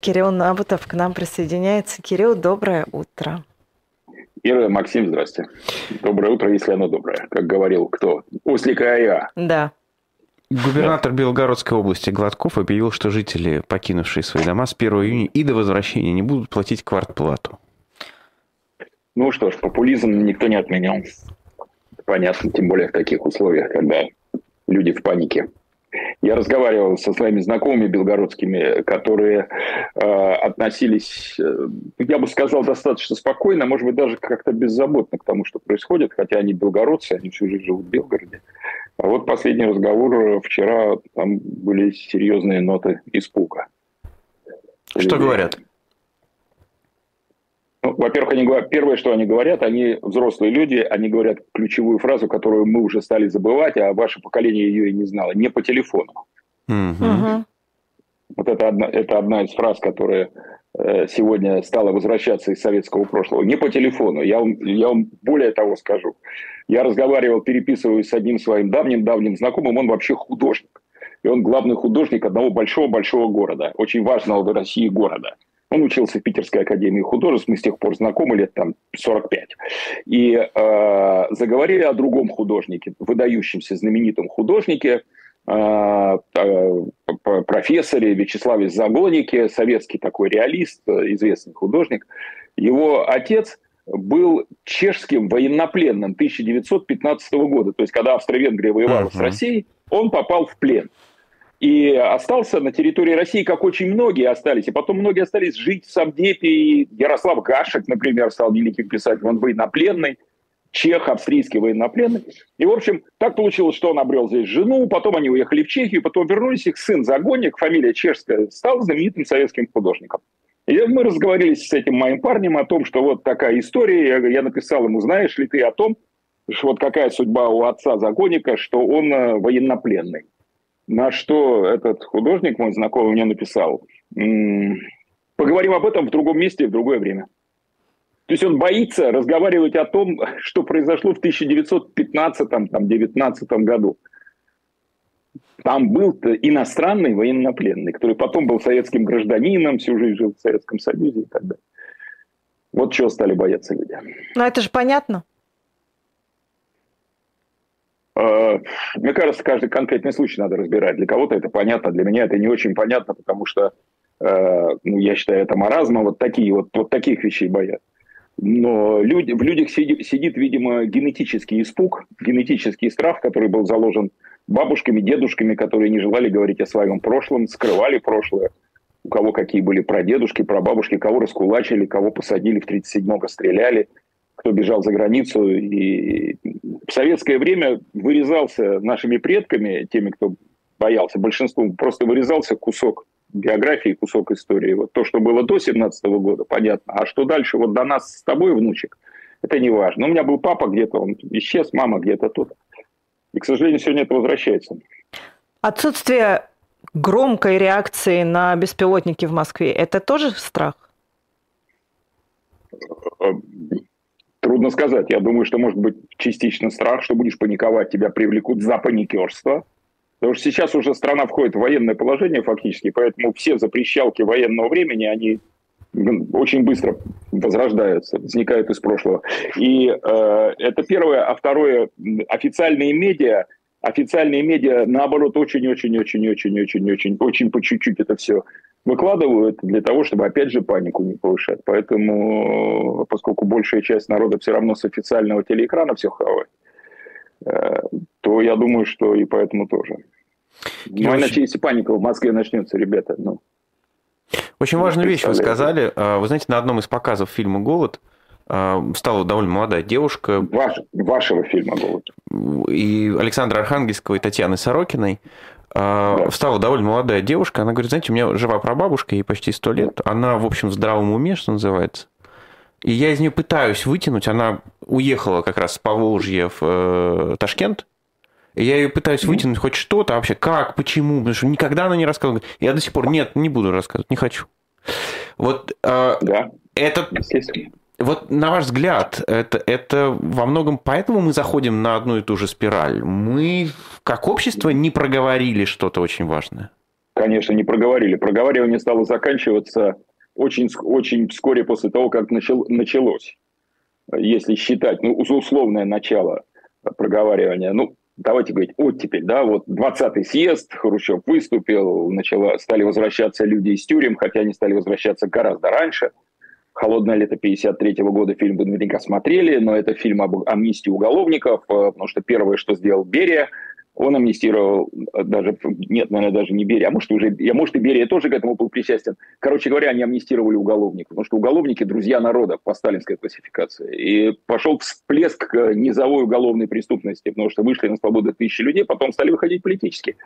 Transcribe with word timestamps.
Кирилл 0.00 0.30
Набутов 0.30 0.86
к 0.86 0.94
нам 0.94 1.12
присоединяется. 1.12 2.00
Кирилл, 2.02 2.36
доброе 2.36 2.86
утро. 2.92 3.44
Ира, 4.44 4.68
Максим, 4.68 5.08
здрасте. 5.08 5.46
Доброе 6.02 6.32
утро, 6.32 6.52
если 6.52 6.72
оно 6.72 6.86
доброе. 6.86 7.26
Как 7.30 7.46
говорил 7.46 7.86
кто? 7.86 8.22
Ослик 8.44 8.80
АЯ. 8.80 9.30
Да. 9.34 9.72
Губернатор 10.50 11.12
Белгородской 11.12 11.76
области 11.76 12.10
Гладков 12.10 12.56
объявил, 12.56 12.92
что 12.92 13.10
жители, 13.10 13.62
покинувшие 13.66 14.22
свои 14.22 14.44
дома 14.44 14.66
с 14.66 14.74
1 14.78 14.92
июня 15.02 15.26
и 15.26 15.42
до 15.42 15.54
возвращения 15.54 16.12
не 16.12 16.22
будут 16.22 16.48
платить 16.48 16.84
квартплату. 16.84 17.58
Ну 19.16 19.32
что 19.32 19.50
ж, 19.50 19.56
популизм 19.56 20.10
никто 20.24 20.46
не 20.46 20.56
отменял. 20.56 20.98
Понятно, 22.04 22.50
тем 22.52 22.68
более 22.68 22.88
в 22.88 22.92
таких 22.92 23.26
условиях, 23.26 23.72
когда 23.72 24.04
люди 24.68 24.92
в 24.92 25.02
панике. 25.02 25.50
Я 26.20 26.34
разговаривал 26.34 26.98
со 26.98 27.12
своими 27.12 27.40
знакомыми 27.40 27.86
белгородскими, 27.86 28.82
которые 28.82 29.48
э, 29.94 30.00
относились, 30.00 31.36
э, 31.38 31.68
я 31.98 32.18
бы 32.18 32.26
сказал, 32.26 32.62
достаточно 32.62 33.16
спокойно, 33.16 33.66
может 33.66 33.86
быть, 33.86 33.94
даже 33.94 34.16
как-то 34.16 34.52
беззаботно 34.52 35.18
к 35.18 35.24
тому, 35.24 35.44
что 35.44 35.58
происходит, 35.58 36.12
хотя 36.14 36.38
они 36.38 36.52
белгородцы, 36.52 37.12
они 37.12 37.30
всю 37.30 37.48
жизнь 37.48 37.64
живут 37.64 37.86
в 37.86 37.90
Белгороде. 37.90 38.42
А 38.98 39.06
вот 39.06 39.26
последний 39.26 39.64
разговор 39.64 40.40
вчера, 40.42 40.96
там 41.14 41.38
были 41.38 41.92
серьезные 41.92 42.60
ноты 42.60 43.00
испуга. 43.12 43.66
Что 44.86 45.00
Людей. 45.00 45.18
говорят? 45.18 45.58
Ну, 47.82 47.94
во-первых, 47.96 48.32
они 48.32 48.44
говорят, 48.44 48.70
первое, 48.70 48.96
что 48.96 49.12
они 49.12 49.24
говорят, 49.24 49.62
они 49.62 49.98
взрослые 50.02 50.50
люди, 50.50 50.76
они 50.76 51.08
говорят 51.08 51.38
ключевую 51.54 51.98
фразу, 51.98 52.26
которую 52.26 52.66
мы 52.66 52.82
уже 52.82 53.00
стали 53.02 53.28
забывать, 53.28 53.76
а 53.76 53.92
ваше 53.92 54.20
поколение 54.20 54.68
ее 54.68 54.90
и 54.90 54.92
не 54.92 55.04
знало. 55.04 55.32
Не 55.32 55.48
по 55.48 55.62
телефону. 55.62 56.12
Угу. 56.68 57.44
Вот 58.36 58.48
это 58.48 58.68
одна, 58.68 58.86
это 58.86 59.18
одна 59.18 59.42
из 59.42 59.52
фраз, 59.54 59.78
которая 59.78 60.30
э, 60.76 61.06
сегодня 61.06 61.62
стала 61.62 61.92
возвращаться 61.92 62.52
из 62.52 62.60
советского 62.60 63.04
прошлого. 63.04 63.42
Не 63.42 63.56
по 63.56 63.68
телефону. 63.68 64.22
Я 64.22 64.40
вам, 64.40 64.60
я 64.64 64.88
вам 64.88 65.06
более 65.22 65.52
того 65.52 65.76
скажу. 65.76 66.16
Я 66.66 66.82
разговаривал, 66.82 67.40
переписываюсь 67.40 68.08
с 68.08 68.12
одним 68.12 68.38
своим 68.38 68.70
давним-давним 68.70 69.36
знакомым. 69.36 69.78
Он 69.78 69.88
вообще 69.88 70.14
художник. 70.14 70.82
И 71.22 71.28
он 71.28 71.42
главный 71.42 71.76
художник 71.76 72.24
одного 72.24 72.50
большого-большого 72.50 73.28
города. 73.28 73.72
Очень 73.76 74.02
важного 74.02 74.42
в 74.42 74.52
России 74.52 74.88
города. 74.88 75.36
Он 75.70 75.82
учился 75.82 76.18
в 76.18 76.22
Питерской 76.22 76.62
академии 76.62 77.02
художеств, 77.02 77.48
мы 77.48 77.56
с 77.56 77.62
тех 77.62 77.78
пор 77.78 77.94
знакомы 77.94 78.36
лет 78.36 78.54
там 78.54 78.74
45. 78.96 79.56
И 80.06 80.32
э, 80.32 81.24
заговорили 81.30 81.82
о 81.82 81.92
другом 81.92 82.28
художнике, 82.30 82.94
выдающемся 82.98 83.76
знаменитом 83.76 84.28
художнике, 84.28 85.02
э, 85.46 86.18
э, 86.34 86.84
профессоре 87.46 88.14
Вячеславе 88.14 88.70
Загонике, 88.70 89.50
советский 89.50 89.98
такой 89.98 90.30
реалист, 90.30 90.80
известный 90.86 91.52
художник. 91.52 92.06
Его 92.56 93.08
отец 93.08 93.58
был 93.86 94.46
чешским 94.64 95.28
военнопленным 95.28 96.12
1915 96.12 97.32
года. 97.34 97.72
То 97.72 97.82
есть, 97.82 97.92
когда 97.92 98.14
Австро-Венгрия 98.14 98.72
воевала 98.72 99.08
uh-huh. 99.08 99.16
с 99.16 99.20
Россией, 99.20 99.66
он 99.90 100.10
попал 100.10 100.46
в 100.46 100.56
плен 100.58 100.90
и 101.60 101.90
остался 101.90 102.60
на 102.60 102.70
территории 102.70 103.14
России, 103.14 103.42
как 103.42 103.64
очень 103.64 103.92
многие 103.92 104.28
остались. 104.28 104.68
И 104.68 104.70
потом 104.70 104.98
многие 104.98 105.22
остались 105.22 105.56
жить 105.56 105.86
в 105.86 105.90
Савдепе. 105.90 106.48
И 106.48 106.88
Ярослав 106.96 107.42
Гашек, 107.42 107.88
например, 107.88 108.30
стал 108.30 108.52
великим 108.52 108.88
писателем. 108.88 109.30
Он 109.30 109.38
военнопленный, 109.38 110.18
чех, 110.70 111.08
австрийский 111.08 111.58
военнопленный. 111.58 112.24
И, 112.58 112.64
в 112.64 112.70
общем, 112.70 113.02
так 113.18 113.34
получилось, 113.34 113.74
что 113.74 113.90
он 113.90 113.98
обрел 113.98 114.28
здесь 114.28 114.48
жену, 114.48 114.86
потом 114.86 115.16
они 115.16 115.30
уехали 115.30 115.64
в 115.64 115.68
Чехию, 115.68 116.02
потом 116.02 116.28
вернулись, 116.28 116.66
их 116.66 116.78
сын 116.78 117.04
Загонник, 117.04 117.58
фамилия 117.58 117.92
чешская, 117.92 118.48
стал 118.50 118.82
знаменитым 118.82 119.24
советским 119.24 119.68
художником. 119.72 120.20
И 120.68 120.78
мы 120.82 121.02
разговорились 121.02 121.66
с 121.66 121.72
этим 121.72 121.94
моим 121.94 122.20
парнем 122.20 122.56
о 122.58 122.66
том, 122.66 122.84
что 122.84 123.02
вот 123.02 123.24
такая 123.24 123.58
история. 123.58 124.06
Я, 124.06 124.28
я 124.28 124.42
написал 124.42 124.84
ему, 124.84 125.00
знаешь 125.00 125.36
ли 125.38 125.48
ты 125.48 125.62
о 125.62 125.72
том, 125.72 125.96
что 126.50 126.68
вот 126.68 126.78
какая 126.78 127.10
судьба 127.10 127.48
у 127.48 127.64
отца 127.64 127.98
Загонника, 127.98 128.56
что 128.56 128.86
он 128.86 129.12
э, 129.12 129.38
военнопленный. 129.38 130.26
На 130.88 131.12
что 131.12 131.66
этот 131.66 132.02
художник, 132.02 132.58
мой 132.58 132.72
знакомый, 132.72 133.12
мне 133.12 133.26
написал, 133.26 133.86
поговорим 135.36 135.74
об 135.74 135.84
этом 135.84 136.06
в 136.06 136.10
другом 136.10 136.38
месте 136.38 136.66
в 136.66 136.70
другое 136.70 136.98
время. 136.98 137.26
То 138.24 138.32
есть 138.32 138.42
он 138.42 138.58
боится 138.58 139.12
разговаривать 139.12 139.76
о 139.76 139.84
том, 139.84 140.18
что 140.38 140.62
произошло 140.62 141.12
в 141.12 141.20
1915-19 141.20 143.64
году. 143.64 143.98
Там 145.62 145.90
был 145.90 146.18
иностранный 146.42 147.14
военнопленный, 147.14 147.92
который 147.92 148.16
потом 148.16 148.46
был 148.46 148.58
советским 148.58 149.04
гражданином, 149.04 149.78
всю 149.78 149.98
жизнь 149.98 150.16
жил 150.16 150.34
в 150.34 150.40
Советском 150.40 150.78
Союзе 150.78 151.20
и 151.20 151.26
так 151.26 151.42
далее. 151.42 151.62
Вот 152.72 152.94
чего 152.94 153.08
стали 153.08 153.34
бояться 153.34 153.74
люди. 153.74 153.94
Ну, 154.34 154.42
это 154.42 154.62
же 154.62 154.70
понятно. 154.70 155.24
Э, 158.18 158.58
мне 158.96 159.12
кажется, 159.14 159.44
каждый 159.44 159.68
конкретный 159.68 160.12
случай 160.12 160.40
надо 160.40 160.56
разбирать. 160.56 160.96
Для 160.96 161.06
кого-то 161.06 161.36
это 161.36 161.48
понятно, 161.48 161.92
для 161.92 162.04
меня 162.04 162.24
это 162.24 162.36
не 162.36 162.48
очень 162.48 162.74
понятно, 162.74 163.14
потому 163.14 163.46
что, 163.46 163.72
э, 164.20 164.68
ну, 164.82 164.98
я 164.98 165.14
считаю, 165.14 165.42
это 165.42 165.56
маразма, 165.56 166.02
вот 166.02 166.18
такие 166.18 166.52
вот, 166.52 166.68
вот 166.74 166.90
таких 166.90 167.22
вещей 167.22 167.48
боят. 167.48 167.80
Но 168.40 169.02
люди, 169.02 169.32
в 169.32 169.42
людях 169.42 169.70
сидит, 169.70 170.04
сидит, 170.06 170.36
видимо, 170.36 170.84
генетический 170.84 171.62
испуг, 171.62 172.04
генетический 172.20 172.90
страх, 172.90 173.20
который 173.20 173.48
был 173.48 173.66
заложен 173.66 174.10
бабушками, 174.46 175.00
дедушками, 175.00 175.54
которые 175.54 175.90
не 175.90 176.00
желали 176.00 176.28
говорить 176.28 176.60
о 176.60 176.66
своем 176.66 177.00
прошлом, 177.00 177.46
скрывали 177.46 177.98
прошлое. 177.98 178.50
У 179.04 179.08
кого 179.10 179.32
какие 179.32 179.60
были 179.60 179.80
прадедушки, 179.80 180.42
прабабушки, 180.42 180.98
кого 180.98 181.20
раскулачили, 181.20 181.86
кого 181.86 182.10
посадили 182.10 182.60
в 182.60 182.66
37-го, 182.66 183.28
стреляли– 183.28 183.88
кто 184.38 184.52
бежал 184.52 184.82
за 184.82 184.92
границу. 184.92 185.48
И 185.48 186.36
в 186.86 186.92
советское 186.92 187.38
время 187.38 187.80
вырезался 187.92 188.80
нашими 188.80 189.16
предками, 189.18 189.86
теми, 189.90 190.10
кто 190.10 190.34
боялся, 190.78 191.18
большинством 191.18 191.76
просто 191.76 192.06
вырезался 192.06 192.56
кусок 192.56 193.06
биографии, 193.32 193.94
кусок 193.94 194.30
истории. 194.30 194.72
Вот 194.74 194.92
то, 194.92 195.04
что 195.04 195.20
было 195.20 195.42
до 195.42 195.58
17 195.58 196.04
года, 196.04 196.44
понятно. 196.44 196.94
А 196.94 197.04
что 197.04 197.24
дальше, 197.24 197.58
вот 197.58 197.72
до 197.72 197.84
нас 197.84 198.18
с 198.18 198.22
тобой, 198.22 198.54
внучек, 198.54 198.96
это 199.42 199.58
не 199.58 199.70
важно. 199.70 200.06
У 200.06 200.08
меня 200.08 200.22
был 200.22 200.38
папа 200.38 200.68
где-то, 200.68 200.98
он 200.98 201.16
исчез, 201.32 201.72
мама 201.72 201.98
где-то 201.98 202.28
тут. 202.28 202.52
И, 203.34 203.40
к 203.40 203.44
сожалению, 203.44 203.80
сегодня 203.80 204.02
это 204.04 204.14
возвращается. 204.14 204.76
Отсутствие 205.60 206.44
громкой 206.94 207.58
реакции 207.58 208.22
на 208.22 208.54
беспилотники 208.56 209.26
в 209.26 209.32
Москве– 209.32 209.72
это 209.72 210.00
тоже 210.00 210.30
страх? 210.30 210.74
Трудно 214.58 214.70
сказать. 214.70 215.06
Я 215.08 215.20
думаю, 215.20 215.44
что 215.44 215.56
может 215.56 215.78
быть 215.78 215.94
частично 216.16 216.70
страх, 216.70 217.04
что 217.04 217.14
будешь 217.14 217.38
паниковать, 217.38 217.90
тебя 217.90 218.10
привлекут 218.10 218.60
за 218.60 218.78
паникерство. 218.78 219.64
Потому 220.18 220.34
что 220.34 220.50
сейчас 220.50 220.74
уже 220.74 220.96
страна 220.96 221.26
входит 221.26 221.54
в 221.54 221.60
военное 221.60 221.94
положение 221.94 222.42
фактически, 222.42 222.90
поэтому 222.90 223.32
все 223.34 223.56
запрещалки 223.56 224.22
военного 224.22 224.68
времени, 224.68 225.04
они 225.04 225.38
очень 226.32 226.64
быстро 226.64 226.96
возрождаются, 227.30 228.18
возникают 228.18 228.68
из 228.68 228.80
прошлого. 228.80 229.22
И 229.56 229.90
э, 229.90 230.52
это 230.58 230.82
первое. 230.82 231.22
А 231.24 231.36
второе, 231.36 231.90
официальные 232.26 232.94
медиа, 232.94 233.44
официальные 233.80 234.42
медиа, 234.42 234.86
наоборот, 234.86 235.36
очень-очень-очень-очень-очень-очень, 235.36 237.16
очень 237.20 237.50
по 237.52 237.62
чуть-чуть 237.62 238.00
это 238.00 238.16
все 238.16 238.42
выкладывают 238.84 239.58
для 239.62 239.82
того, 239.82 240.04
чтобы, 240.04 240.26
опять 240.26 240.50
же, 240.50 240.62
панику 240.62 241.02
не 241.02 241.14
повышать. 241.14 241.60
Поэтому, 241.64 243.06
поскольку 243.08 243.44
большая 243.44 243.82
часть 243.82 244.08
народа 244.08 244.38
все 244.38 244.52
равно 244.52 244.74
с 244.74 244.84
официального 244.84 245.42
телеэкрана 245.44 245.94
все 245.94 246.10
хавает, 246.10 246.48
э, 247.44 247.80
то 248.20 248.40
я 248.40 248.56
думаю, 248.56 248.86
что 248.86 249.14
и 249.14 249.24
поэтому 249.24 249.68
тоже. 249.68 249.96
Ну, 250.86 251.16
иначе, 251.16 251.42
если 251.42 251.58
паника 251.58 251.92
в 251.92 252.00
Москве 252.00 252.32
начнется, 252.32 252.78
ребята, 252.78 253.14
ну... 253.18 253.40
Очень 254.60 254.78
важную 254.78 255.08
вещь 255.08 255.24
вы 255.24 255.34
сказали. 255.34 255.92
А, 255.94 256.18
вы 256.18 256.26
знаете, 256.26 256.46
на 256.48 256.58
одном 256.58 256.78
из 256.80 256.88
показов 256.88 257.30
фильма 257.30 257.60
«Голод» 257.60 258.00
а, 258.46 258.82
стала 258.94 259.24
довольно 259.24 259.50
молодая 259.50 259.82
девушка. 259.82 260.40
Ваш, 260.40 260.78
вашего 260.92 261.44
фильма 261.44 261.76
«Голод». 261.76 262.04
И 262.68 263.14
Александра 263.18 263.60
Архангельского, 263.60 264.16
и 264.16 264.18
Татьяны 264.18 264.56
Сорокиной. 264.56 265.20
А, 265.74 266.16
да. 266.18 266.30
Встала 266.30 266.58
довольно 266.58 266.88
молодая 266.88 267.20
девушка, 267.20 267.62
она 267.62 267.72
говорит, 267.72 267.90
знаете, 267.90 268.12
у 268.12 268.14
меня 268.14 268.34
жива 268.36 268.58
прабабушка, 268.58 269.14
ей 269.14 269.22
почти 269.22 269.52
сто 269.52 269.72
лет, 269.72 270.00
она, 270.04 270.38
в 270.38 270.46
общем, 270.46 270.68
в 270.68 270.72
здравом 270.72 271.12
уме, 271.12 271.36
что 271.36 271.52
называется. 271.52 272.06
И 272.82 272.92
я 272.92 273.12
из 273.12 273.20
нее 273.20 273.30
пытаюсь 273.30 273.86
вытянуть, 273.86 274.28
она 274.28 274.60
уехала 274.80 275.42
как 275.42 275.58
раз 275.58 275.74
с 275.74 275.78
Поволжья 275.78 276.48
в 276.48 276.58
э, 276.60 277.36
Ташкент, 277.38 277.86
и 278.54 278.64
я 278.64 278.76
ее 278.76 278.88
пытаюсь 278.88 279.24
вытянуть 279.24 279.58
хоть 279.58 279.74
что-то, 279.74 280.14
а 280.14 280.16
вообще 280.16 280.34
как, 280.34 280.74
почему, 280.74 281.18
потому 281.18 281.34
что 281.34 281.46
никогда 281.46 281.86
она 281.86 281.96
не 281.96 282.06
рассказывала. 282.06 282.42
Я 282.60 282.72
до 282.72 282.80
сих 282.80 282.92
пор, 282.92 283.08
нет, 283.08 283.36
не 283.36 283.48
буду 283.48 283.70
рассказывать, 283.70 284.10
не 284.10 284.16
хочу. 284.16 284.46
Вот 285.36 285.72
э, 285.82 286.16
да. 286.20 286.50
это 286.74 287.08
вот 287.98 288.30
на 288.30 288.50
ваш 288.50 288.64
взгляд, 288.64 289.22
это, 289.26 289.62
это 289.66 290.16
во 290.18 290.46
многом 290.46 290.78
поэтому 290.78 291.20
мы 291.20 291.32
заходим 291.32 291.82
на 291.82 291.96
одну 291.96 292.18
и 292.18 292.22
ту 292.22 292.36
же 292.36 292.46
спираль? 292.46 293.02
Мы 293.02 293.68
как 294.04 294.28
общество 294.28 294.70
не 294.70 294.90
проговорили 294.90 295.64
что-то 295.64 296.00
очень 296.00 296.26
важное? 296.26 296.70
Конечно, 297.14 297.52
не 297.52 297.64
проговорили. 297.64 298.14
Проговаривание 298.14 298.78
стало 298.78 299.04
заканчиваться 299.04 299.96
очень, 300.34 300.68
очень 300.82 301.28
вскоре 301.28 301.64
после 301.64 301.90
того, 301.90 302.10
как 302.10 302.30
начал, 302.30 302.64
началось. 302.68 303.36
Если 304.16 304.54
считать, 304.54 305.02
ну, 305.02 305.14
условное 305.14 305.84
начало 305.84 306.42
проговаривания. 306.96 307.72
Ну, 307.72 307.96
давайте 308.16 308.52
говорить 308.52 308.74
оттепель, 308.76 309.24
да, 309.24 309.44
вот 309.44 309.66
20-й 309.68 310.24
съезд, 310.24 310.72
Хрущев 310.74 311.22
выступил, 311.26 312.10
начало, 312.10 312.56
стали 312.58 312.82
возвращаться 312.82 313.44
люди 313.44 313.70
из 313.70 313.84
тюрем, 313.84 314.16
хотя 314.16 314.40
они 314.40 314.52
стали 314.52 314.74
возвращаться 314.74 315.26
гораздо 315.26 315.70
раньше. 315.70 316.12
«Холодное 316.78 317.16
лето» 317.16 317.36
53 317.36 318.02
-го 318.02 318.12
года 318.12 318.34
фильм 318.34 318.56
вы 318.56 318.64
наверняка 318.64 319.00
смотрели, 319.00 319.58
но 319.58 319.74
это 319.74 319.94
фильм 319.94 320.22
об 320.22 320.48
амнистии 320.48 320.90
уголовников, 320.90 321.62
э, 321.62 321.66
потому 321.66 322.06
что 322.06 322.20
первое, 322.20 322.56
что 322.56 322.74
сделал 322.74 323.04
Берия– 323.04 323.48
он 323.98 324.14
амнистировал 324.14 324.88
э, 325.12 325.24
даже, 325.24 325.58
нет, 325.64 326.10
наверное, 326.10 326.40
даже 326.40 326.54
не 326.54 326.64
Берия, 326.64 326.86
а 326.86 326.90
может, 326.92 327.10
уже, 327.10 327.34
я, 327.40 327.52
может 327.52 327.74
и 327.74 327.80
Берия 327.80 328.06
тоже 328.06 328.30
к 328.30 328.32
этому 328.32 328.54
был 328.54 328.68
причастен. 328.68 329.16
Короче 329.40 329.70
говоря, 329.70 329.90
они 329.90 330.04
амнистировали 330.04 330.54
уголовников, 330.54 331.08
потому 331.10 331.24
что 331.24 331.36
уголовники– 331.36 331.82
друзья 331.84 332.20
народа 332.20 332.58
по 332.62 332.74
сталинской 332.74 333.16
классификации. 333.16 333.96
И 333.96 334.38
пошел 334.46 334.78
всплеск 334.78 335.52
низовой 335.74 336.22
уголовной 336.22 336.68
преступности, 336.68 337.30
потому 337.30 337.50
что 337.50 337.64
вышли 337.64 337.88
на 337.88 337.96
свободу 337.96 338.32
тысячи 338.32 338.62
людей, 338.62 338.84
потом 338.84 339.12
стали 339.12 339.32
выходить 339.32 339.64
политически. 339.64 340.16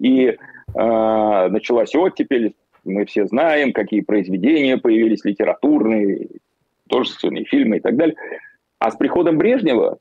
И 0.00 0.26
э, 0.26 0.36
началась 0.74 1.94
оттепель, 1.94 2.54
мы 2.90 3.06
все 3.06 3.26
знаем, 3.26 3.72
какие 3.72 4.00
произведения 4.02 4.76
появились 4.76 5.24
литературные, 5.24 6.28
тоже 6.88 7.10
фильмы 7.46 7.78
и 7.78 7.80
так 7.80 7.96
далее. 7.96 8.16
А 8.78 8.90
с 8.90 8.96
приходом 8.96 9.38
Брежнева 9.38 9.98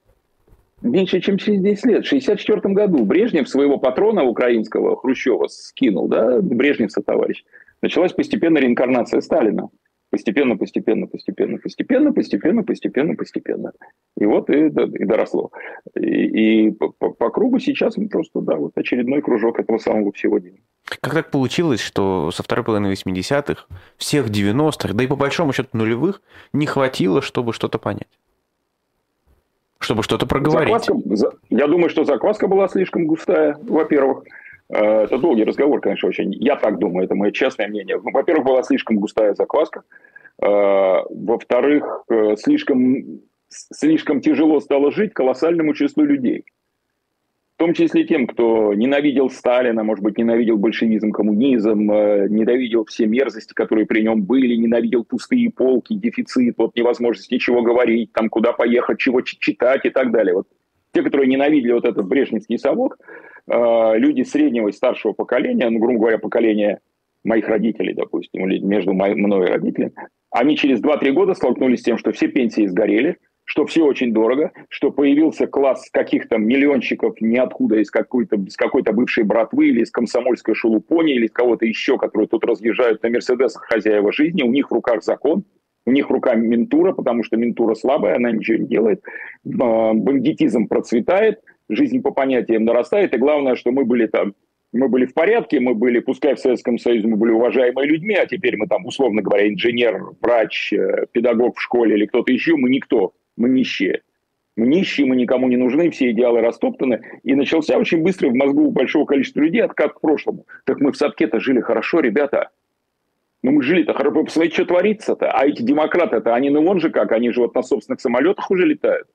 меньше, 0.82 1.20
чем 1.22 1.38
через 1.38 1.62
10 1.62 1.86
лет. 1.86 2.06
В 2.06 2.08
1964 2.08 2.74
году 2.74 3.06
Брежнев 3.06 3.48
своего 3.48 3.78
патрона 3.78 4.24
украинского 4.24 4.98
Хрущева 4.98 5.48
скинул, 5.48 6.08
да, 6.08 6.42
Брежнев-со 6.42 7.02
товарищ. 7.02 7.44
Началась 7.82 8.14
постепенная 8.14 8.62
реинкарнация 8.62 9.22
Сталина. 9.22 9.70
Постепенно, 10.12 10.58
постепенно, 10.58 11.06
постепенно, 11.06 11.58
постепенно, 11.58 12.12
постепенно, 12.12 12.64
постепенно, 12.64 13.16
постепенно. 13.16 13.74
И 14.18 14.26
вот 14.26 14.50
и, 14.50 14.66
и 14.66 15.06
доросло. 15.06 15.52
И, 15.96 16.68
и 16.68 16.72
по, 16.72 16.90
по 16.90 17.30
кругу 17.30 17.60
сейчас 17.60 17.96
мы 17.96 18.10
просто, 18.10 18.42
да, 18.42 18.56
вот 18.56 18.72
очередной 18.76 19.22
кружок 19.22 19.60
этого 19.60 19.78
самого 19.78 20.12
всего 20.12 20.40
дня. 20.40 20.58
Как 21.02 21.14
так 21.14 21.30
получилось, 21.30 21.80
что 21.80 22.32
со 22.32 22.42
второй 22.42 22.66
половины 22.66 22.92
80-х, 22.92 23.66
всех 23.98 24.30
90-х, 24.30 24.94
да 24.94 25.04
и 25.04 25.08
по 25.08 25.16
большому 25.16 25.54
счету 25.54 25.70
нулевых, 25.74 26.24
не 26.54 26.66
хватило, 26.66 27.22
чтобы 27.22 27.54
что-то 27.54 27.78
понять? 27.78 28.08
чтобы 29.82 30.04
что-то 30.04 30.26
проговорить. 30.26 30.74
Закваска, 30.86 31.38
я 31.50 31.66
думаю, 31.66 31.90
что 31.90 32.04
закваска 32.04 32.48
была 32.48 32.68
слишком 32.68 33.08
густая, 33.08 33.58
во-первых. 33.62 34.24
Э, 34.70 35.04
это 35.04 35.18
долгий 35.18 35.44
разговор, 35.44 35.82
конечно, 35.82 36.10
очень. 36.10 36.34
Я 36.34 36.56
так 36.56 36.80
думаю, 36.80 37.06
это 37.06 37.16
мое 37.16 37.32
честное 37.32 37.68
мнение. 37.68 38.00
Ну, 38.02 38.12
во-первых, 38.12 38.46
была 38.46 38.64
слишком 38.64 38.98
густая 38.98 39.34
закваска. 39.34 39.84
Э, 40.42 41.04
во-вторых, 41.10 42.04
э, 42.10 42.36
слишком, 42.38 43.22
слишком 43.50 44.22
тяжело 44.22 44.60
стало 44.60 44.92
жить 44.92 45.14
колоссальному 45.14 45.74
числу 45.74 46.04
людей 46.04 46.46
в 47.56 47.62
том 47.62 47.74
числе 47.74 48.06
тем, 48.06 48.26
кто 48.26 48.74
ненавидел 48.74 49.30
Сталина, 49.30 49.84
может 49.84 50.02
быть, 50.02 50.18
ненавидел 50.18 50.56
большевизм, 50.56 51.12
коммунизм, 51.12 51.92
ненавидел 51.92 52.86
все 52.86 53.06
мерзости, 53.06 53.54
которые 53.54 53.86
при 53.86 54.02
нем 54.02 54.24
были, 54.24 54.56
ненавидел 54.56 55.04
пустые 55.04 55.52
полки, 55.52 55.94
дефицит, 55.94 56.56
вот 56.58 56.74
невозможность 56.78 57.30
ничего 57.34 57.62
говорить, 57.62 58.14
там 58.14 58.30
куда 58.30 58.54
поехать, 58.54 59.00
чего 59.00 59.20
читать 59.20 59.84
и 59.84 59.90
так 59.90 60.14
далее. 60.14 60.36
Вот 60.36 60.48
те, 60.94 61.04
которые 61.04 61.28
ненавидели 61.28 61.72
вот 61.72 61.86
этот 61.86 62.08
брежневский 62.08 62.58
совок, 62.58 62.98
э, 63.48 63.98
люди 63.98 64.24
среднего 64.24 64.70
и 64.70 64.74
старшего 64.74 65.14
поколения, 65.14 65.70
ну, 65.70 65.80
грубо 65.80 66.00
говоря, 66.00 66.18
поколение 66.18 66.80
моих 67.24 67.48
родителей, 67.48 67.94
допустим, 67.94 68.50
или 68.50 68.60
между 68.60 68.94
мной 68.94 69.12
и 69.12 69.52
родителями, 69.52 69.94
они 70.32 70.56
через 70.56 70.82
2-3 70.82 71.12
года 71.12 71.34
столкнулись 71.34 71.82
с 71.82 71.84
тем, 71.84 71.98
что 71.98 72.12
все 72.12 72.28
пенсии 72.28 72.66
сгорели– 72.68 73.18
что 73.50 73.66
все 73.66 73.84
очень 73.84 74.14
дорого, 74.14 74.52
что 74.70 74.92
появился 74.92 75.48
класс 75.48 75.90
каких-то 75.92 76.38
миллионщиков 76.38 77.20
ниоткуда 77.20 77.80
из 77.80 77.90
какой-то, 77.90 78.36
из 78.36 78.56
какой-то 78.56 78.94
бывшей 78.94 79.24
братвы 79.24 79.70
или 79.70 79.82
из 79.82 79.90
комсомольской 79.90 80.54
шелупони 80.54 81.16
или 81.16 81.26
из 81.26 81.32
кого-то 81.32 81.66
еще, 81.66 81.98
которые 81.98 82.28
тут 82.28 82.46
разъезжают 82.46 83.02
на 83.02 83.10
Мерседесах 83.10 83.64
хозяева 83.64 84.14
жизни, 84.14 84.44
у 84.44 84.52
них 84.52 84.70
в 84.70 84.74
руках 84.74 85.04
закон, 85.04 85.46
у 85.86 85.92
них 85.92 86.10
рука 86.10 86.36
ментура, 86.36 86.94
потому 86.94 87.24
что 87.24 87.38
ментура 87.38 87.76
слабая, 87.76 88.16
она 88.16 88.32
ничего 88.32 88.58
не 88.58 88.68
делает, 88.68 89.04
а, 89.60 89.94
бандитизм 89.94 90.68
процветает, 90.68 91.42
жизнь 91.70 92.02
по 92.02 92.12
понятиям 92.12 92.66
нарастает, 92.66 93.14
и 93.14 93.18
главное, 93.18 93.56
что 93.56 93.72
мы 93.72 93.86
были 93.86 94.08
там 94.08 94.34
мы 94.72 94.88
были 94.88 95.06
в 95.06 95.16
порядке, 95.16 95.60
мы 95.60 95.74
были, 95.74 95.98
пускай 95.98 96.36
в 96.36 96.40
Советском 96.40 96.78
Союзе 96.78 97.08
мы 97.08 97.18
были 97.18 97.32
уважаемые 97.32 97.88
людьми, 97.88 98.14
а 98.14 98.28
теперь 98.28 98.56
мы 98.56 98.68
там, 98.68 98.86
условно 98.86 99.24
говоря, 99.24 99.50
инженер, 99.50 100.12
врач, 100.22 100.72
э, 100.72 101.08
педагог 101.12 101.58
в 101.58 101.62
школе 101.62 101.96
или 101.96 102.06
кто-то 102.06 102.32
еще, 102.32 102.56
мы 102.56 102.70
никто 102.70 103.14
мы 103.40 103.50
нищие. 103.50 104.02
Мы 104.56 104.68
нищие, 104.68 105.08
мы 105.08 105.16
никому 105.16 105.48
не 105.48 105.56
нужны, 105.56 105.90
все 105.90 106.12
идеалы 106.12 106.42
растоптаны. 106.42 107.02
И 107.24 107.34
начался 107.34 107.78
очень 107.78 108.04
быстро 108.04 108.30
в 108.30 108.36
мозгу 108.36 108.70
большого 108.70 109.06
количества 109.06 109.40
людей 109.40 109.64
откат 109.64 109.94
к 109.94 110.02
прошлому. 110.02 110.46
Так 110.66 110.82
мы 110.82 110.92
в 110.92 110.98
Садке-то 110.98 111.40
жили 111.40 111.62
хорошо, 111.62 112.02
ребята. 112.02 112.50
Ну 113.42 113.52
мы 113.52 113.64
жили-то 113.64 113.94
хорошо. 113.94 114.24
Посмотрите, 114.24 114.56
что 114.56 114.66
творится-то. 114.66 115.32
А 115.32 115.46
эти 115.46 115.62
демократы-то, 115.62 116.34
они 116.34 116.50
ну 116.50 116.64
вон 116.64 116.80
же 116.80 116.90
как, 116.90 117.12
они 117.12 117.32
же 117.32 117.42
вот 117.42 117.56
на 117.56 117.64
собственных 117.64 118.02
самолетах 118.02 118.52
уже 118.52 118.66
летают. 118.66 119.08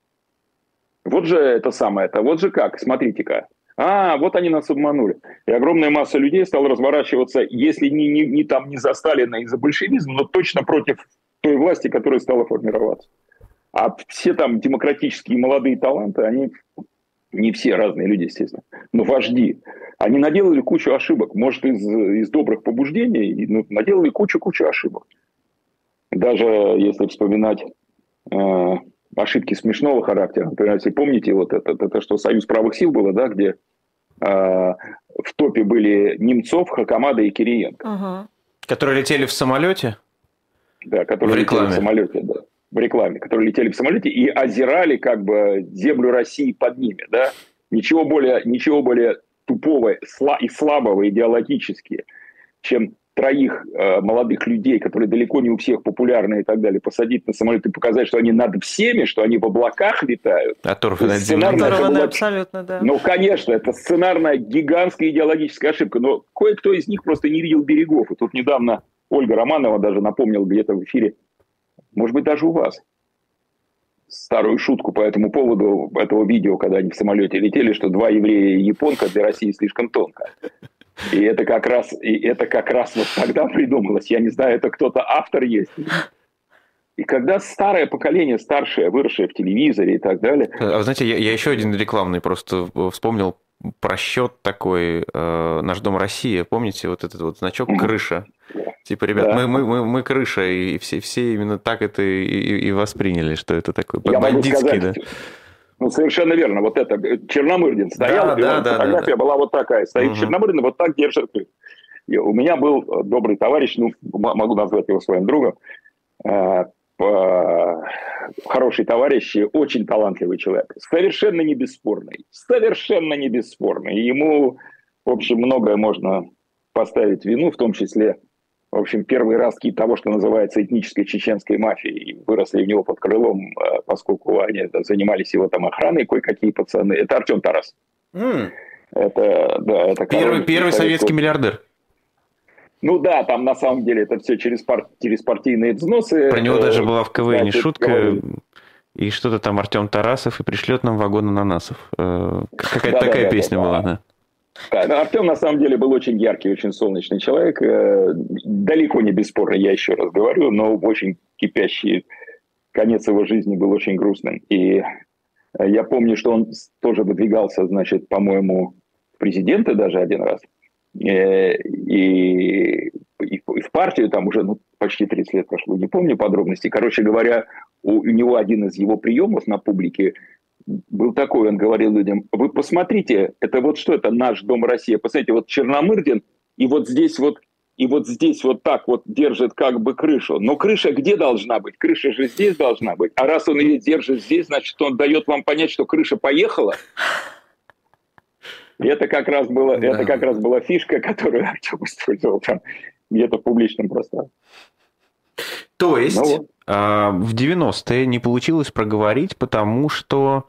Вот 1.03 1.25
же 1.25 1.37
это 1.37 1.69
самое-то, 1.69 2.21
вот 2.21 2.39
же 2.39 2.49
как, 2.49 2.79
смотрите-ка. 2.79 3.47
А, 3.77 4.17
вот 4.17 4.35
они 4.35 4.49
нас 4.49 4.69
обманули. 4.69 5.17
И 5.45 5.51
огромная 5.51 5.89
масса 5.89 6.17
людей 6.17 6.45
стала 6.45 6.69
разворачиваться, 6.69 7.45
если 7.47 7.89
не, 7.89 8.07
не, 8.07 8.25
не 8.25 8.43
там 8.43 8.69
не 8.69 8.77
за 8.77 8.93
Сталина 8.93 9.35
и 9.35 9.45
за 9.45 9.57
большевизм, 9.57 10.13
но 10.13 10.23
точно 10.23 10.63
против 10.63 10.97
той 11.41 11.57
власти, 11.57 11.89
которая 11.89 12.19
стала 12.19 12.45
формироваться. 12.45 13.09
А 13.71 13.95
все 14.07 14.33
там 14.33 14.61
демократические 14.61 15.37
молодые 15.37 15.77
таланты, 15.77 16.23
они 16.23 16.51
не 17.35 17.51
все 17.51 17.75
разные 17.75 18.07
люди, 18.07 18.23
естественно, 18.23 18.63
но 18.91 19.03
вожди, 19.03 19.59
они 19.97 20.17
наделали 20.17 20.61
кучу 20.61 20.93
ошибок. 20.93 21.35
Может, 21.35 21.65
из, 21.65 21.81
из 21.87 22.29
добрых 22.29 22.63
побуждений, 22.63 23.45
но 23.47 23.65
наделали 23.69 24.09
кучу-кучу 24.09 24.65
ошибок. 24.65 25.05
Даже 26.11 26.45
если 26.45 27.07
вспоминать 27.07 27.63
э, 28.31 28.73
ошибки 29.15 29.53
смешного 29.53 30.03
характера. 30.03 30.45
Например, 30.49 30.75
если 30.75 30.91
помните, 30.91 31.33
вот 31.33 31.53
это, 31.53 31.71
это 31.71 32.01
что 32.01 32.17
Союз 32.17 32.45
правых 32.45 32.75
сил 32.75 32.91
было, 32.91 33.13
да, 33.13 33.27
где 33.27 33.55
э, 34.21 34.25
в 34.27 35.33
топе 35.35 35.63
были 35.63 36.17
Немцов, 36.19 36.69
Хакамада 36.69 37.21
и 37.21 37.29
Кириенко. 37.29 37.85
Угу. 37.85 38.29
Которые 38.67 38.99
летели 38.99 39.25
в 39.25 39.31
самолете? 39.31 39.97
Да, 40.85 41.05
которые 41.05 41.35
в 41.35 41.39
летели 41.39 41.65
в 41.65 41.71
самолете, 41.71 42.21
да 42.21 42.41
в 42.71 42.77
рекламе, 42.77 43.19
которые 43.19 43.47
летели 43.47 43.69
в 43.69 43.75
самолете 43.75 44.09
и 44.09 44.27
озирали 44.27 44.97
как 44.97 45.23
бы 45.23 45.65
землю 45.71 46.11
России 46.11 46.51
под 46.51 46.77
ними, 46.77 47.05
да, 47.09 47.31
ничего 47.71 48.05
более, 48.05 48.41
ничего 48.45 48.81
более 48.81 49.17
тупого 49.45 49.93
и 49.93 50.49
слабого 50.49 51.07
идеологически, 51.07 52.05
чем 52.61 52.95
троих 53.15 53.65
э, 53.73 54.01
молодых 54.01 54.45
людей, 54.45 54.77
которые 54.77 55.07
далеко 55.07 55.39
не 55.39 55.49
у 55.49 55.57
всех 55.57 55.83
популярны 55.83 56.41
и 56.41 56.43
так 56.43 56.59
далее, 56.59 56.81
посадить 56.81 57.25
на 57.25 57.33
самолет 57.33 57.65
и 57.65 57.71
показать, 57.71 58.07
что 58.07 58.17
они 58.17 58.31
над 58.33 58.61
всеми, 58.61 59.05
что 59.05 59.23
они 59.23 59.37
в 59.37 59.45
облаках 59.45 60.03
летают. 60.03 60.57
Оторваны 60.63 61.13
над 61.13 61.21
землей. 61.21 62.03
абсолютно, 62.03 62.63
да. 62.63 62.79
Ну, 62.81 62.99
конечно, 62.99 63.53
это 63.53 63.71
сценарная 63.71 64.35
гигантская 64.35 65.09
идеологическая 65.09 65.69
ошибка, 65.69 65.99
но 65.99 66.25
кое-кто 66.35 66.73
из 66.73 66.87
них 66.87 67.03
просто 67.03 67.29
не 67.29 67.41
видел 67.41 67.63
берегов. 67.63 68.11
И 68.11 68.15
тут 68.15 68.33
недавно 68.33 68.83
Ольга 69.09 69.35
Романова 69.35 69.79
даже 69.79 70.01
напомнила 70.01 70.45
где-то 70.45 70.73
в 70.73 70.83
эфире 70.83 71.15
может 71.95 72.13
быть, 72.13 72.23
даже 72.23 72.45
у 72.45 72.51
вас. 72.51 72.81
Старую 74.07 74.57
шутку 74.57 74.91
по 74.91 75.01
этому 75.01 75.31
поводу 75.31 75.91
этого 75.95 76.25
видео, 76.25 76.57
когда 76.57 76.77
они 76.77 76.91
в 76.91 76.95
самолете 76.95 77.39
летели, 77.39 77.73
что 77.73 77.89
два 77.89 78.09
еврея 78.09 78.57
и 78.57 78.61
японка 78.61 79.09
для 79.09 79.23
России 79.23 79.51
слишком 79.51 79.89
тонко. 79.89 80.31
И 81.11 81.21
это 81.23 81.43
как 81.43 81.65
раз, 81.67 81.91
и 82.01 82.15
это 82.25 82.45
как 82.45 82.69
раз 82.69 82.95
вот 82.95 83.07
тогда 83.15 83.45
придумалось. 83.47 84.09
Я 84.09 84.19
не 84.19 84.29
знаю, 84.29 84.55
это 84.55 84.69
кто-то 84.69 85.03
автор 85.05 85.43
есть. 85.43 85.71
И 86.97 87.03
когда 87.03 87.39
старое 87.39 87.87
поколение, 87.87 88.39
старшее, 88.39 88.89
выросшее 88.89 89.27
в 89.27 89.33
телевизоре 89.33 89.95
и 89.95 89.97
так 89.97 90.21
далее... 90.21 90.49
А 90.59 90.81
знаете, 90.81 91.05
я, 91.05 91.17
я 91.17 91.33
еще 91.33 91.51
один 91.51 91.75
рекламный 91.75 92.21
просто 92.21 92.67
вспомнил 92.91 93.35
просчет 93.79 94.41
такой, 94.41 95.05
э, 95.11 95.61
наш 95.61 95.79
Дом 95.79 95.97
России, 95.97 96.41
помните, 96.43 96.87
вот 96.89 97.03
этот 97.03 97.21
вот 97.21 97.37
значок 97.37 97.69
крыша? 97.77 98.25
Типа, 98.83 99.05
ребят, 99.05 99.25
да. 99.27 99.35
мы, 99.35 99.47
мы, 99.47 99.65
мы, 99.65 99.85
мы 99.85 100.03
крыша, 100.03 100.43
и 100.43 100.77
все, 100.77 100.99
все 100.99 101.33
именно 101.33 101.57
так 101.57 101.81
это 101.81 102.01
и, 102.01 102.23
и, 102.23 102.67
и 102.67 102.71
восприняли, 102.71 103.35
что 103.35 103.55
это 103.55 103.73
такое 103.73 104.01
Я 104.05 104.19
бандитский, 104.19 104.79
да? 104.79 104.93
Ну, 105.79 105.89
совершенно 105.89 106.33
верно. 106.33 106.61
Вот 106.61 106.77
это 106.77 106.97
Черномырдин 107.27 107.89
стоял, 107.89 108.27
да, 108.27 108.33
и 108.37 108.41
да, 108.41 108.61
да, 108.61 108.73
фотография 108.73 109.05
да, 109.05 109.11
да. 109.11 109.17
была 109.17 109.35
вот 109.37 109.51
такая. 109.51 109.85
Стоит 109.85 110.11
угу. 110.11 110.19
Черномырдин, 110.19 110.61
вот 110.61 110.77
так 110.77 110.95
держит. 110.95 111.31
И 112.07 112.17
у 112.17 112.33
меня 112.33 112.55
был 112.55 113.03
добрый 113.03 113.35
товарищ, 113.35 113.75
ну, 113.77 113.91
могу 114.01 114.55
назвать 114.55 114.87
его 114.87 114.99
своим 114.99 115.25
другом, 115.25 115.55
э, 116.23 116.65
хороший 116.97 118.85
товарищ, 118.85 119.35
очень 119.53 119.85
талантливый 119.85 120.37
человек. 120.37 120.73
Совершенно 120.77 121.41
не 121.41 121.55
бесспорный. 121.55 122.25
Совершенно 122.31 123.13
не 123.15 123.29
бесспорный. 123.29 123.95
Ему, 123.95 124.57
в 125.05 125.09
общем, 125.09 125.37
многое 125.37 125.75
можно 125.75 126.29
поставить 126.73 127.25
вину, 127.25 127.51
в 127.51 127.57
том 127.57 127.73
числе, 127.73 128.17
в 128.71 128.77
общем, 128.77 129.05
первые 129.05 129.37
ростки 129.37 129.71
того, 129.71 129.95
что 129.95 130.09
называется 130.09 130.61
этнической 130.61 131.05
чеченской 131.05 131.57
мафией, 131.57 132.21
выросли 132.27 132.61
у 132.63 132.65
него 132.65 132.83
под 132.83 132.99
крылом, 132.99 133.39
э, 133.39 133.81
поскольку 133.85 134.41
они 134.41 134.69
занимались 134.83 135.33
его 135.33 135.47
там 135.47 135.65
охраной, 135.65 136.05
кое-какие 136.05 136.51
пацаны. 136.51 136.93
Это 136.93 137.17
Артем 137.17 137.41
Тарас. 137.41 137.73
Mm. 138.13 138.51
Это, 138.91 139.57
да, 139.61 139.87
это 139.87 140.05
первый, 140.05 140.43
первый 140.43 140.71
советский 140.71 141.13
миллиардер. 141.13 141.61
Ну 142.81 142.99
да, 142.99 143.23
там 143.23 143.43
на 143.43 143.55
самом 143.55 143.83
деле 143.83 144.03
это 144.03 144.19
все 144.19 144.37
через, 144.37 144.61
пар... 144.61 144.87
через 145.01 145.21
партийные 145.21 145.73
взносы. 145.73 146.29
Про 146.29 146.41
него 146.41 146.59
даже 146.59 146.83
была 146.83 147.03
в 147.03 147.11
КВН 147.11 147.51
шутка. 147.51 148.17
И 148.95 149.09
что-то 149.09 149.39
там 149.39 149.59
Артем 149.59 149.89
Тарасов 149.89 150.39
и 150.39 150.43
пришлет 150.43 150.83
нам 150.83 150.97
вагон 150.97 151.27
ананасов. 151.27 151.89
Э, 151.97 152.43
какая-то 152.55 152.99
да, 152.99 153.05
такая 153.05 153.23
да, 153.23 153.29
песня 153.29 153.57
да, 153.57 153.63
была, 153.63 153.81
да. 153.81 153.99
Да, 154.71 154.87
ну, 154.87 154.95
Артем 154.95 155.25
на 155.25 155.35
самом 155.35 155.59
деле 155.59 155.75
был 155.75 155.91
очень 155.91 156.17
яркий, 156.17 156.49
очень 156.49 156.71
солнечный 156.71 157.19
человек. 157.19 157.61
Э, 157.61 158.13
далеко 158.15 159.01
не 159.01 159.11
бесспорно, 159.11 159.55
я 159.55 159.73
еще 159.73 159.95
раз 159.95 160.11
говорю, 160.11 160.49
но 160.51 160.77
очень 160.77 161.17
кипящий 161.35 162.05
конец 162.71 163.05
его 163.07 163.25
жизни 163.25 163.57
был 163.57 163.71
очень 163.71 163.97
грустным. 163.97 164.41
И 164.47 164.81
я 165.59 165.83
помню, 165.83 166.15
что 166.15 166.31
он 166.31 166.47
тоже 166.81 167.03
выдвигался, 167.03 167.67
значит, 167.67 168.07
по-моему, 168.07 168.75
президенты 169.17 169.75
даже 169.75 169.99
один 169.99 170.23
раз– 170.23 170.39
Э, 171.03 171.57
и, 171.95 172.91
и, 173.21 173.41
в 173.61 173.71
партию 173.71 174.09
там 174.09 174.27
уже 174.27 174.43
ну, 174.43 174.59
почти 174.77 175.05
30 175.05 175.33
лет 175.33 175.47
прошло, 175.47 175.77
не 175.77 175.87
помню 175.87 176.17
подробностей. 176.17 176.69
Короче 176.69 177.03
говоря, 177.03 177.45
у, 177.83 177.99
у 177.99 178.05
него 178.05 178.35
один 178.35 178.65
из 178.65 178.75
его 178.75 178.97
приемов 178.97 179.47
на 179.47 179.57
публике 179.57 180.13
был 180.65 181.13
такой, 181.13 181.49
он 181.49 181.57
говорил 181.57 181.95
людям, 181.95 182.23
вы 182.31 182.49
посмотрите, 182.49 183.33
это 183.39 183.61
вот 183.61 183.77
что 183.77 183.93
это 183.93 184.11
наш 184.11 184.41
Дом 184.41 184.65
России, 184.65 184.95
посмотрите, 184.95 185.33
вот 185.33 185.47
Черномырдин, 185.47 186.23
и 186.57 186.67
вот 186.67 186.87
здесь 186.87 187.19
вот 187.19 187.39
и 187.77 187.87
вот 187.87 188.07
здесь 188.07 188.41
вот 188.45 188.63
так 188.63 188.87
вот 188.87 189.03
держит 189.05 189.53
как 189.53 189.81
бы 189.81 189.95
крышу. 189.95 190.39
Но 190.39 190.55
крыша 190.55 190.93
где 190.93 191.17
должна 191.17 191.59
быть? 191.59 191.77
Крыша 191.77 192.13
же 192.13 192.29
здесь 192.29 192.55
должна 192.55 192.95
быть. 192.95 193.11
А 193.17 193.27
раз 193.27 193.49
он 193.49 193.59
ее 193.59 193.79
держит 193.79 194.23
здесь, 194.23 194.45
значит, 194.45 194.81
он 194.81 194.95
дает 194.95 195.27
вам 195.27 195.43
понять, 195.43 195.71
что 195.71 195.85
крыша 195.85 196.15
поехала. 196.15 196.75
И 198.79 198.87
это 198.87 199.07
как 199.07 199.27
раз 199.27 199.47
было, 199.47 199.77
да. 199.77 199.87
это 199.87 200.05
как 200.05 200.21
раз 200.21 200.37
была 200.39 200.59
фишка, 200.59 200.99
которую 200.99 201.45
Артем 201.49 201.79
использовал 201.83 202.39
там 202.39 202.61
где-то 203.09 203.37
в 203.37 203.43
публичном 203.43 203.89
пространстве. 203.89 204.35
То 205.77 205.97
есть 205.97 206.17
ну, 206.17 206.25
вот. 206.25 206.47
А, 206.67 207.11
в 207.11 207.33
90-е 207.33 208.05
не 208.05 208.19
получилось 208.19 208.71
проговорить, 208.71 209.37
потому 209.37 209.89
что 209.89 210.45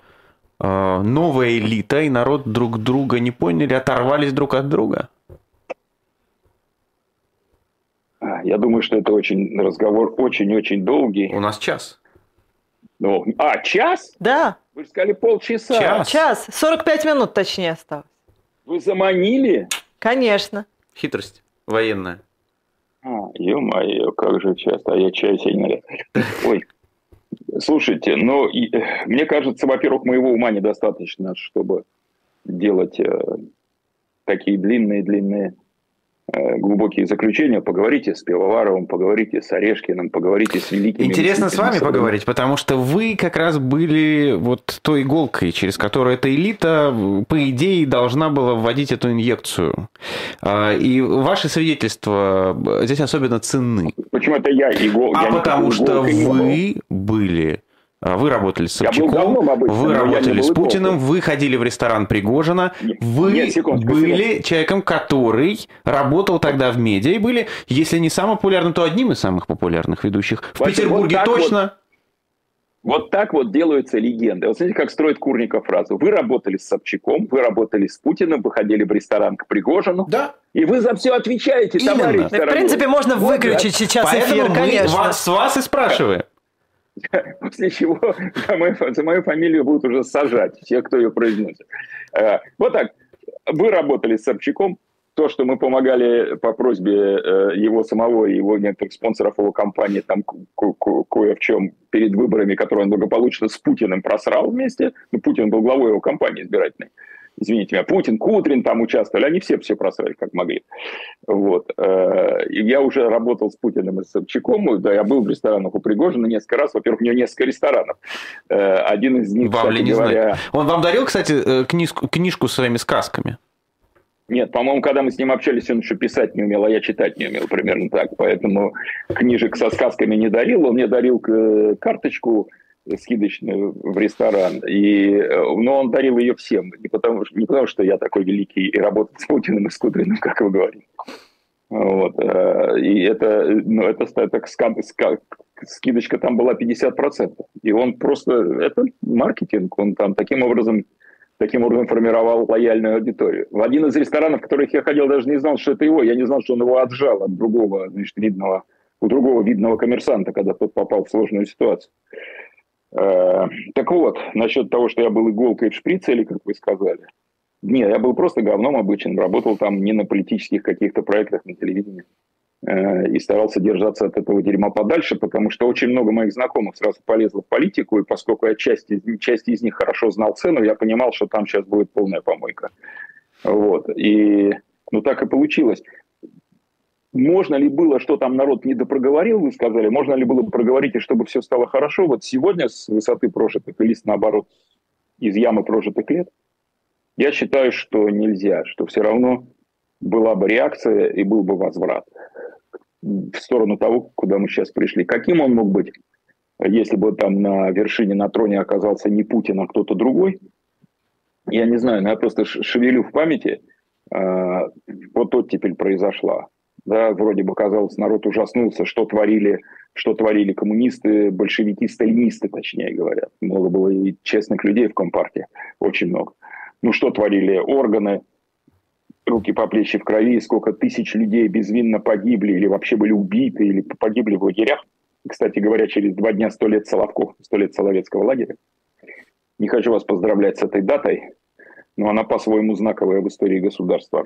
а, 0.58 1.02
новая 1.02 1.58
элита 1.58 2.00
и 2.00 2.08
народ 2.08 2.50
друг 2.50 2.78
друга 2.78 3.18
не 3.18 3.30
поняли, 3.30 3.74
оторвались 3.74 4.32
друг 4.32 4.54
от 4.54 4.68
друга? 4.68 5.08
А, 8.20 8.42
я 8.44 8.56
думаю, 8.58 8.82
что 8.82 8.96
это 8.96 9.12
очень 9.12 9.58
разговор 9.60 10.14
очень-очень 10.16 10.84
долгий. 10.84 11.30
У 11.32 11.40
нас 11.40 11.58
час. 11.58 12.00
Ну, 12.98 13.26
а, 13.38 13.58
час? 13.58 14.14
Да. 14.18 14.56
Вы 14.74 14.84
же 14.84 14.88
сказали 14.88 15.12
полчаса. 15.12 15.78
Час. 15.78 16.08
Час. 16.08 16.46
45 16.50 17.04
минут 17.04 17.34
точнее 17.34 17.72
осталось. 17.72 18.06
Вы 18.66 18.80
заманили? 18.80 19.68
Конечно. 20.00 20.66
Хитрость 20.94 21.42
военная. 21.66 22.20
А, 23.02 23.30
ё-моё, 23.34 24.10
как 24.12 24.42
же 24.42 24.54
часто, 24.56 24.92
а 24.92 24.96
я 24.96 25.10
чай 25.12 25.38
сегодня... 25.38 25.82
Ой, 26.44 26.64
слушайте, 27.60 28.16
ну, 28.16 28.48
и, 28.48 28.70
мне 29.06 29.24
кажется, 29.24 29.66
во-первых, 29.68 30.04
моего 30.04 30.30
ума 30.32 30.50
недостаточно, 30.50 31.36
чтобы 31.36 31.84
делать 32.44 32.98
э, 32.98 33.36
такие 34.24 34.58
длинные-длинные 34.58 35.54
Э, 35.54 35.65
глубокие 36.32 37.06
заключения, 37.06 37.60
поговорите 37.60 38.14
с 38.14 38.22
Пивоваровым, 38.22 38.86
поговорите 38.86 39.42
с 39.42 39.52
Орешкиным, 39.52 40.10
поговорите 40.10 40.58
с 40.58 40.72
великими... 40.72 41.06
Интересно 41.06 41.48
с 41.48 41.56
вами 41.56 41.78
поговорить, 41.78 42.24
потому 42.24 42.56
что 42.56 42.76
вы 42.76 43.16
как 43.16 43.36
раз 43.36 43.58
были 43.58 44.34
вот 44.36 44.80
той 44.82 45.02
иголкой, 45.02 45.52
через 45.52 45.78
которую 45.78 46.14
эта 46.14 46.34
элита, 46.34 46.94
по 47.28 47.50
идее, 47.50 47.86
должна 47.86 48.28
была 48.28 48.54
вводить 48.54 48.90
эту 48.90 49.12
инъекцию. 49.12 49.88
А, 50.42 50.74
и 50.74 51.00
ваши 51.00 51.48
свидетельства 51.48 52.56
здесь 52.82 53.00
особенно 53.00 53.38
ценны. 53.38 53.92
Почему 54.10 54.36
это 54.36 54.50
я 54.50 54.70
иголка? 54.70 55.20
А 55.20 55.24
я 55.24 55.32
потому 55.32 55.70
что 55.70 56.02
вы 56.02 56.76
были 56.90 57.60
вы 58.02 58.30
работали 58.30 58.66
с 58.66 58.74
Собчаком, 58.74 59.34
вы 59.34 59.94
работали 59.94 60.42
с 60.42 60.48
Путиным, 60.48 60.98
вы 60.98 61.20
ходили 61.20 61.56
в 61.56 61.62
ресторан 61.62 62.06
Пригожина, 62.06 62.72
нет, 62.82 62.98
вы 63.00 63.32
нет, 63.32 63.52
секундочку, 63.52 63.94
были 63.94 64.16
секундочку. 64.16 64.48
человеком, 64.48 64.82
который 64.82 65.58
работал 65.84 66.38
тогда 66.38 66.70
в 66.70 66.78
медиа 66.78 67.12
и 67.12 67.18
были, 67.18 67.48
если 67.68 67.98
не 67.98 68.10
самым 68.10 68.36
популярным, 68.36 68.74
то 68.74 68.82
одним 68.82 69.12
из 69.12 69.18
самых 69.18 69.46
популярных 69.46 70.04
ведущих. 70.04 70.42
В 70.54 70.60
Вася, 70.60 70.72
Петербурге 70.72 71.16
вот 71.16 71.24
точно. 71.24 71.74
Вот, 72.82 73.00
вот 73.00 73.10
так 73.10 73.32
вот 73.32 73.50
делаются 73.50 73.98
легенды. 73.98 74.46
Вот 74.46 74.58
смотрите, 74.58 74.78
как 74.78 74.90
строит 74.90 75.18
Курников 75.18 75.66
фразу. 75.66 75.96
Вы 75.96 76.10
работали 76.10 76.58
с 76.58 76.68
Собчаком, 76.68 77.26
вы 77.30 77.40
работали 77.40 77.86
с 77.86 77.96
Путиным, 77.98 78.42
вы 78.42 78.52
ходили 78.52 78.84
в 78.84 78.92
ресторан 78.92 79.36
к 79.36 79.46
Пригожину. 79.46 80.06
Да. 80.08 80.34
И 80.52 80.64
вы 80.66 80.80
за 80.80 80.94
все 80.94 81.14
отвечаете, 81.14 81.78
Именно. 81.78 81.96
товарищ. 81.96 82.30
В 82.30 82.50
принципе, 82.52 82.86
можно 82.88 83.16
вот, 83.16 83.32
выключить 83.32 83.72
да. 83.72 83.78
сейчас 83.78 84.04
Поэтому 84.04 84.42
эфир, 84.42 84.54
конечно. 84.54 84.96
Вас, 84.96 85.24
с 85.24 85.26
вас 85.26 85.56
и 85.56 85.62
спрашиваем. 85.62 86.22
после 87.40 87.70
чего 87.70 88.00
за 88.46 88.56
мою, 88.56 88.76
за 88.94 89.02
мою 89.02 89.22
фамилию 89.22 89.64
будут 89.64 89.84
уже 89.84 90.04
сажать 90.04 90.56
все, 90.60 90.82
кто 90.82 90.96
ее 90.96 91.10
произносит. 91.10 91.66
Э, 92.18 92.38
вот 92.58 92.72
так. 92.72 92.92
Вы 93.46 93.70
работали 93.70 94.16
с 94.16 94.24
Собчаком. 94.24 94.78
То, 95.14 95.28
что 95.30 95.46
мы 95.46 95.56
помогали 95.56 96.36
по 96.36 96.52
просьбе 96.52 96.92
э, 96.92 97.56
его 97.56 97.82
самого 97.82 98.26
и 98.26 98.36
его 98.36 98.58
некоторых 98.58 98.92
спонсоров 98.92 99.38
его 99.38 99.50
компании 99.50 100.00
там 100.00 100.22
кое 100.54 101.34
в 101.34 101.38
чем 101.38 101.72
перед 101.88 102.14
выборами, 102.14 102.54
которые 102.54 102.84
он 102.84 102.90
благополучно 102.90 103.48
с 103.48 103.56
Путиным 103.56 104.02
просрал 104.02 104.50
вместе. 104.50 104.92
Ну, 105.12 105.20
Путин 105.20 105.48
был 105.48 105.62
главой 105.62 105.88
его 105.88 106.00
компании 106.00 106.42
избирательной 106.42 106.90
извините 107.38 107.76
меня, 107.76 107.84
Путин, 107.84 108.18
Кудрин 108.18 108.62
там 108.62 108.80
участвовали, 108.80 109.26
они 109.26 109.40
все 109.40 109.58
все 109.58 109.76
просрали, 109.76 110.14
как 110.14 110.32
могли. 110.32 110.64
Вот. 111.26 111.70
Э, 111.76 112.46
и 112.48 112.62
я 112.62 112.80
уже 112.80 113.08
работал 113.08 113.50
с 113.50 113.56
Путиным 113.56 114.00
и 114.00 114.04
с 114.04 114.10
Собчаком, 114.10 114.80
да, 114.80 114.92
я 114.92 115.04
был 115.04 115.22
в 115.22 115.28
ресторанах 115.28 115.74
у 115.74 115.80
Пригожина 115.80 116.26
несколько 116.26 116.56
раз, 116.56 116.74
во-первых, 116.74 117.00
у 117.00 117.04
него 117.04 117.14
несколько 117.14 117.44
ресторанов. 117.44 117.98
Э, 118.48 118.76
один 118.76 119.20
из 119.20 119.32
них, 119.32 119.50
вам 119.52 119.68
кстати 119.68 119.82
не 119.82 119.92
говоря... 119.92 120.36
Он 120.52 120.66
вам 120.66 120.80
дарил, 120.80 121.04
кстати, 121.04 121.32
э, 121.32 121.64
книжку, 121.64 122.08
книжку 122.08 122.48
с 122.48 122.54
своими 122.54 122.76
сказками? 122.76 123.38
Нет, 124.28 124.50
по-моему, 124.50 124.82
когда 124.82 125.02
мы 125.02 125.12
с 125.12 125.18
ним 125.18 125.30
общались, 125.30 125.70
он 125.70 125.78
еще 125.78 125.94
писать 125.94 126.34
не 126.34 126.42
умел, 126.42 126.64
а 126.64 126.70
я 126.70 126.80
читать 126.80 127.16
не 127.16 127.28
умел, 127.28 127.46
примерно 127.46 127.88
так. 127.88 128.10
Поэтому 128.16 128.74
книжек 129.08 129.56
со 129.56 129.70
сказками 129.70 130.16
не 130.16 130.28
дарил. 130.28 130.66
Он 130.66 130.74
мне 130.74 130.88
дарил 130.88 131.20
карточку 131.78 132.48
скидочную 132.96 133.72
в 133.82 133.98
ресторан. 133.98 134.60
И, 134.66 135.12
э, 135.14 135.42
но 135.56 135.80
он 135.80 135.90
дарил 135.90 136.18
ее 136.18 136.34
всем. 136.34 136.70
Не 136.78 136.88
потому, 136.88 137.24
не 137.32 137.46
потому, 137.46 137.66
что 137.66 137.82
я 137.82 137.98
такой 137.98 138.24
великий 138.24 138.68
и 138.68 138.78
работал 138.78 139.14
с 139.18 139.26
Путиным 139.26 139.66
и 139.66 139.70
с 139.70 139.78
Кудриным, 139.78 140.16
как 140.20 140.40
вы 140.40 140.50
говорите. 140.50 140.86
Вот. 141.68 142.14
Э, 142.18 142.78
и 142.80 143.02
это, 143.02 143.44
ну, 143.64 143.82
это 143.82 144.06
так, 144.06 144.46
скидочка 144.46 146.18
там 146.18 146.36
была 146.36 146.54
50%. 146.54 147.34
И 147.62 147.72
он 147.72 147.94
просто... 147.94 148.32
Это 148.62 148.84
маркетинг. 149.02 149.78
Он 149.78 149.94
там 149.94 150.14
таким 150.14 150.42
образом 150.42 150.84
таким 151.38 151.64
образом 151.64 151.86
формировал 151.86 152.46
лояльную 152.48 152.96
аудиторию. 152.96 153.46
В 153.50 153.60
один 153.60 153.86
из 153.86 153.96
ресторанов, 153.96 154.40
в 154.40 154.42
которых 154.44 154.72
я 154.72 154.82
ходил, 154.82 155.06
даже 155.06 155.28
не 155.28 155.38
знал, 155.38 155.58
что 155.58 155.72
это 155.72 155.84
его. 155.84 156.02
Я 156.02 156.14
не 156.14 156.26
знал, 156.26 156.40
что 156.42 156.54
он 156.54 156.60
его 156.60 156.78
отжал 156.78 157.22
от 157.22 157.36
другого, 157.36 157.90
значит, 157.90 158.16
видного, 158.16 158.62
у 159.00 159.08
другого 159.08 159.42
видного 159.42 159.76
коммерсанта, 159.76 160.32
когда 160.32 160.54
тот 160.54 160.72
попал 160.72 161.04
в 161.04 161.10
сложную 161.10 161.46
ситуацию. 161.46 161.92
Э, 162.96 163.48
так 163.74 163.90
вот, 163.90 164.18
насчет 164.34 164.70
того, 164.70 164.88
что 164.88 165.02
я 165.02 165.10
был 165.10 165.28
иголкой 165.28 165.70
в 165.70 165.74
шприце, 165.74 166.12
или 166.12 166.24
как 166.24 166.38
вы 166.44 166.54
сказали. 166.54 167.06
Нет, 167.62 167.90
я 167.90 167.98
был 167.98 168.14
просто 168.14 168.42
говном 168.42 168.76
обычным, 168.76 169.18
работал 169.18 169.56
там 169.56 169.82
не 169.82 169.92
на 169.92 170.04
политических 170.04 170.62
каких-то 170.62 171.02
проектах 171.02 171.44
на 171.44 171.54
телевидении. 171.54 172.04
Э, 172.66 173.06
и 173.08 173.18
старался 173.18 173.60
держаться 173.60 174.06
от 174.06 174.16
этого 174.16 174.42
дерьма 174.42 174.70
подальше, 174.70 175.16
потому 175.16 175.50
что 175.50 175.68
очень 175.68 175.88
много 175.88 176.10
моих 176.10 176.32
знакомых 176.32 176.76
сразу 176.76 177.00
полезло 177.04 177.42
в 177.42 177.46
политику, 177.46 177.98
и 177.98 178.04
поскольку 178.04 178.46
я 178.46 178.54
часть, 178.54 178.88
часть 179.20 179.48
из 179.48 179.62
них 179.62 179.74
хорошо 179.74 180.10
знал 180.10 180.34
цену, 180.34 180.62
я 180.62 180.74
понимал, 180.74 181.12
что 181.12 181.26
там 181.26 181.46
сейчас 181.46 181.66
будет 181.66 181.90
полная 181.90 182.22
помойка. 182.22 182.70
Вот. 183.44 183.90
И 183.90 184.54
ну 184.90 185.02
так 185.02 185.22
и 185.22 185.26
получилось. 185.26 185.82
Можно 187.16 187.56
ли 187.56 187.68
было, 187.68 187.98
что 188.00 188.16
там 188.16 188.36
народ 188.36 188.64
не 188.64 188.74
допроговорил, 188.74 189.40
вы 189.40 189.52
сказали, 189.52 189.88
можно 189.88 190.14
ли 190.14 190.24
было 190.24 190.42
проговорить, 190.42 190.94
и 190.94 191.00
чтобы 191.00 191.24
все 191.24 191.42
стало 191.42 191.66
хорошо? 191.66 192.06
Вот 192.06 192.24
сегодня 192.24 192.68
с 192.68 192.88
высоты 192.88 193.28
прожитых, 193.28 193.74
или 193.80 193.94
наоборот, 194.04 194.48
из 195.18 195.36
ямы 195.36 195.64
прожитых 195.64 196.10
лет, 196.10 196.28
я 197.16 197.32
считаю, 197.32 197.72
что 197.72 198.10
нельзя, 198.10 198.64
что 198.66 198.86
все 198.86 199.02
равно 199.02 199.46
была 200.00 200.34
бы 200.34 200.48
реакция 200.48 201.08
и 201.08 201.22
был 201.22 201.42
бы 201.42 201.56
возврат 201.56 202.04
в 203.02 203.36
сторону 203.36 203.78
того, 203.78 204.12
куда 204.14 204.38
мы 204.38 204.48
сейчас 204.48 204.70
пришли. 204.70 205.04
Каким 205.04 205.40
он 205.40 205.54
мог 205.54 205.70
быть, 205.70 205.92
если 206.62 206.96
бы 206.96 207.12
там 207.12 207.40
на 207.40 207.70
вершине, 207.70 208.14
на 208.14 208.28
троне 208.28 208.60
оказался 208.60 209.08
не 209.08 209.22
Путин, 209.22 209.60
а 209.60 209.66
кто-то 209.66 209.94
другой? 209.94 210.40
Я 211.48 211.64
не 211.64 211.78
знаю, 211.78 212.02
но 212.02 212.10
я 212.10 212.16
просто 212.16 212.44
шевелю 212.44 213.04
в 213.04 213.12
памяти– 213.12 213.62
э, 214.12 214.68
вот 215.14 215.34
оттепель 215.34 215.74
произошла. 215.74 216.48
Да, 216.86 217.10
вроде 217.10 217.42
бы 217.42 217.54
казалось, 217.54 217.96
народ 217.96 218.26
ужаснулся, 218.26 218.84
что 218.84 219.04
творили, 219.06 219.58
что 219.92 220.14
творили 220.14 220.52
коммунисты, 220.52 221.32
большевики, 221.32 221.88
сталинисты, 221.88 222.48
точнее 222.48 222.94
говоря. 222.94 223.24
Много 223.40 223.68
было 223.68 223.88
и 223.88 224.14
честных 224.22 224.62
людей 224.62 224.86
в 224.86 224.94
Компартии, 224.94 225.46
очень 225.80 226.06
много. 226.06 226.32
Ну, 226.82 226.92
что 226.92 227.10
творили 227.10 227.58
органы, 227.58 228.20
руки 229.26 229.52
по 229.52 229.66
плечи 229.66 229.98
в 229.98 230.04
крови, 230.04 230.38
сколько 230.38 230.72
тысяч 230.72 231.14
людей 231.16 231.48
безвинно 231.48 231.98
погибли 231.98 232.52
или 232.52 232.66
вообще 232.66 232.96
были 232.96 233.10
убиты, 233.10 233.66
или 233.66 233.80
погибли 233.80 234.36
в 234.36 234.44
лагерях. 234.44 234.86
Кстати 235.28 235.58
говоря, 235.58 235.88
через 235.88 236.14
два 236.14 236.32
дня 236.32 236.50
сто 236.50 236.68
лет 236.68 236.86
Соловков, 236.86 237.34
сто 237.42 237.56
лет 237.56 237.74
Соловецкого 237.74 238.22
лагеря. 238.22 238.54
Не 239.58 239.66
хочу 239.66 239.90
вас 239.90 240.04
поздравлять 240.04 240.58
с 240.58 240.62
этой 240.62 240.82
датой, 240.82 241.30
но 241.96 242.10
она 242.10 242.22
по-своему 242.22 242.76
знаковая 242.76 243.22
в 243.22 243.26
истории 243.26 243.58
государства. 243.58 244.24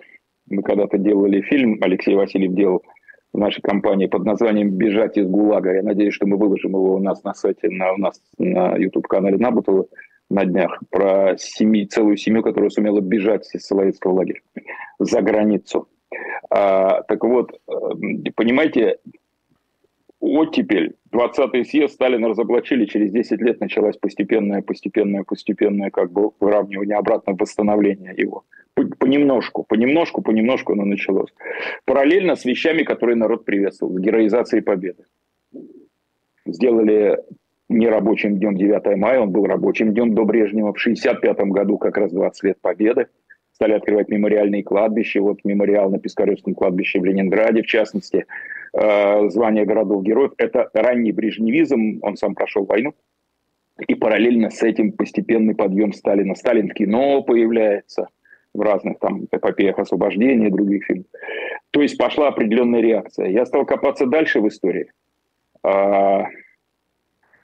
Мы 0.51 0.63
когда-то 0.63 0.99
делали 0.99 1.41
фильм, 1.43 1.79
Алексей 1.81 2.15
Васильев 2.15 2.53
делал 2.55 2.83
в 3.33 3.39
нашей 3.39 3.63
компании 3.63 4.07
под 4.07 4.25
названием 4.25 4.71
«Бежать 4.71 5.17
из 5.17 5.27
ГУЛАГа». 5.27 5.77
Я 5.77 5.83
надеюсь, 5.83 6.15
что 6.15 6.27
мы 6.27 6.37
выложим 6.37 6.73
его 6.73 6.97
у 6.97 6.99
нас 6.99 7.23
на 7.23 7.33
сайте, 7.35 7.69
на, 7.71 7.93
у 7.93 7.97
нас 7.97 8.21
на 8.39 8.77
YouTube-канале 8.77 9.37
Набутова 9.37 9.87
на 10.29 10.45
днях, 10.45 10.81
про 10.91 11.37
семьи, 11.39 11.87
целую 11.87 12.17
семью, 12.17 12.43
которая 12.43 12.71
сумела 12.71 13.01
бежать 13.01 13.49
из 13.55 13.67
Соловецкого 13.67 14.15
лагеря 14.15 14.41
за 14.99 15.23
границу. 15.23 15.89
А, 16.51 17.03
так 17.03 17.23
вот, 17.25 17.53
э, 17.53 17.73
понимаете, 18.35 18.99
оттепель, 20.21 20.97
20-й 21.13 21.65
съезд 21.65 21.95
Сталина 21.95 22.29
разоблачили, 22.29 22.85
через 22.85 23.11
10 23.11 23.41
лет 23.41 23.61
началась 23.61 23.97
постепенное, 23.97 24.63
постепенное, 24.63 25.25
постепенное 25.25 25.91
как 25.91 26.13
бы 26.13 26.31
выравнивание, 26.39 26.97
обратно 26.97 27.35
восстановление 27.39 28.15
его. 28.17 28.45
Понемножку, 28.99 29.65
понемножку, 29.65 30.23
понемножку 30.23 30.73
оно 30.73 30.85
началось. 30.85 31.33
Параллельно 31.85 32.37
с 32.37 32.45
вещами, 32.45 32.83
которые 32.83 33.17
народ 33.17 33.45
приветствовал, 33.45 33.95
с 33.95 34.01
героизацией 34.01 34.63
победы. 34.63 35.05
Сделали 36.47 37.19
не 37.69 37.89
рабочим 37.89 38.39
днем 38.39 38.57
9 38.57 38.97
мая, 38.97 39.21
он 39.21 39.31
был 39.31 39.45
рабочим 39.47 39.93
днем 39.93 40.15
до 40.15 40.25
Брежнева. 40.25 40.73
В 40.73 40.81
1965 40.81 41.39
году 41.51 41.79
как 41.79 41.97
раз 41.97 42.13
20 42.13 42.45
лет 42.45 42.61
победы 42.61 43.07
стали 43.53 43.73
открывать 43.73 44.09
мемориальные 44.09 44.63
кладбища. 44.63 45.21
Вот 45.21 45.45
мемориал 45.45 45.91
на 45.91 45.99
Пискаревском 45.99 46.55
кладбище 46.55 46.99
в 46.99 47.05
Ленинграде, 47.05 47.63
в 47.63 47.67
частности, 47.67 48.27
э, 48.73 49.29
звание 49.29 49.65
городов-героев. 49.65 50.33
Это 50.39 50.71
ранний 50.75 51.13
брежневизм, 51.13 51.99
он 52.03 52.17
сам 52.17 52.35
прошел 52.35 52.65
войну. 52.65 52.95
И 53.87 53.95
параллельно 53.95 54.51
с 54.51 54.63
этим 54.63 54.93
постепенный 54.93 55.55
подъем 55.55 55.93
Сталина. 55.93 56.35
Сталин 56.35 56.69
в 56.69 56.75
кино 56.75 57.23
появляется 57.23 58.09
в 58.53 58.61
разных 58.61 58.99
там 58.99 59.27
эпопеях 59.31 59.79
освобождения 59.79 60.51
других 60.51 60.85
фильмов. 60.85 61.07
То 61.71 61.83
есть 61.83 61.97
пошла 61.97 62.29
определенная 62.29 62.81
реакция. 62.81 63.29
Я 63.29 63.47
стал 63.47 63.65
копаться 63.65 64.07
дальше 64.07 64.41
в 64.41 64.49
истории. 64.49 64.91
А, 65.63 66.27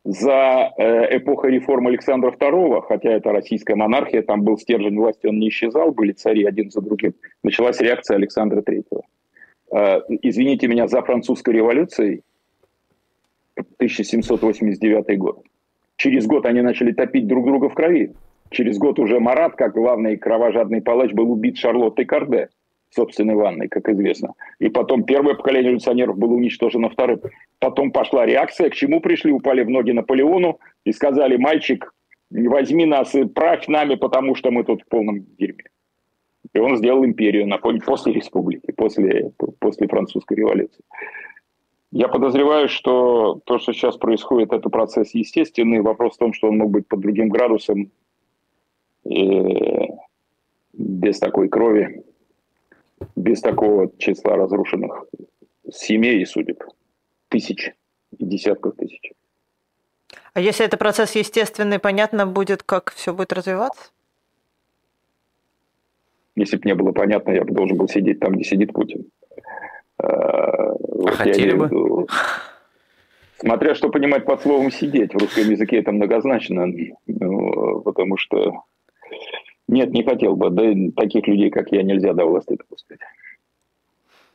за 0.05 0.73
э, 0.79 1.17
эпохой 1.17 1.53
реформ 1.53 1.89
Александра 1.89 2.31
II, 2.31 2.83
хотя 2.83 3.11
это 3.11 3.33
российская 3.33 3.75
монархия, 3.75 4.23
там 4.23 4.43
был 4.43 4.57
стержень 4.57 4.97
власти, 4.97 5.27
он 5.27 5.39
не 5.39 5.49
исчезал, 5.49 5.91
были 5.91 6.13
цари 6.13 6.45
один 6.45 6.71
за 6.71 6.81
другим, 6.81 7.15
началась 7.43 7.81
реакция 7.81 8.17
Александра 8.17 8.61
III. 8.61 8.85
Э, 9.73 10.01
извините 10.23 10.69
меня, 10.69 10.87
за 10.89 11.03
французской 11.03 11.55
революцией 11.55 12.23
1789 13.57 15.19
год. 15.19 15.43
Через 15.97 16.27
год 16.27 16.47
они 16.47 16.61
начали 16.61 16.93
топить 16.93 17.27
друг 17.27 17.47
друга 17.47 17.69
в 17.69 17.75
крови. 17.75 18.15
Через 18.51 18.79
год 18.79 18.99
уже 18.99 19.19
Марат, 19.19 19.57
как 19.57 19.75
главный 19.75 20.17
кровожадный 20.17 20.83
палач, 20.83 21.13
был 21.13 21.33
убит 21.33 21.57
Шарлоттой 21.57 22.05
Карде 22.05 22.49
собственной 22.91 23.35
ванной, 23.35 23.69
как 23.69 23.89
известно. 23.89 24.35
И 24.59 24.69
потом 24.69 25.05
первое 25.05 25.35
поколение 25.35 25.71
революционеров 25.71 26.17
было 26.17 26.35
уничтожено 26.35 26.89
вторым. 26.89 27.21
Потом 27.59 27.91
пошла 27.91 28.25
реакция, 28.25 28.71
к 28.71 28.75
чему 28.75 29.01
пришли, 29.01 29.33
упали 29.33 29.63
в 29.63 29.71
ноги 29.71 29.91
Наполеону 29.91 30.59
и 30.85 30.93
сказали, 30.93 31.37
мальчик, 31.37 31.93
возьми 32.31 32.87
нас 32.87 33.15
и 33.15 33.25
правь 33.25 33.67
нами, 33.69 33.97
потому 33.97 34.35
что 34.35 34.51
мы 34.51 34.65
тут 34.65 34.83
в 34.83 34.89
полном 34.89 35.27
дерьме. 35.39 35.65
И 36.53 36.59
он 36.59 36.77
сделал 36.77 37.05
империю 37.05 37.47
на 37.47 37.59
после 37.59 38.13
республики, 38.13 38.73
после, 38.73 39.33
после 39.59 39.89
французской 39.89 40.35
революции. 40.35 40.85
Я 41.93 42.09
подозреваю, 42.09 42.69
что 42.69 43.41
то, 43.45 43.59
что 43.59 43.73
сейчас 43.73 43.97
происходит, 43.97 44.53
это 44.53 44.69
процесс 44.69 45.15
естественный. 45.15 45.81
Вопрос 45.81 46.15
в 46.15 46.19
том, 46.19 46.33
что 46.33 46.49
он 46.49 46.59
мог 46.59 46.71
быть 46.71 46.89
под 46.89 47.01
другим 47.01 47.29
градусом, 47.29 47.91
и 49.05 49.89
без 50.73 51.19
такой 51.19 51.49
крови 51.49 52.05
без 53.15 53.41
такого 53.41 53.91
числа 53.99 54.37
разрушенных 54.37 55.05
семей 55.71 56.23
и 56.23 56.25
судеб. 56.25 56.63
Тысяч 57.29 57.73
и 58.17 58.25
десятков 58.25 58.77
тысяч. 58.77 59.13
А 60.33 60.41
если 60.41 60.65
это 60.65 60.77
процесс 60.77 61.15
естественный, 61.15 61.79
понятно 61.79 62.27
будет, 62.27 62.63
как 62.63 62.93
все 62.93 63.13
будет 63.13 63.33
развиваться? 63.33 63.91
Если 66.37 66.57
бы 66.59 66.63
не 66.67 66.75
было 66.75 66.93
понятно, 66.93 67.33
я 67.33 67.45
бы 67.45 67.53
должен 67.53 67.77
был 67.77 67.89
сидеть 67.89 68.21
там, 68.21 68.35
где 68.35 68.45
сидит 68.45 68.73
Путин. 68.73 69.07
А, 69.99 70.73
а 70.73 71.11
хотели 71.11 71.57
бы? 71.57 71.65
Виду, 71.65 72.09
смотря 73.39 73.75
что 73.75 73.89
понимать 73.89 74.27
под 74.27 74.43
словом 74.43 74.71
«сидеть». 74.71 75.15
В 75.15 75.19
русском 75.19 75.51
языке 75.51 75.79
это 75.79 75.93
многозначно, 75.93 76.67
ну, 77.07 77.81
потому 77.81 78.19
что 78.19 78.65
нет, 79.69 79.91
не 79.91 80.05
хотел 80.05 80.37
бы. 80.37 80.51
Да 80.51 80.63
таких 80.95 81.27
людей, 81.27 81.51
как 81.51 81.73
я, 81.73 81.83
нельзя 81.83 82.13
до 82.13 82.27
власти 82.27 82.55
допускать. 82.55 83.01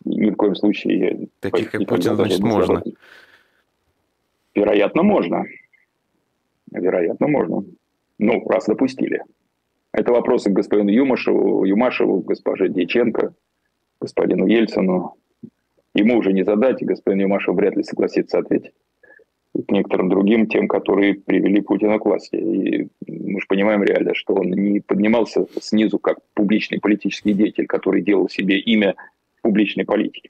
Ни 0.03 0.31
в 0.31 0.35
коем 0.35 0.55
случае. 0.55 1.27
Таких, 1.39 1.71
как 1.71 1.85
Путин, 1.85 2.15
значит, 2.15 2.39
можно. 2.39 2.83
Вероятно, 4.55 5.03
можно. 5.03 5.45
Вероятно, 6.71 7.27
можно. 7.27 7.63
Ну, 8.17 8.43
раз 8.49 8.65
допустили. 8.65 9.23
Это 9.93 10.11
вопросы 10.11 10.49
к 10.49 10.53
господину 10.53 10.89
Юмашеву, 10.89 11.65
Юмашеву, 11.65 12.21
госпоже 12.21 12.69
Дьяченко, 12.69 13.33
господину 13.99 14.45
Ельцину. 14.47 15.15
Ему 15.93 16.17
уже 16.17 16.31
не 16.31 16.43
задать, 16.43 16.81
и 16.81 16.85
господин 16.85 17.21
Юмашев 17.21 17.55
вряд 17.55 17.75
ли 17.75 17.83
согласится 17.83 18.39
ответить 18.39 18.73
к 19.53 19.71
некоторым 19.71 20.09
другим, 20.09 20.47
тем, 20.47 20.69
которые 20.69 21.15
привели 21.15 21.59
Путина 21.59 21.99
к 21.99 22.05
власти. 22.05 22.35
И 22.37 22.87
мы 23.05 23.41
же 23.41 23.47
понимаем 23.47 23.83
реально, 23.83 24.13
что 24.13 24.35
он 24.35 24.49
не 24.49 24.79
поднимался 24.79 25.45
снизу 25.59 25.99
как 25.99 26.19
публичный 26.33 26.79
политический 26.79 27.33
деятель, 27.33 27.67
который 27.67 28.01
делал 28.01 28.29
себе 28.29 28.59
имя 28.59 28.95
публичной 29.41 29.85
политике. 29.85 30.29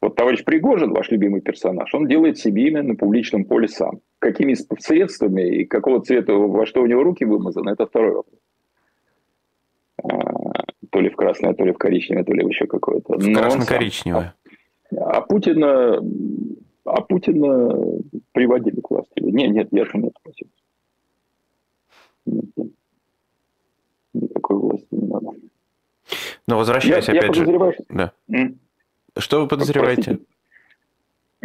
Вот 0.00 0.16
товарищ 0.16 0.44
Пригожин, 0.44 0.92
ваш 0.92 1.10
любимый 1.10 1.40
персонаж, 1.40 1.92
он 1.94 2.06
делает 2.06 2.38
себе 2.38 2.68
имя 2.68 2.82
на 2.82 2.94
публичном 2.94 3.44
поле 3.44 3.68
сам. 3.68 4.00
Какими 4.18 4.54
средствами 4.78 5.60
и 5.60 5.64
какого 5.64 6.00
цвета, 6.02 6.34
во 6.34 6.66
что 6.66 6.82
у 6.82 6.86
него 6.86 7.02
руки 7.02 7.24
вымазаны, 7.24 7.70
это 7.70 7.86
второй 7.86 8.12
вопрос. 8.12 8.43
То 10.90 11.00
ли 11.00 11.08
в 11.10 11.16
красное, 11.16 11.54
то 11.54 11.64
ли 11.64 11.72
в 11.72 11.78
коричневое, 11.78 12.24
то 12.24 12.32
ли 12.32 12.46
еще 12.46 12.66
какое-то. 12.66 13.18
В 13.18 13.32
красно-коричневое. 13.32 14.34
А, 14.96 15.18
а 15.18 15.20
Путина 15.22 16.00
а 16.84 17.00
Путина 17.00 18.02
приводили 18.32 18.80
к 18.80 18.90
власти. 18.90 19.20
Нет, 19.20 19.50
нет, 19.52 19.68
я 19.72 19.84
же 19.84 19.92
не 19.94 20.10
против. 20.22 20.48
Нет, 22.26 22.44
нет. 22.56 22.68
Никакой 24.12 24.58
власти 24.58 24.86
не 24.90 25.08
надо. 25.08 25.30
Но 26.46 26.58
возвращаясь 26.58 27.08
я, 27.08 27.14
опять 27.14 27.36
я 27.36 27.44
же... 27.44 27.72
Что... 27.72 27.84
Да. 27.88 28.12
М? 28.28 28.58
Что 29.16 29.40
вы 29.40 29.48
подозреваете? 29.48 30.02
Простите. 30.02 30.33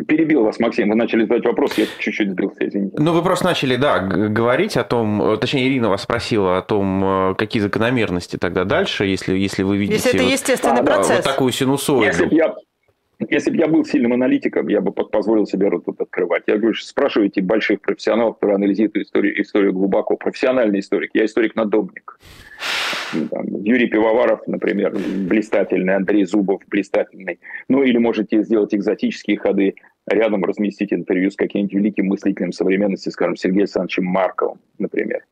Перебил 0.08 0.44
вас, 0.44 0.60
Максим, 0.60 0.90
вы 0.90 0.96
начали 0.96 1.24
задать 1.24 1.46
вопрос, 1.46 1.78
я 1.78 1.86
чуть-чуть 2.00 2.32
сбился, 2.32 2.68
извините. 2.68 2.96
Ну, 2.98 3.14
вы 3.14 3.22
просто 3.22 3.46
начали, 3.46 3.76
да, 3.76 4.00
говорить 4.00 4.78
о 4.78 4.84
том, 4.84 5.38
точнее, 5.40 5.68
Ирина 5.68 5.90
вас 5.90 6.04
спросила 6.04 6.58
о 6.58 6.62
том, 6.62 7.32
э, 7.32 7.36
какие 7.36 7.62
закономерности 7.62 8.38
тогда 8.38 8.66
дальше, 8.66 9.06
если, 9.06 9.38
если 9.38 9.64
вы 9.64 9.78
видите... 9.78 9.96
Если 9.96 10.14
это 10.14 10.24
вот, 10.24 10.32
естественный 10.32 10.82
а, 10.82 10.84
процесс. 10.84 11.18
Вот 11.18 11.26
такую 11.26 11.52
синусоиду. 11.52 12.06
Если 12.06 12.26
бы 12.26 12.36
я, 12.36 12.56
если 13.28 13.52
бы 13.52 13.58
я 13.58 13.68
был 13.68 13.84
сильным 13.84 14.14
аналитиком, 14.14 14.68
я 14.70 14.80
бы 14.80 14.92
позволил 14.92 15.46
себе 15.46 15.68
рот 15.68 15.86
тут 15.86 16.00
открывать. 16.00 16.44
Я 16.48 16.58
говорю, 16.58 16.74
спрашивайте 16.76 17.42
больших 17.42 17.82
профессионалов, 17.82 18.36
которые 18.36 18.56
анализируют 18.56 18.96
историю, 18.96 19.42
историю 19.42 19.74
глубоко. 19.74 20.16
Профессиональный 20.16 20.80
историк. 20.80 21.12
Я 21.14 21.26
историк-надомник. 21.26 22.18
Ну, 23.14 23.28
там, 23.28 23.46
Юрий 23.64 23.88
Пивоваров, 23.88 24.42
например, 24.48 24.92
блистательный, 24.94 25.96
Андрей 25.96 26.26
Зубов 26.26 26.62
блистательный. 26.68 27.40
Ну 27.68 27.84
или 27.84 27.98
можете 27.98 28.44
сделать 28.44 28.74
экзотические 28.74 29.38
ходы, 29.38 29.76
рядом 30.08 30.44
разместить 30.44 30.94
интервью 30.94 31.32
с 31.32 31.36
каким-нибудь 31.36 31.74
великим 31.74 32.08
мыслителем 32.08 32.52
современности, 32.52 33.10
скажем, 33.10 33.36
Сергеем 33.36 33.62
Александровичем 33.62 34.06
Марковым, 34.06 34.60
например. 34.78 35.24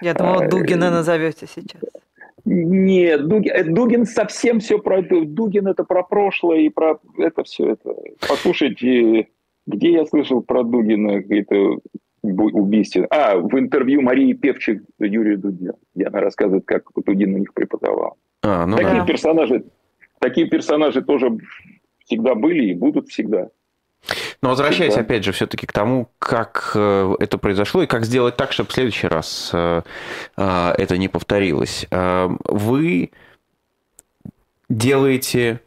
Я 0.00 0.14
думала, 0.14 0.44
а, 0.44 0.48
Дугина 0.48 0.90
назовете 0.90 1.46
сейчас. 1.46 1.82
Нет, 2.44 3.26
Дугин, 3.26 3.74
Дугин 3.74 4.04
совсем 4.04 4.60
все 4.60 4.78
про... 4.78 5.02
Дугин 5.02 5.66
это 5.66 5.84
про 5.84 6.02
прошлое 6.02 6.58
и 6.60 6.68
про 6.68 6.98
это 7.18 7.42
все. 7.44 7.70
Это. 7.70 7.94
Послушайте, 8.28 9.28
где 9.66 9.92
я 9.92 10.04
слышал 10.04 10.42
про 10.42 10.62
Дугина 10.62 11.22
какие-то 11.22 11.78
убийства? 12.24 13.06
А, 13.10 13.36
в 13.36 13.58
интервью 13.58 14.02
Марии 14.02 14.32
Певчик 14.32 14.82
Юрию 14.98 15.38
Дудя. 15.38 15.74
Где 15.94 16.06
она 16.06 16.20
рассказывает, 16.20 16.64
как 16.64 16.84
Дугин 16.94 17.34
у 17.34 17.38
них 17.38 17.52
преподавал. 17.54 18.16
А, 18.42 18.66
ну 18.66 18.76
такие, 18.76 19.00
да. 19.00 19.06
персонажи, 19.06 19.64
такие 20.18 20.46
персонажи 20.48 21.02
тоже 21.02 21.36
всегда 22.04 22.34
были 22.34 22.70
и 22.70 22.74
будут 22.74 23.08
всегда. 23.08 23.48
Но 24.42 24.50
возвращаясь, 24.50 24.94
да. 24.94 25.00
опять 25.00 25.24
же, 25.24 25.32
все-таки 25.32 25.66
к 25.66 25.72
тому, 25.72 26.08
как 26.18 26.72
э, 26.74 27.14
это 27.18 27.38
произошло 27.38 27.82
и 27.82 27.86
как 27.86 28.04
сделать 28.04 28.36
так, 28.36 28.52
чтобы 28.52 28.68
в 28.68 28.72
следующий 28.74 29.06
раз 29.06 29.50
э, 29.54 29.82
э, 30.36 30.70
это 30.76 30.98
не 30.98 31.08
повторилось. 31.08 31.86
Вы 31.90 33.10
делаете 34.68 35.60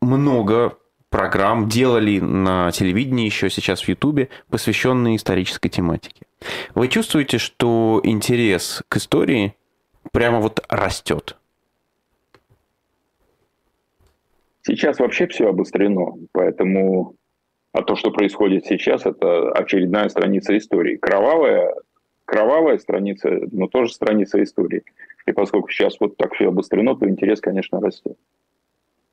много 0.00 0.78
программ, 1.12 1.68
делали 1.68 2.18
на 2.18 2.72
телевидении 2.72 3.26
еще 3.26 3.50
сейчас 3.50 3.82
в 3.82 3.88
Ютубе, 3.88 4.30
посвященные 4.50 5.14
исторической 5.14 5.68
тематике. 5.68 6.26
Вы 6.74 6.88
чувствуете, 6.88 7.38
что 7.38 8.00
интерес 8.02 8.82
к 8.88 8.96
истории 8.96 9.54
прямо 10.10 10.40
вот 10.40 10.64
растет? 10.68 11.36
Сейчас 14.62 14.98
вообще 14.98 15.26
все 15.28 15.48
обострено, 15.48 16.16
поэтому 16.32 17.14
а 17.72 17.82
то, 17.82 17.96
что 17.96 18.10
происходит 18.10 18.66
сейчас, 18.66 19.06
это 19.06 19.50
очередная 19.52 20.08
страница 20.08 20.56
истории. 20.56 20.96
Кровавая, 20.96 21.74
кровавая 22.24 22.78
страница, 22.78 23.30
но 23.50 23.66
тоже 23.66 23.92
страница 23.92 24.42
истории. 24.42 24.82
И 25.26 25.32
поскольку 25.32 25.70
сейчас 25.70 25.98
вот 26.00 26.16
так 26.16 26.34
все 26.34 26.48
обострено, 26.48 26.94
то 26.94 27.08
интерес, 27.08 27.40
конечно, 27.40 27.80
растет. 27.80 28.16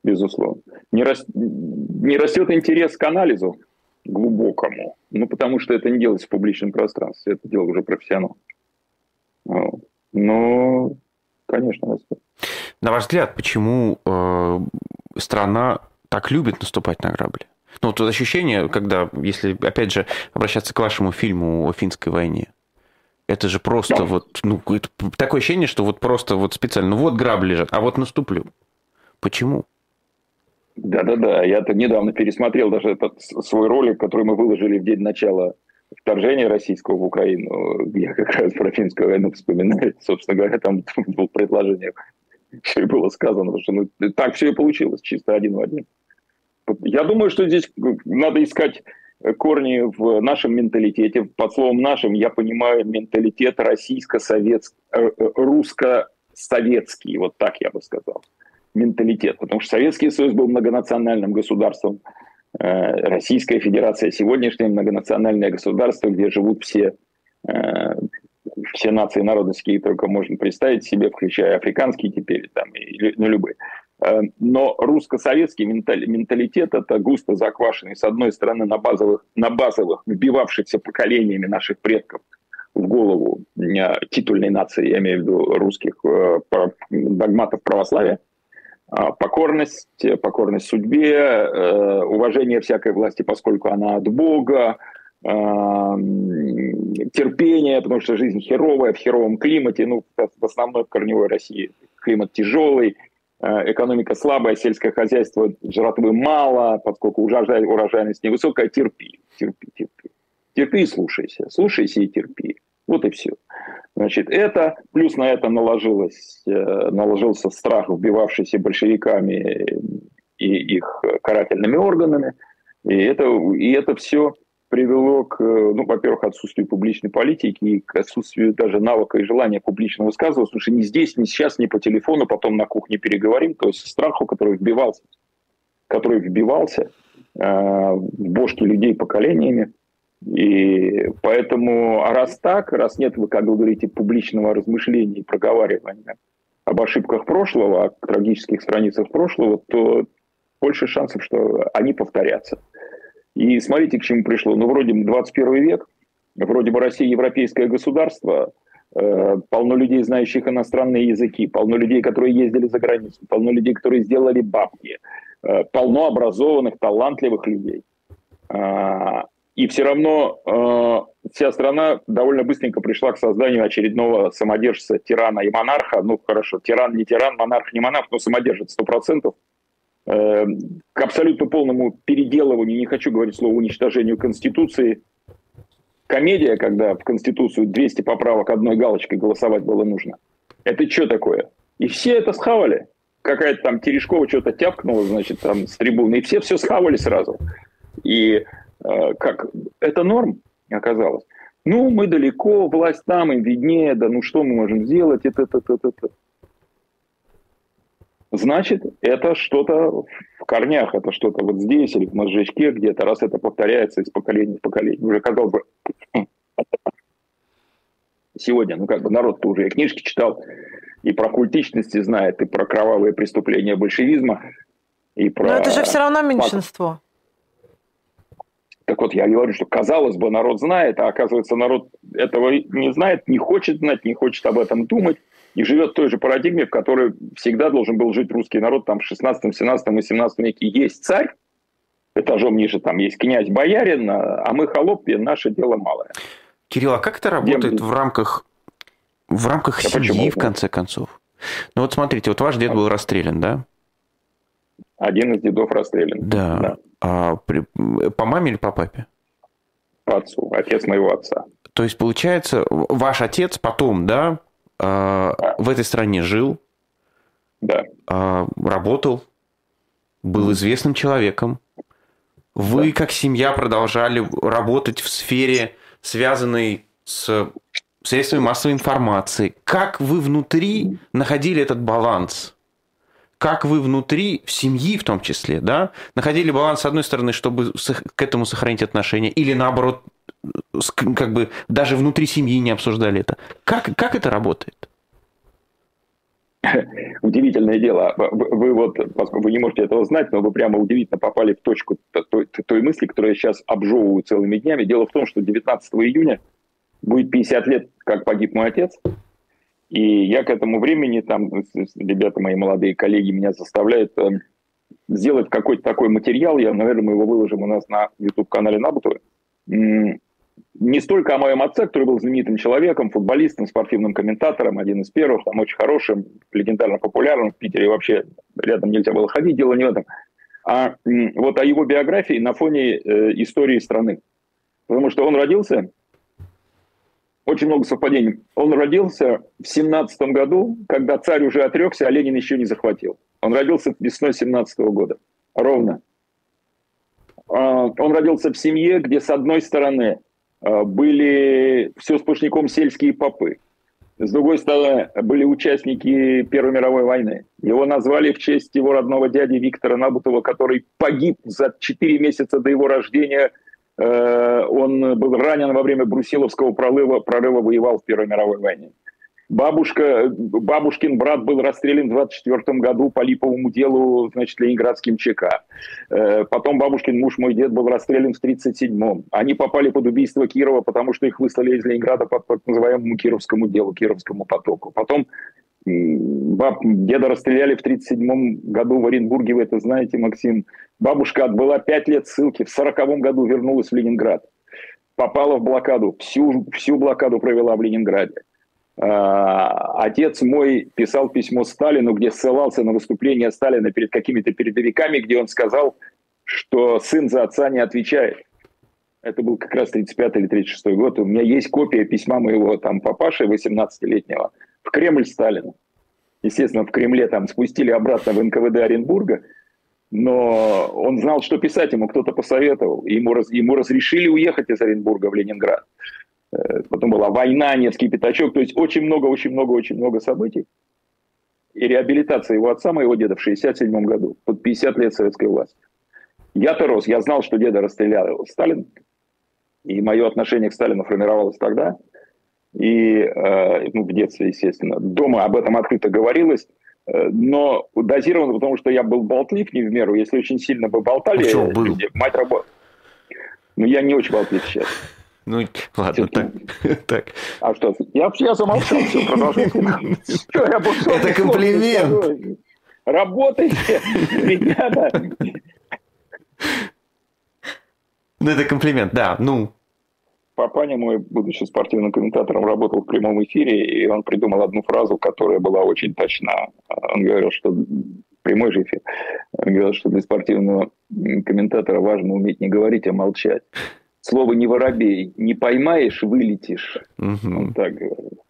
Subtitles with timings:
[0.02, 0.62] Безусловно.
[0.92, 1.24] Не, рас...
[1.34, 3.56] не растет интерес к анализу
[4.04, 8.36] глубокому, ну, потому что это не делается в публичном пространстве, это дело уже профессионал.
[10.12, 10.92] Но,
[11.46, 12.18] конечно, растет.
[12.80, 14.60] На ваш взгляд, почему э,
[15.18, 17.46] страна так любит наступать на грабли?
[17.82, 22.52] Ну, вот ощущение, когда, если, опять же, обращаться к вашему фильму о финской войне,
[23.26, 24.04] это же просто да.
[24.04, 27.80] вот, ну, это такое ощущение, что вот просто вот специально, ну, вот грабли лежат, а
[27.80, 28.44] вот наступлю.
[29.20, 29.66] Почему?
[30.76, 35.54] Да-да-да, я-то недавно пересмотрел даже этот свой ролик, который мы выложили в день начала
[36.00, 39.94] вторжения российского в Украину, где как раз про финскую войну вспоминаю.
[40.00, 41.92] Собственно говоря, там было предложение,
[42.62, 45.86] все было сказано, что ну, так все и получилось, чисто один в один.
[46.82, 47.70] Я думаю, что здесь
[48.04, 48.82] надо искать
[49.38, 51.24] корни в нашем менталитете.
[51.24, 58.22] Под словом «нашим» я понимаю менталитет российско-советский, э, э, русско-советский, вот так я бы сказал,
[58.74, 59.38] менталитет.
[59.38, 62.00] Потому что Советский Союз был многонациональным государством,
[62.58, 66.94] э, Российская Федерация сегодняшнее многонациональное государство, где живут все,
[68.74, 73.26] все нации и народности, какие только можно представить себе, включая африканские теперь, там, и, ну,
[73.26, 73.56] любые.
[74.02, 80.78] Э, но русско-советский менталитет– это густо заквашенный, с одной стороны, на базовых, на базовых вбивавшихся
[80.78, 82.22] поколениями наших предков
[82.74, 86.38] в голову э, титульной нации, я имею в виду русских э,
[86.90, 88.20] догматов православия,
[88.90, 91.48] покорность, покорность судьбе,
[92.04, 94.78] уважение всякой власти, поскольку она от Бога,
[97.12, 101.70] терпение, потому что жизнь херовая, в херовом климате, ну, в основной в корневой России
[102.02, 102.96] климат тяжелый,
[103.42, 110.10] Э, экономика слабая, сельское хозяйство жратвы мало, поскольку урожай, урожайность невысокая, терпи, терпи, терпи.
[110.52, 112.56] Терпи и слушайся, слушайся и терпи.
[112.90, 113.30] Вот и все.
[113.94, 119.64] Значит, это, плюс на это наложилось, э, наложился страх, вбивавшийся большевиками
[120.38, 122.32] и их карательными органами.
[122.84, 123.24] И это,
[123.54, 124.34] и это все
[124.70, 130.04] привело к, ну, во-первых, отсутствию публичной политики и к отсутствию даже навыка и желания публично
[130.04, 133.68] высказываться, потому что ни здесь, ни сейчас, ни по телефону, потом на кухне переговорим, то
[133.68, 135.02] есть страху, который вбивался,
[135.86, 136.90] который вбивался
[137.38, 139.74] э, в бошки людей поколениями,
[140.24, 146.16] и поэтому, а раз так, раз нет, вы, как вы говорите, публичного размышления и проговаривания
[146.64, 150.04] об ошибках прошлого, о трагических страницах прошлого, то
[150.60, 152.58] больше шансов, что они повторятся.
[153.34, 154.54] И смотрите, к чему пришло.
[154.54, 155.88] Ну, вроде бы 21 век,
[156.36, 158.52] вроде бы Россия европейское государство,
[158.94, 164.04] э, полно людей, знающих иностранные языки, полно людей, которые ездили за границу, полно людей, которые
[164.04, 164.98] сделали бабки,
[165.42, 167.84] э, полно образованных, талантливых людей.
[169.60, 175.50] И все равно э, вся страна довольно быстренько пришла к созданию очередного самодержца, тирана и
[175.50, 176.00] монарха.
[176.00, 179.34] Ну, хорошо, тиран не тиран, монарх не монарх, но самодержец 100%.
[180.06, 180.46] Э,
[180.94, 185.02] к абсолютно полному переделыванию, не хочу говорить слово уничтожению Конституции.
[186.06, 190.16] Комедия, когда в Конституцию 200 поправок одной галочкой голосовать было нужно.
[190.64, 191.50] Это что такое?
[191.78, 192.86] И все это схавали.
[193.20, 196.16] Какая-то там Терешкова что-то тяпкнула, значит, там с трибуны.
[196.16, 197.36] И все все схавали сразу.
[198.04, 198.46] И
[198.82, 199.46] как?
[199.80, 200.40] Это норм
[200.70, 201.24] оказалось.
[201.64, 205.58] Ну, мы далеко, власть там, им виднее, да ну что мы можем сделать, это, это,
[205.58, 206.08] это, это
[208.32, 210.04] значит, это что-то
[210.38, 214.58] в корнях, это что-то вот здесь или в мозжечке где-то, раз это повторяется из поколения
[214.58, 215.00] в поколение.
[215.00, 215.62] Уже казалось бы,
[218.38, 220.42] сегодня, ну как бы народ-то уже и книжки читал,
[221.02, 224.42] и про культичности знает, и про кровавые преступления большевизма,
[225.16, 225.46] и про...
[225.46, 227.00] Но это же все равно меньшинство.
[228.90, 233.28] Так вот, я говорю, что казалось бы, народ знает, а оказывается, народ этого не знает,
[233.28, 235.16] не хочет знать, не хочет об этом думать
[235.54, 238.98] и живет в той же парадигме, в которой всегда должен был жить русский народ там
[238.98, 240.66] в 16, 17 и 17 веке.
[240.66, 241.28] Есть царь,
[242.16, 246.10] этажом ниже там есть князь, боярин, а мы холопи, наше дело малое.
[246.66, 247.84] Кирилл, а как это работает Где...
[247.84, 248.44] в рамках,
[249.28, 250.30] в рамках да семьи, почему?
[250.32, 251.20] в конце концов?
[251.76, 253.64] Ну вот смотрите, вот ваш дед был расстрелян, да?
[254.98, 256.28] Один из дедов расстрелян.
[256.28, 256.58] Да.
[256.58, 256.76] да.
[257.00, 257.64] А при...
[258.10, 259.06] по маме или по папе?
[260.04, 260.50] По отцу.
[260.52, 261.44] Отец моего отца.
[261.72, 264.40] То есть, получается, ваш отец потом, да,
[264.78, 265.54] да.
[265.58, 266.60] в этой стране жил,
[267.60, 267.84] да.
[268.06, 269.24] работал,
[270.22, 271.60] был известным человеком.
[272.54, 272.92] Вы, да.
[272.92, 277.50] как семья, продолжали работать в сфере, связанной с
[278.02, 279.54] средствами массовой информации.
[279.64, 282.56] Как вы внутри находили этот баланс?
[283.40, 287.72] Как вы внутри, в семьи в том числе, да, находили баланс, с одной стороны, чтобы
[288.14, 290.02] к этому сохранить отношения, или наоборот,
[290.94, 293.38] как бы даже внутри семьи не обсуждали это.
[293.64, 294.90] Как, как это работает?
[297.22, 298.12] Удивительное дело.
[298.18, 301.96] Вы вот, вы не можете этого знать, но вы прямо удивительно попали в точку
[302.28, 304.84] той, той мысли, которую я сейчас обжевываю целыми днями.
[304.84, 306.40] Дело в том, что 19 июня
[307.00, 308.98] будет 50 лет, как погиб мой отец.
[309.90, 311.50] И я к этому времени, там,
[311.96, 314.30] ребята мои молодые коллеги меня заставляют э,
[315.08, 316.58] сделать какой-то такой материал.
[316.58, 319.18] Я, наверное, мы его выложим у нас на YouTube-канале Набутова
[320.74, 325.44] не столько о моем отце, который был знаменитым человеком, футболистом, спортивным комментатором, один из первых,
[325.44, 328.24] там очень хорошим, легендарно популярным в Питере вообще
[328.60, 330.04] рядом нельзя было ходить, дело не в этом,
[330.66, 334.20] а вот о его биографии на фоне э, истории страны.
[334.86, 335.90] Потому что он родился,
[337.50, 342.56] очень много совпадений, он родился в 17 году, когда царь уже отрекся, а Ленин еще
[342.56, 343.18] не захватил.
[343.40, 345.16] Он родился весной 17 года,
[345.54, 346.00] ровно.
[347.48, 350.18] А, он родился в семье, где с одной стороны
[350.62, 353.56] Э, были все сплошняком сельские попы.
[354.18, 357.46] С другой стороны, были участники Первой мировой войны.
[357.62, 362.68] Его назвали в честь его родного дяди Виктора Набутова, который погиб за 4 месяца до
[362.68, 363.50] его рождения.
[364.00, 368.92] Э, он был ранен во время Брусиловского прорыва, прорыва воевал в Первой мировой войне.
[369.50, 375.64] Бабушка, бабушкин брат был расстрелян в 24 году по липовому делу, значит, ленинградским ЧК.
[376.08, 379.24] Э, потом бабушкин муж, мой дед, был расстрелян в 37-м.
[379.32, 383.66] Они попали под убийство Кирова, потому что их выслали из Ленинграда по так называемому Кировскому
[383.66, 384.92] делу, Кировскому потоку.
[384.92, 385.26] Потом
[385.84, 390.64] баб, деда расстреляли в 37 году в Оренбурге, вы это знаете, Максим.
[391.00, 394.44] Бабушка отбыла 5 лет ссылки, в 40 году вернулась в Ленинград.
[395.16, 398.34] Попала в блокаду, всю, всю блокаду провела в Ленинграде.
[399.02, 405.38] А, отец мой писал письмо Сталину, где ссылался на выступление Сталина перед какими-то передовиками, где
[405.38, 405.96] он сказал,
[406.44, 408.42] что сын за отца не отвечает.
[409.22, 411.18] Это был как раз 35 или 36 год.
[411.18, 414.50] У меня есть копия письма моего там папаши 18-летнего
[414.82, 415.76] в Кремль Сталину.
[416.42, 419.42] Естественно, в Кремле там спустили обратно в НКВД Оренбурга,
[420.10, 423.06] но он знал, что писать ему кто-то посоветовал.
[423.06, 425.84] Ему, ему разрешили уехать из Оренбурга в Ленинград.
[426.52, 430.66] Э, потом была война, Невский пятачок, то есть очень много, очень много, очень много событий.
[431.74, 435.78] И реабилитация его отца, моего деда, в 67 году, под 50 лет советской власти.
[436.54, 438.86] Я-то рос, я знал, что деда расстрелял Сталин,
[439.84, 441.96] и мое отношение к Сталину формировалось тогда,
[442.72, 444.98] и э, ну, в детстве, естественно.
[444.98, 446.66] Дома об этом открыто говорилось,
[447.06, 450.14] э, но дозировано, потому что я был болтлив не в меру.
[450.14, 451.96] Если очень сильно бы болтали, а был?
[452.14, 452.66] мать работала.
[453.76, 454.86] Ну, я не очень болтлив сейчас.
[455.50, 456.52] Ну, ладно, так.
[457.06, 457.24] так.
[457.60, 457.92] А что?
[458.14, 459.80] Я, я замолчал, все, продолжайте.
[460.54, 462.58] Это комплимент.
[463.04, 465.10] Работайте, ребята.
[468.38, 469.72] Ну, это комплимент, да, ну.
[470.54, 475.58] Папаня мой, будучи спортивным комментатором, работал в прямом эфире, и он придумал одну фразу, которая
[475.58, 476.52] была очень точна.
[476.88, 477.74] Он говорил, что
[478.42, 479.00] прямой же эфир.
[479.52, 480.90] Он говорил, что для спортивного
[481.44, 483.62] комментатора важно уметь не говорить, а молчать
[484.20, 486.98] слово «не воробей» не поймаешь, вылетишь.
[487.18, 487.38] Угу.
[487.44, 488.40] Он так говорил.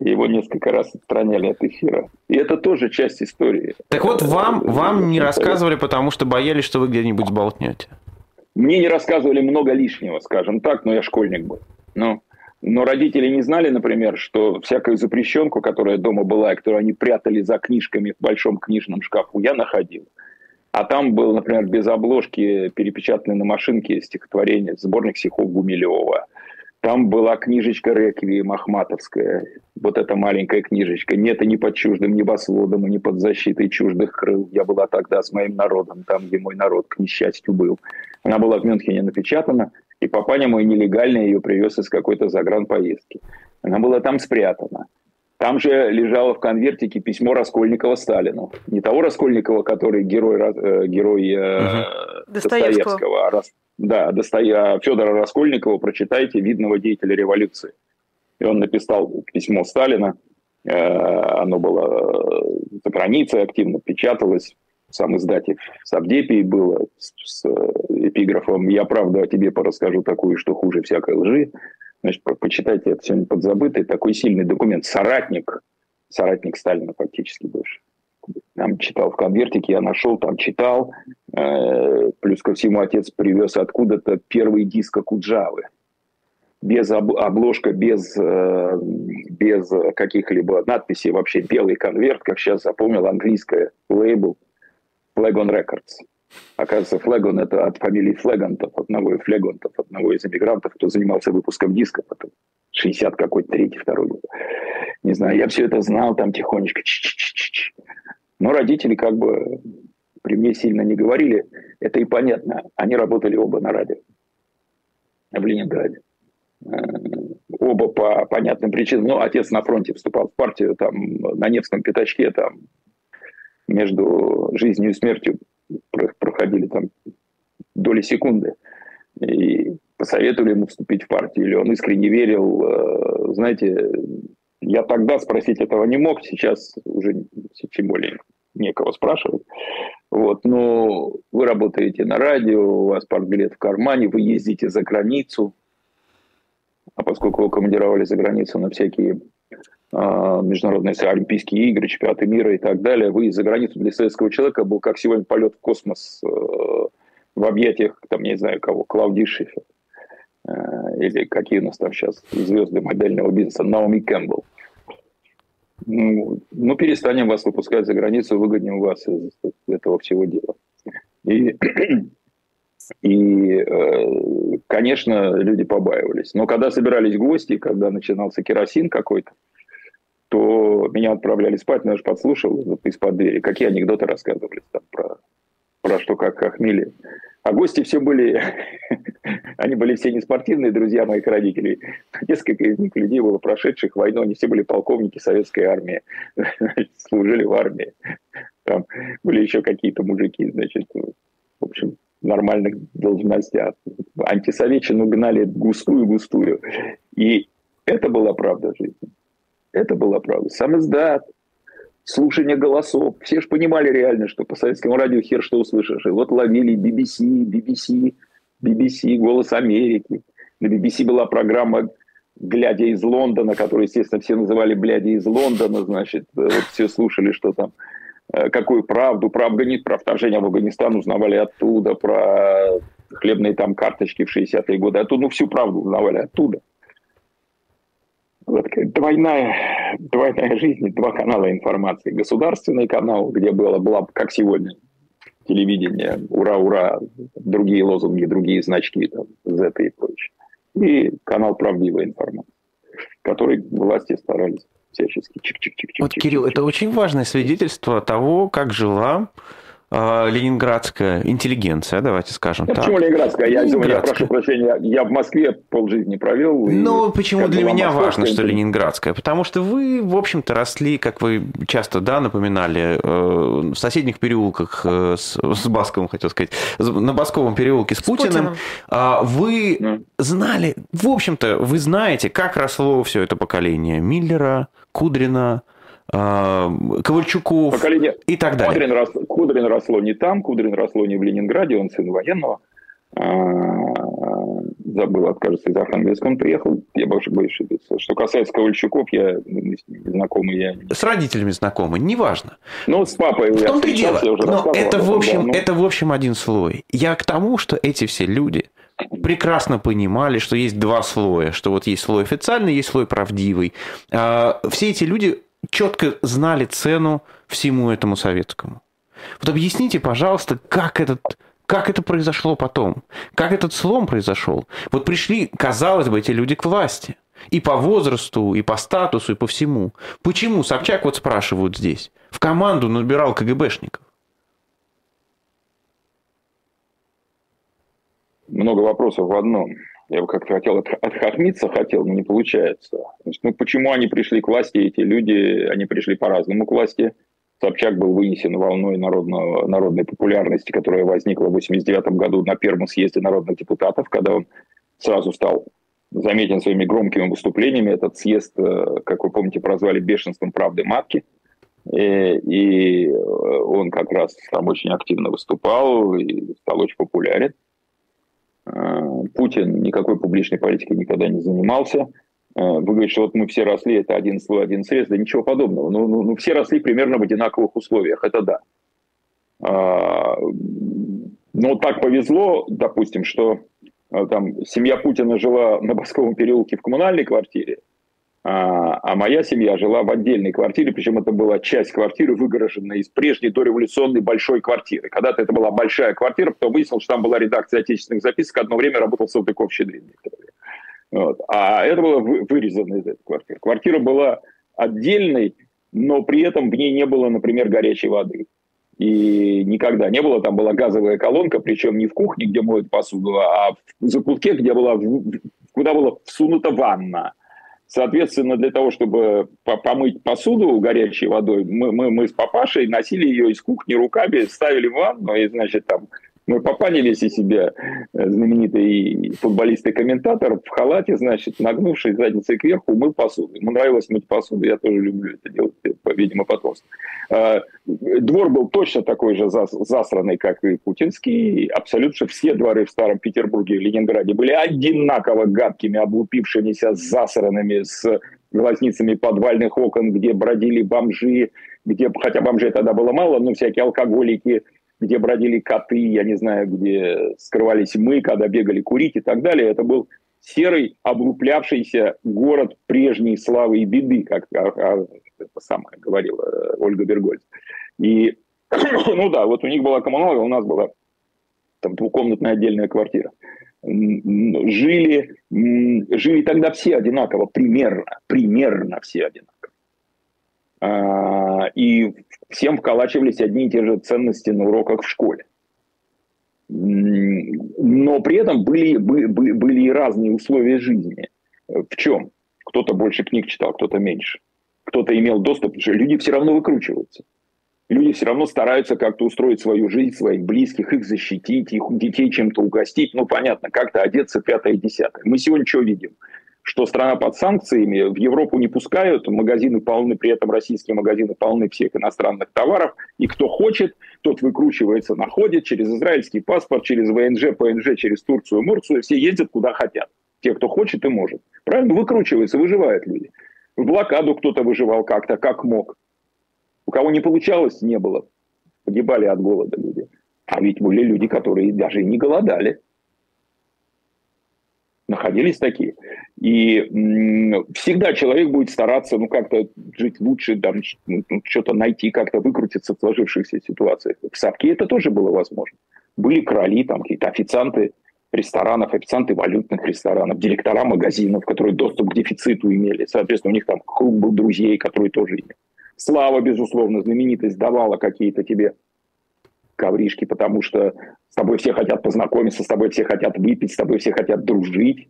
[0.00, 2.08] Его несколько раз отстраняли от эфира.
[2.28, 3.74] И это тоже часть истории.
[3.88, 7.86] Так вот, вам, вам не рассказывали, потому что боялись, что вы где-нибудь сболтнете?
[8.54, 11.60] Мне не рассказывали много лишнего, скажем так, но я школьник был.
[11.94, 12.22] Но,
[12.62, 17.42] но родители не знали, например, что всякую запрещенку, которая дома была, и которую они прятали
[17.42, 20.06] за книжками в большом книжном шкафу, я находил.
[20.72, 26.26] А там был, например, без обложки перепечатанный на машинке стихотворение, сборник стихов Гумилева.
[26.80, 29.44] Там была книжечка «Реквием» Ахматовская.
[29.82, 31.14] Вот эта маленькая книжечка.
[31.14, 34.48] Нет, и не под чуждым небосводом, и не под защитой чуждых крыл.
[34.50, 37.78] Я была тогда с моим народом, там, где мой народ, к несчастью, был.
[38.22, 43.20] Она была в Мюнхене напечатана, и папаня мой нелегально ее привез из какой-то загранпоездки.
[43.60, 44.86] Она была там спрятана.
[45.40, 48.52] Там же лежало в конвертике письмо Раскольникова Сталину.
[48.66, 52.30] Не того Раскольникова, который герой, э, герой угу.
[52.30, 54.78] Достоевского, а Рас, да, Достоя...
[54.80, 57.72] Федора Раскольникова, прочитайте, видного деятеля революции.
[58.38, 60.14] И он написал письмо Сталина,
[60.66, 62.44] Оно было
[62.84, 64.54] за границей, активно печаталось.
[64.90, 67.46] Сам издатель в Савдепии было с, с
[67.88, 71.52] эпиграфом «Я правду о тебе порасскажу такую, что хуже всякой лжи».
[72.02, 74.84] Значит, почитайте, это сегодня подзабытый, такой сильный документ.
[74.84, 75.60] Соратник,
[76.08, 77.82] соратник Сталина фактически бывший.
[78.54, 80.92] Там читал в конвертике, я нашел, там читал.
[81.36, 85.62] Э, плюс ко всему отец привез откуда-то первый диск Акуджавы.
[86.62, 93.72] Без об, обложка, без, э, без каких-либо надписей, вообще белый конверт, как сейчас запомнил, английское
[93.88, 94.36] лейбл
[95.16, 96.04] Flag Records.
[96.56, 101.74] Оказывается, Флегон– это от фамилии Флегантов, одного из Флегонтов, одного из эмигрантов, кто занимался выпуском
[101.74, 102.30] диска потом.
[102.72, 104.20] 60 какой-то, третий, второй год.
[105.02, 106.82] Не знаю, я все это знал там тихонечко.
[106.84, 107.84] Ч -ч -ч -ч.
[108.38, 109.60] Но родители как бы
[110.22, 111.46] при мне сильно не говорили.
[111.80, 112.62] Это и понятно.
[112.76, 113.96] Они работали оба на радио
[115.32, 116.00] в Ленинграде.
[116.66, 116.70] Э,
[117.58, 119.06] оба по понятным причинам.
[119.06, 122.60] Ну, отец на фронте вступал в партию, там на Невском пятачке, там
[123.66, 125.38] между жизнью и смертью
[126.18, 126.90] проходили там
[127.74, 128.54] доли секунды.
[129.20, 132.62] И посоветовали ему вступить в партию, или он искренне верил.
[132.64, 133.92] Э, знаете,
[134.60, 137.24] я тогда спросить этого не мог, сейчас уже
[137.72, 138.18] тем более
[138.54, 139.42] некого спрашивать.
[140.10, 145.54] Вот, но вы работаете на радио, у вас партбилет в кармане, вы ездите за границу,
[146.96, 149.20] а поскольку вы командировали за границу на всякие
[149.92, 154.78] международные олимпийские игры, чемпионаты мира и так далее, вы за границу для советского человека был
[154.78, 159.62] как сегодня полет в космос э, в объятиях, там, не знаю кого, Клаудии Шифер.
[160.46, 164.44] Э, или какие у нас там сейчас звезды модельного бизнеса, Наоми Кэмпбелл.
[165.86, 169.32] Ну, ну, перестанем вас выпускать за границу, выгоним вас из
[169.66, 170.54] этого всего дела.
[171.24, 171.56] И,
[173.02, 176.34] и э, конечно, люди побаивались.
[176.34, 179.32] Но когда собирались гости, когда начинался керосин какой-то,
[180.30, 185.16] то меня отправляли спать, но я же подслушал из-под двери, какие анекдоты рассказывали там про,
[185.82, 186.92] про что как хохмели.
[187.42, 188.40] А гости все были,
[189.56, 191.80] они были все не спортивные друзья моих родителей.
[192.28, 196.00] Несколько из них людей было прошедших войну, они все были полковники советской армии,
[196.96, 197.92] служили в армии.
[198.62, 198.86] Там
[199.24, 203.74] были еще какие-то мужики, значит, в общем, нормальных должностях.
[204.22, 206.60] Антисоветчину гнали густую-густую.
[207.16, 207.48] И
[207.84, 209.10] это была правда жизни.
[209.72, 210.48] Это была правда.
[210.48, 211.24] Сам издат,
[212.04, 213.16] слушание голосов.
[213.22, 216.04] Все же понимали реально, что по советскому радио хер что услышишь.
[216.06, 218.14] И вот ловили BBC, BBC,
[218.64, 220.22] BBC, «Голос Америки».
[220.60, 221.88] На BBC была программа
[222.36, 225.82] «Глядя из Лондона», которую, естественно, все называли «Блядя из Лондона».
[225.82, 227.72] Значит, вот все слушали, что там
[228.32, 232.80] э, какую правду про Афганистан, про вторжение в Афганистан узнавали оттуда, про
[233.12, 234.98] хлебные там карточки в 60-е годы.
[234.98, 236.60] Оттуда, ну, всю правду узнавали оттуда
[238.94, 242.10] двойная, двойная жизнь, два канала информации.
[242.10, 244.74] Государственный канал, где было, было как сегодня,
[245.46, 247.00] телевидение, ура, ура,
[247.34, 250.30] другие лозунги, другие значки, там, Z и прочее.
[250.74, 252.52] И канал правдивой информации,
[253.22, 256.00] который власти старались всячески чик-чик-чик-чик.
[256.00, 259.30] Вот, Кирилл, это очень важное свидетельство того, как жила
[259.92, 262.84] ленинградская интеллигенция, давайте скажем ну, так.
[262.84, 263.48] Почему ленинградская?
[263.48, 263.96] Я, ленинградская.
[263.96, 266.68] я прошу прощения, я в Москве полжизни провел.
[266.68, 269.14] Ну, почему для меня важно, что ленинградская?
[269.14, 274.82] Потому что вы, в общем-то, росли, как вы часто, да, напоминали, э, в соседних переулках
[274.84, 278.30] э, с, с Басковым, хотел сказать, на Басковом переулке с, с Путиным.
[278.30, 278.56] Путиным.
[278.88, 280.04] А, вы mm.
[280.18, 285.79] знали, в общем-то, вы знаете, как росло все это поколение Миллера, Кудрина, а,
[286.10, 288.16] Ковальчуков Поколение...
[288.26, 288.74] и так далее.
[288.74, 289.10] Кудрин, рос...
[289.28, 292.60] Кудрин росло не там, Кудрин росло не в Ленинграде, он сын военного.
[293.16, 293.88] А,
[294.94, 297.98] забыл, откажется из Архангельска, он приехал, я больше боюсь ошибиться.
[297.98, 299.38] Что касается Ковальчуков, я
[300.04, 300.74] знакомый, я...
[300.92, 302.56] С родителями знакомы, неважно.
[302.86, 304.20] Ну, с папой в том-то и дело.
[304.22, 305.52] Но это в, общем, да, ну...
[305.52, 306.84] это в общем один слой.
[306.90, 308.66] Я к тому, что эти все люди
[309.22, 313.72] прекрасно понимали, что есть два слоя, что вот есть слой официальный, есть слой правдивый.
[314.12, 318.82] А, все эти люди четко знали цену всему этому советскому.
[319.40, 321.20] Вот объясните, пожалуйста, как этот
[321.66, 323.04] как это произошло потом?
[323.36, 324.66] Как этот слом произошел?
[324.90, 327.16] Вот пришли, казалось бы, эти люди к власти.
[327.50, 329.92] И по возрасту, и по статусу, и по всему.
[330.20, 330.64] Почему?
[330.64, 332.10] Собчак вот спрашивают здесь.
[332.30, 334.02] В команду набирал КГБшников.
[338.48, 339.70] Много вопросов в одном.
[340.10, 342.98] Я бы как-то хотел отхохмиться, хотел, но не получается.
[343.22, 347.14] Значит, ну, почему они пришли к власти, эти люди, они пришли по-разному к власти.
[347.60, 353.20] Собчак был вынесен волной народного, народной популярности, которая возникла в 89 году на первом съезде
[353.20, 354.46] народных депутатов, когда он
[354.98, 355.66] сразу стал
[356.10, 357.92] заметен своими громкими выступлениями.
[357.92, 361.24] Этот съезд, э, как вы помните, прозвали бешенством правды матки.
[361.84, 367.52] И, э, и э, он как раз там очень активно выступал и стал очень популярен.
[369.34, 372.08] Путин никакой публичной политикой никогда не занимался.
[372.54, 375.08] Вы говорите, что вот мы все росли, это один слой, один срез.
[375.08, 375.88] Да ничего подобного.
[375.90, 378.58] Ну, ну, ну все росли примерно в одинаковых условиях, это да.
[379.62, 380.36] А,
[381.52, 383.60] но так повезло, допустим, что
[384.10, 387.78] а, там семья Путина жила на Басковом переулке в коммунальной квартире,
[388.42, 393.08] а, а моя семья жила в отдельной квартире, причем это была часть квартиры, выгороженная из
[393.08, 395.10] прежней дореволюционной большой квартиры.
[395.10, 398.98] Когда-то это была большая квартира, потом выяснилось, что там была редакция отечественных записок, одно время
[398.98, 400.12] работал Салтыков-Щедрин.
[401.12, 401.40] Вот.
[401.48, 403.58] А это было вырезано из этой квартиры.
[403.60, 404.40] Квартира была
[404.76, 405.56] отдельной,
[405.92, 408.46] но при этом в ней не было, например, горячей воды
[409.00, 410.42] и никогда не было.
[410.42, 414.74] Там была газовая колонка, причем не в кухне, где моют посуду, а в закутке, где
[414.74, 415.00] была,
[415.72, 417.32] куда была всунута ванна.
[417.92, 423.50] Соответственно, для того, чтобы помыть посуду горячей водой, мы, мы, мы с папашей носили ее
[423.50, 426.06] из кухни руками, ставили в ванну, и, значит, там
[426.50, 427.72] мы из себя
[428.12, 433.54] э, знаменитый футболист и комментатор в халате, значит, нагнувшись задницей кверху, мыл посуду.
[433.54, 435.74] Ему нравилось мыть посуду, я тоже люблю это делать,
[436.16, 436.88] видимо, потомство.
[437.30, 441.66] А, двор был точно такой же засранный, как и путинский.
[441.66, 448.20] Абсолютно все дворы в Старом Петербурге и Ленинграде были одинаково гадкими, облупившимися, засранными, с
[448.50, 451.50] глазницами подвальных окон, где бродили бомжи,
[451.84, 454.62] где, хотя бомжей тогда было мало, но всякие алкоголики–
[455.00, 459.70] где бродили коты, я не знаю, где скрывались мы, когда бегали курить и так далее.
[459.70, 460.08] Это был
[460.40, 465.06] серый, облуплявшийся город прежней славы и беды, как а, а,
[465.38, 467.42] это самое говорила э, Ольга Бергольц.
[467.98, 468.36] И,
[468.70, 470.88] ну да, вот у них была коммуналка, у нас была
[471.80, 473.30] там двухкомнатная отдельная квартира.
[473.82, 479.72] Жили, жили тогда все одинаково, примерно, примерно все одинаково.
[480.80, 482.14] А, и
[482.48, 485.44] всем вколачивались одни и те же ценности на уроках в школе.
[486.68, 491.28] Но при этом были, были, были и разные условия жизни.
[491.68, 492.30] В чем?
[492.64, 494.38] Кто-то больше книг читал, кто-то меньше.
[494.84, 495.74] Кто-то имел доступ.
[495.76, 497.24] Люди все равно выкручиваются.
[497.88, 502.62] Люди все равно стараются как-то устроить свою жизнь, своих близких, их защитить, их детей чем-то
[502.62, 503.14] угостить.
[503.14, 505.22] Ну, понятно, как-то одеться пятое, десятое.
[505.24, 506.12] Мы сегодня что видим?
[506.62, 511.68] Что страна под санкциями, в Европу не пускают, магазины полны, при этом российские магазины полны
[511.68, 517.96] всех иностранных товаров, и кто хочет, тот выкручивается, находит через израильский паспорт, через ВНЖ, ПНЖ,
[517.96, 520.08] через Турцию, Мурцию, все ездят куда хотят.
[520.40, 521.40] Те, кто хочет и может.
[521.64, 521.94] Правильно?
[521.94, 523.30] Выкручиваются, выживают люди.
[523.76, 525.96] В блокаду кто-то выживал как-то, как мог.
[526.86, 528.26] У кого не получалось, не было.
[528.84, 530.08] Погибали от голода люди.
[530.46, 532.80] А ведь были люди, которые даже и не голодали
[535.10, 535.94] находились такие.
[536.40, 536.80] И
[537.74, 542.98] всегда человек будет стараться, ну, как-то жить лучше, там, ну, что-то найти, как-то выкрутиться в
[542.98, 544.16] сложившихся ситуациях.
[544.32, 545.76] В Савке это тоже было возможно.
[546.16, 547.92] Были короли, там, какие-то официанты
[548.32, 553.06] ресторанов, официанты валютных ресторанов, директора магазинов, которые доступ к дефициту имели.
[553.06, 555.56] Соответственно, у них там круг был друзей, которые тоже имели.
[555.96, 558.74] Слава, безусловно, знаменитость давала какие-то тебе
[559.80, 560.92] ковришки, потому что
[561.30, 565.08] с тобой все хотят познакомиться, с тобой все хотят выпить, с тобой все хотят дружить.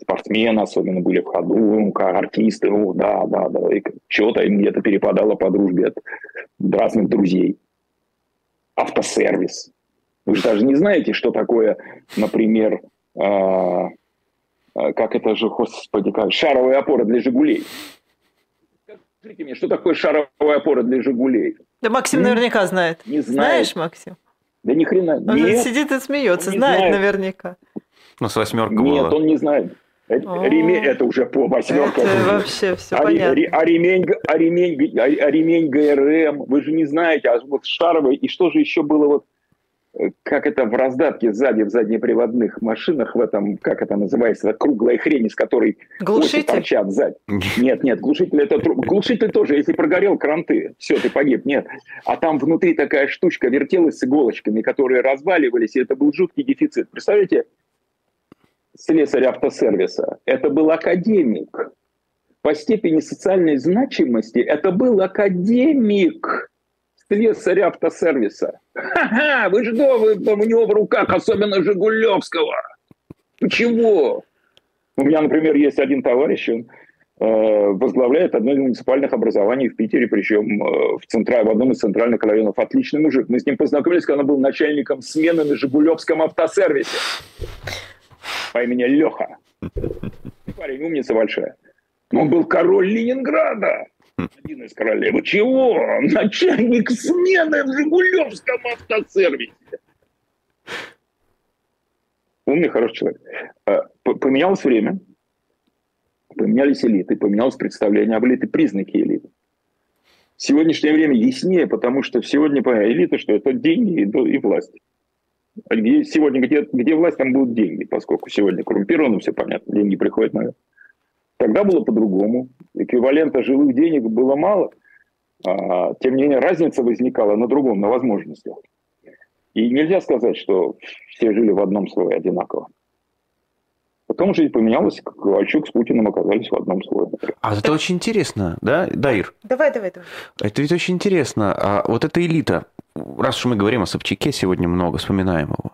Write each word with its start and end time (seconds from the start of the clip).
Спортсмены 0.00 0.60
особенно 0.60 1.00
были 1.00 1.20
в 1.20 1.26
ходу, 1.26 1.92
артисты, 1.94 2.70
ну, 2.70 2.94
да, 2.94 3.24
да, 3.26 3.48
да. 3.48 3.74
И 3.74 3.82
что-то 4.08 4.42
им 4.42 4.58
где-то 4.58 4.80
перепадало 4.80 5.34
по 5.34 5.50
дружбе 5.50 5.88
от 5.88 5.96
разных 6.60 7.08
друзей. 7.08 7.58
Автосервис. 8.76 9.72
Вы 10.26 10.34
же 10.34 10.42
даже 10.42 10.64
не 10.64 10.74
знаете, 10.74 11.12
что 11.12 11.30
такое, 11.30 11.76
например, 12.16 12.80
э, 13.16 13.88
как 14.74 15.14
это 15.16 15.34
же, 15.34 15.48
господи, 15.48 16.12
как 16.12 16.32
шаровая 16.32 16.78
опора 16.78 17.04
для 17.04 17.20
«Жигулей». 17.20 17.64
Скажите 19.20 19.44
мне, 19.44 19.54
что 19.54 19.68
такое 19.68 19.94
шаровая 19.94 20.58
опора 20.58 20.82
для 20.82 21.02
«Жигулей»? 21.02 21.56
Да 21.80 21.90
Максим 21.90 22.22
наверняка 22.22 22.66
знает. 22.66 23.00
Не 23.06 23.20
знает. 23.20 23.66
Знаешь, 23.66 23.76
Максим? 23.76 24.16
Да 24.64 24.74
ни 24.74 24.84
хрена. 24.84 25.16
Он 25.16 25.36
Нет, 25.36 25.62
сидит 25.62 25.92
и 25.92 26.00
смеется, 26.00 26.50
знает, 26.50 26.78
знает 26.78 26.94
наверняка. 26.96 27.56
Ну, 28.20 28.28
с 28.28 28.36
восьмерка 28.36 28.74
Нет, 28.74 29.02
была. 29.02 29.10
он 29.10 29.26
не 29.26 29.36
знает. 29.36 29.74
Ремень, 30.08 30.84
это 30.84 31.04
уже 31.04 31.26
по 31.26 31.46
восьмерка. 31.46 32.00
Это 32.00 32.32
вообще 32.32 32.76
все 32.76 32.96
а, 32.96 33.02
понятно. 33.02 33.42
А 33.52 33.64
ремень, 33.64 34.06
а, 34.26 34.38
ремень, 34.38 34.98
а 34.98 35.30
ремень 35.30 35.68
ГРМ, 35.68 36.44
вы 36.46 36.62
же 36.62 36.72
не 36.72 36.86
знаете, 36.86 37.28
а 37.28 37.38
вот 37.44 37.66
шаровый, 37.66 38.16
и 38.16 38.26
что 38.28 38.50
же 38.50 38.58
еще 38.58 38.82
было 38.82 39.06
вот 39.06 39.26
как 40.22 40.46
это 40.46 40.64
в 40.64 40.74
раздатке 40.74 41.32
сзади, 41.32 41.62
в 41.62 41.70
заднеприводных 41.70 42.60
машинах, 42.62 43.14
в 43.14 43.20
этом, 43.20 43.56
как 43.56 43.82
это 43.82 43.96
называется, 43.96 44.52
круглая 44.52 44.98
хрень, 44.98 45.26
из 45.26 45.34
которой 45.34 45.78
глушитель 46.00 46.44
торчат 46.44 46.90
сзади. 46.90 47.16
Нет, 47.58 47.82
нет, 47.82 48.00
глушитель 48.00 48.42
это 48.42 48.58
глушитель 48.58 49.30
тоже, 49.30 49.56
если 49.56 49.72
прогорел 49.72 50.18
кранты, 50.18 50.74
все, 50.78 50.98
ты 50.98 51.10
погиб, 51.10 51.44
нет. 51.44 51.66
А 52.04 52.16
там 52.16 52.38
внутри 52.38 52.74
такая 52.74 53.08
штучка 53.08 53.48
вертелась 53.48 53.98
с 53.98 54.04
иголочками, 54.04 54.62
которые 54.62 55.00
разваливались, 55.00 55.76
и 55.76 55.80
это 55.80 55.96
был 55.96 56.12
жуткий 56.12 56.44
дефицит. 56.44 56.90
Представляете, 56.90 57.44
слесарь 58.76 59.24
автосервиса, 59.24 60.18
это 60.24 60.50
был 60.50 60.70
академик. 60.70 61.72
По 62.42 62.54
степени 62.54 63.00
социальной 63.00 63.56
значимости 63.56 64.38
это 64.38 64.70
был 64.70 65.00
академик 65.00 66.50
слесарь 67.10 67.60
автосервиса. 67.60 68.60
Ха-ха, 68.74 69.48
вы 69.48 69.64
что, 69.64 69.98
вы, 69.98 70.14
у 70.14 70.44
него 70.44 70.66
в 70.66 70.70
руках, 70.70 71.08
особенно 71.10 71.62
Жигулевского. 71.62 72.54
Почему? 73.40 74.24
У 74.96 75.04
меня, 75.04 75.20
например, 75.22 75.56
есть 75.56 75.78
один 75.78 76.02
товарищ, 76.02 76.48
он 76.48 76.66
э, 77.20 77.24
возглавляет 77.72 78.34
одно 78.34 78.52
из 78.52 78.58
муниципальных 78.58 79.12
образований 79.12 79.68
в 79.68 79.76
Питере, 79.76 80.08
причем 80.08 80.62
э, 80.62 80.98
в, 80.98 81.06
центра, 81.06 81.44
в 81.44 81.50
одном 81.50 81.72
из 81.72 81.78
центральных 81.78 82.22
районов. 82.22 82.58
Отличный 82.58 83.00
мужик. 83.00 83.28
Мы 83.28 83.38
с 83.38 83.46
ним 83.46 83.56
познакомились, 83.56 84.04
когда 84.04 84.22
он 84.22 84.26
был 84.26 84.38
начальником 84.38 85.02
смены 85.02 85.44
на 85.44 85.56
Жигулевском 85.56 86.22
автосервисе 86.22 86.98
по 88.52 88.62
имени 88.62 88.84
Леха. 88.84 89.36
Парень 90.56 90.82
умница 90.82 91.14
большая. 91.14 91.54
Он 92.12 92.28
был 92.28 92.44
король 92.44 92.88
Ленинграда. 92.88 93.86
Один 94.18 94.64
из 94.64 94.74
королей. 94.74 95.12
Вы 95.12 95.22
чего? 95.22 95.78
Начальник 96.00 96.90
смены 96.90 97.62
в 97.62 97.72
Жигулевском 97.72 98.60
автосервисе. 98.66 99.52
Умный, 102.44 102.68
хороший 102.68 102.96
человек. 102.96 103.20
А, 103.66 103.82
поменялось 104.02 104.64
время, 104.64 104.98
поменялись 106.34 106.84
элиты, 106.84 107.14
поменялось 107.16 107.54
представление 107.56 108.16
об 108.16 108.26
элите, 108.26 108.48
признаки 108.48 108.96
элиты. 108.96 109.28
Сегодняшнее 110.36 110.94
время 110.94 111.14
яснее, 111.14 111.66
потому 111.66 112.02
что 112.02 112.22
сегодня 112.22 112.62
элита, 112.62 113.18
что 113.18 113.34
это 113.34 113.52
деньги 113.52 114.00
и, 114.00 114.38
власть. 114.38 114.72
А 115.68 115.76
где, 115.76 116.04
сегодня 116.04 116.40
где, 116.40 116.66
где 116.72 116.94
власть, 116.94 117.18
там 117.18 117.32
будут 117.32 117.54
деньги, 117.54 117.84
поскольку 117.84 118.30
сегодня 118.30 118.64
коррумпировано, 118.64 119.18
все 119.20 119.32
понятно, 119.32 119.74
деньги 119.74 119.96
приходят 119.96 120.32
на 120.32 120.54
Тогда 121.38 121.64
было 121.64 121.82
по-другому. 121.82 122.48
Эквивалента 122.74 123.42
живых 123.42 123.74
денег 123.74 124.02
было 124.02 124.36
мало. 124.36 124.70
А, 125.46 125.94
тем 126.00 126.16
не 126.16 126.24
менее, 126.24 126.40
разница 126.40 126.82
возникала 126.82 127.36
на 127.36 127.46
другом, 127.46 127.80
на 127.80 127.88
возможностях. 127.88 128.56
И 129.54 129.70
нельзя 129.70 130.00
сказать, 130.00 130.36
что 130.36 130.76
все 131.10 131.32
жили 131.32 131.50
в 131.50 131.60
одном 131.60 131.88
слое 131.88 132.16
одинаково. 132.16 132.68
Потом 134.06 134.34
жизнь 134.34 134.50
поменялась, 134.50 135.00
Ковальчук 135.00 135.68
с 135.68 135.70
Путиным 135.70 136.08
оказались 136.08 136.50
в 136.50 136.54
одном 136.54 136.82
слое. 136.82 137.10
А 137.40 137.54
это 137.54 137.72
очень 137.72 137.96
интересно, 137.96 138.56
да, 138.62 138.88
Даир? 138.92 139.34
Давай, 139.42 139.72
давай, 139.72 139.92
давай. 139.92 140.08
Это 140.40 140.62
ведь 140.62 140.72
очень 140.72 140.94
интересно. 140.94 141.54
А 141.54 141.84
вот 141.86 142.04
эта 142.04 142.24
элита, 142.24 142.66
раз 142.94 143.38
уж 143.38 143.44
мы 143.44 143.56
говорим 143.56 143.82
о 143.82 143.86
Собчаке 143.86 144.32
сегодня 144.32 144.66
много, 144.66 144.98
вспоминаем 144.98 145.48
его, 145.48 145.72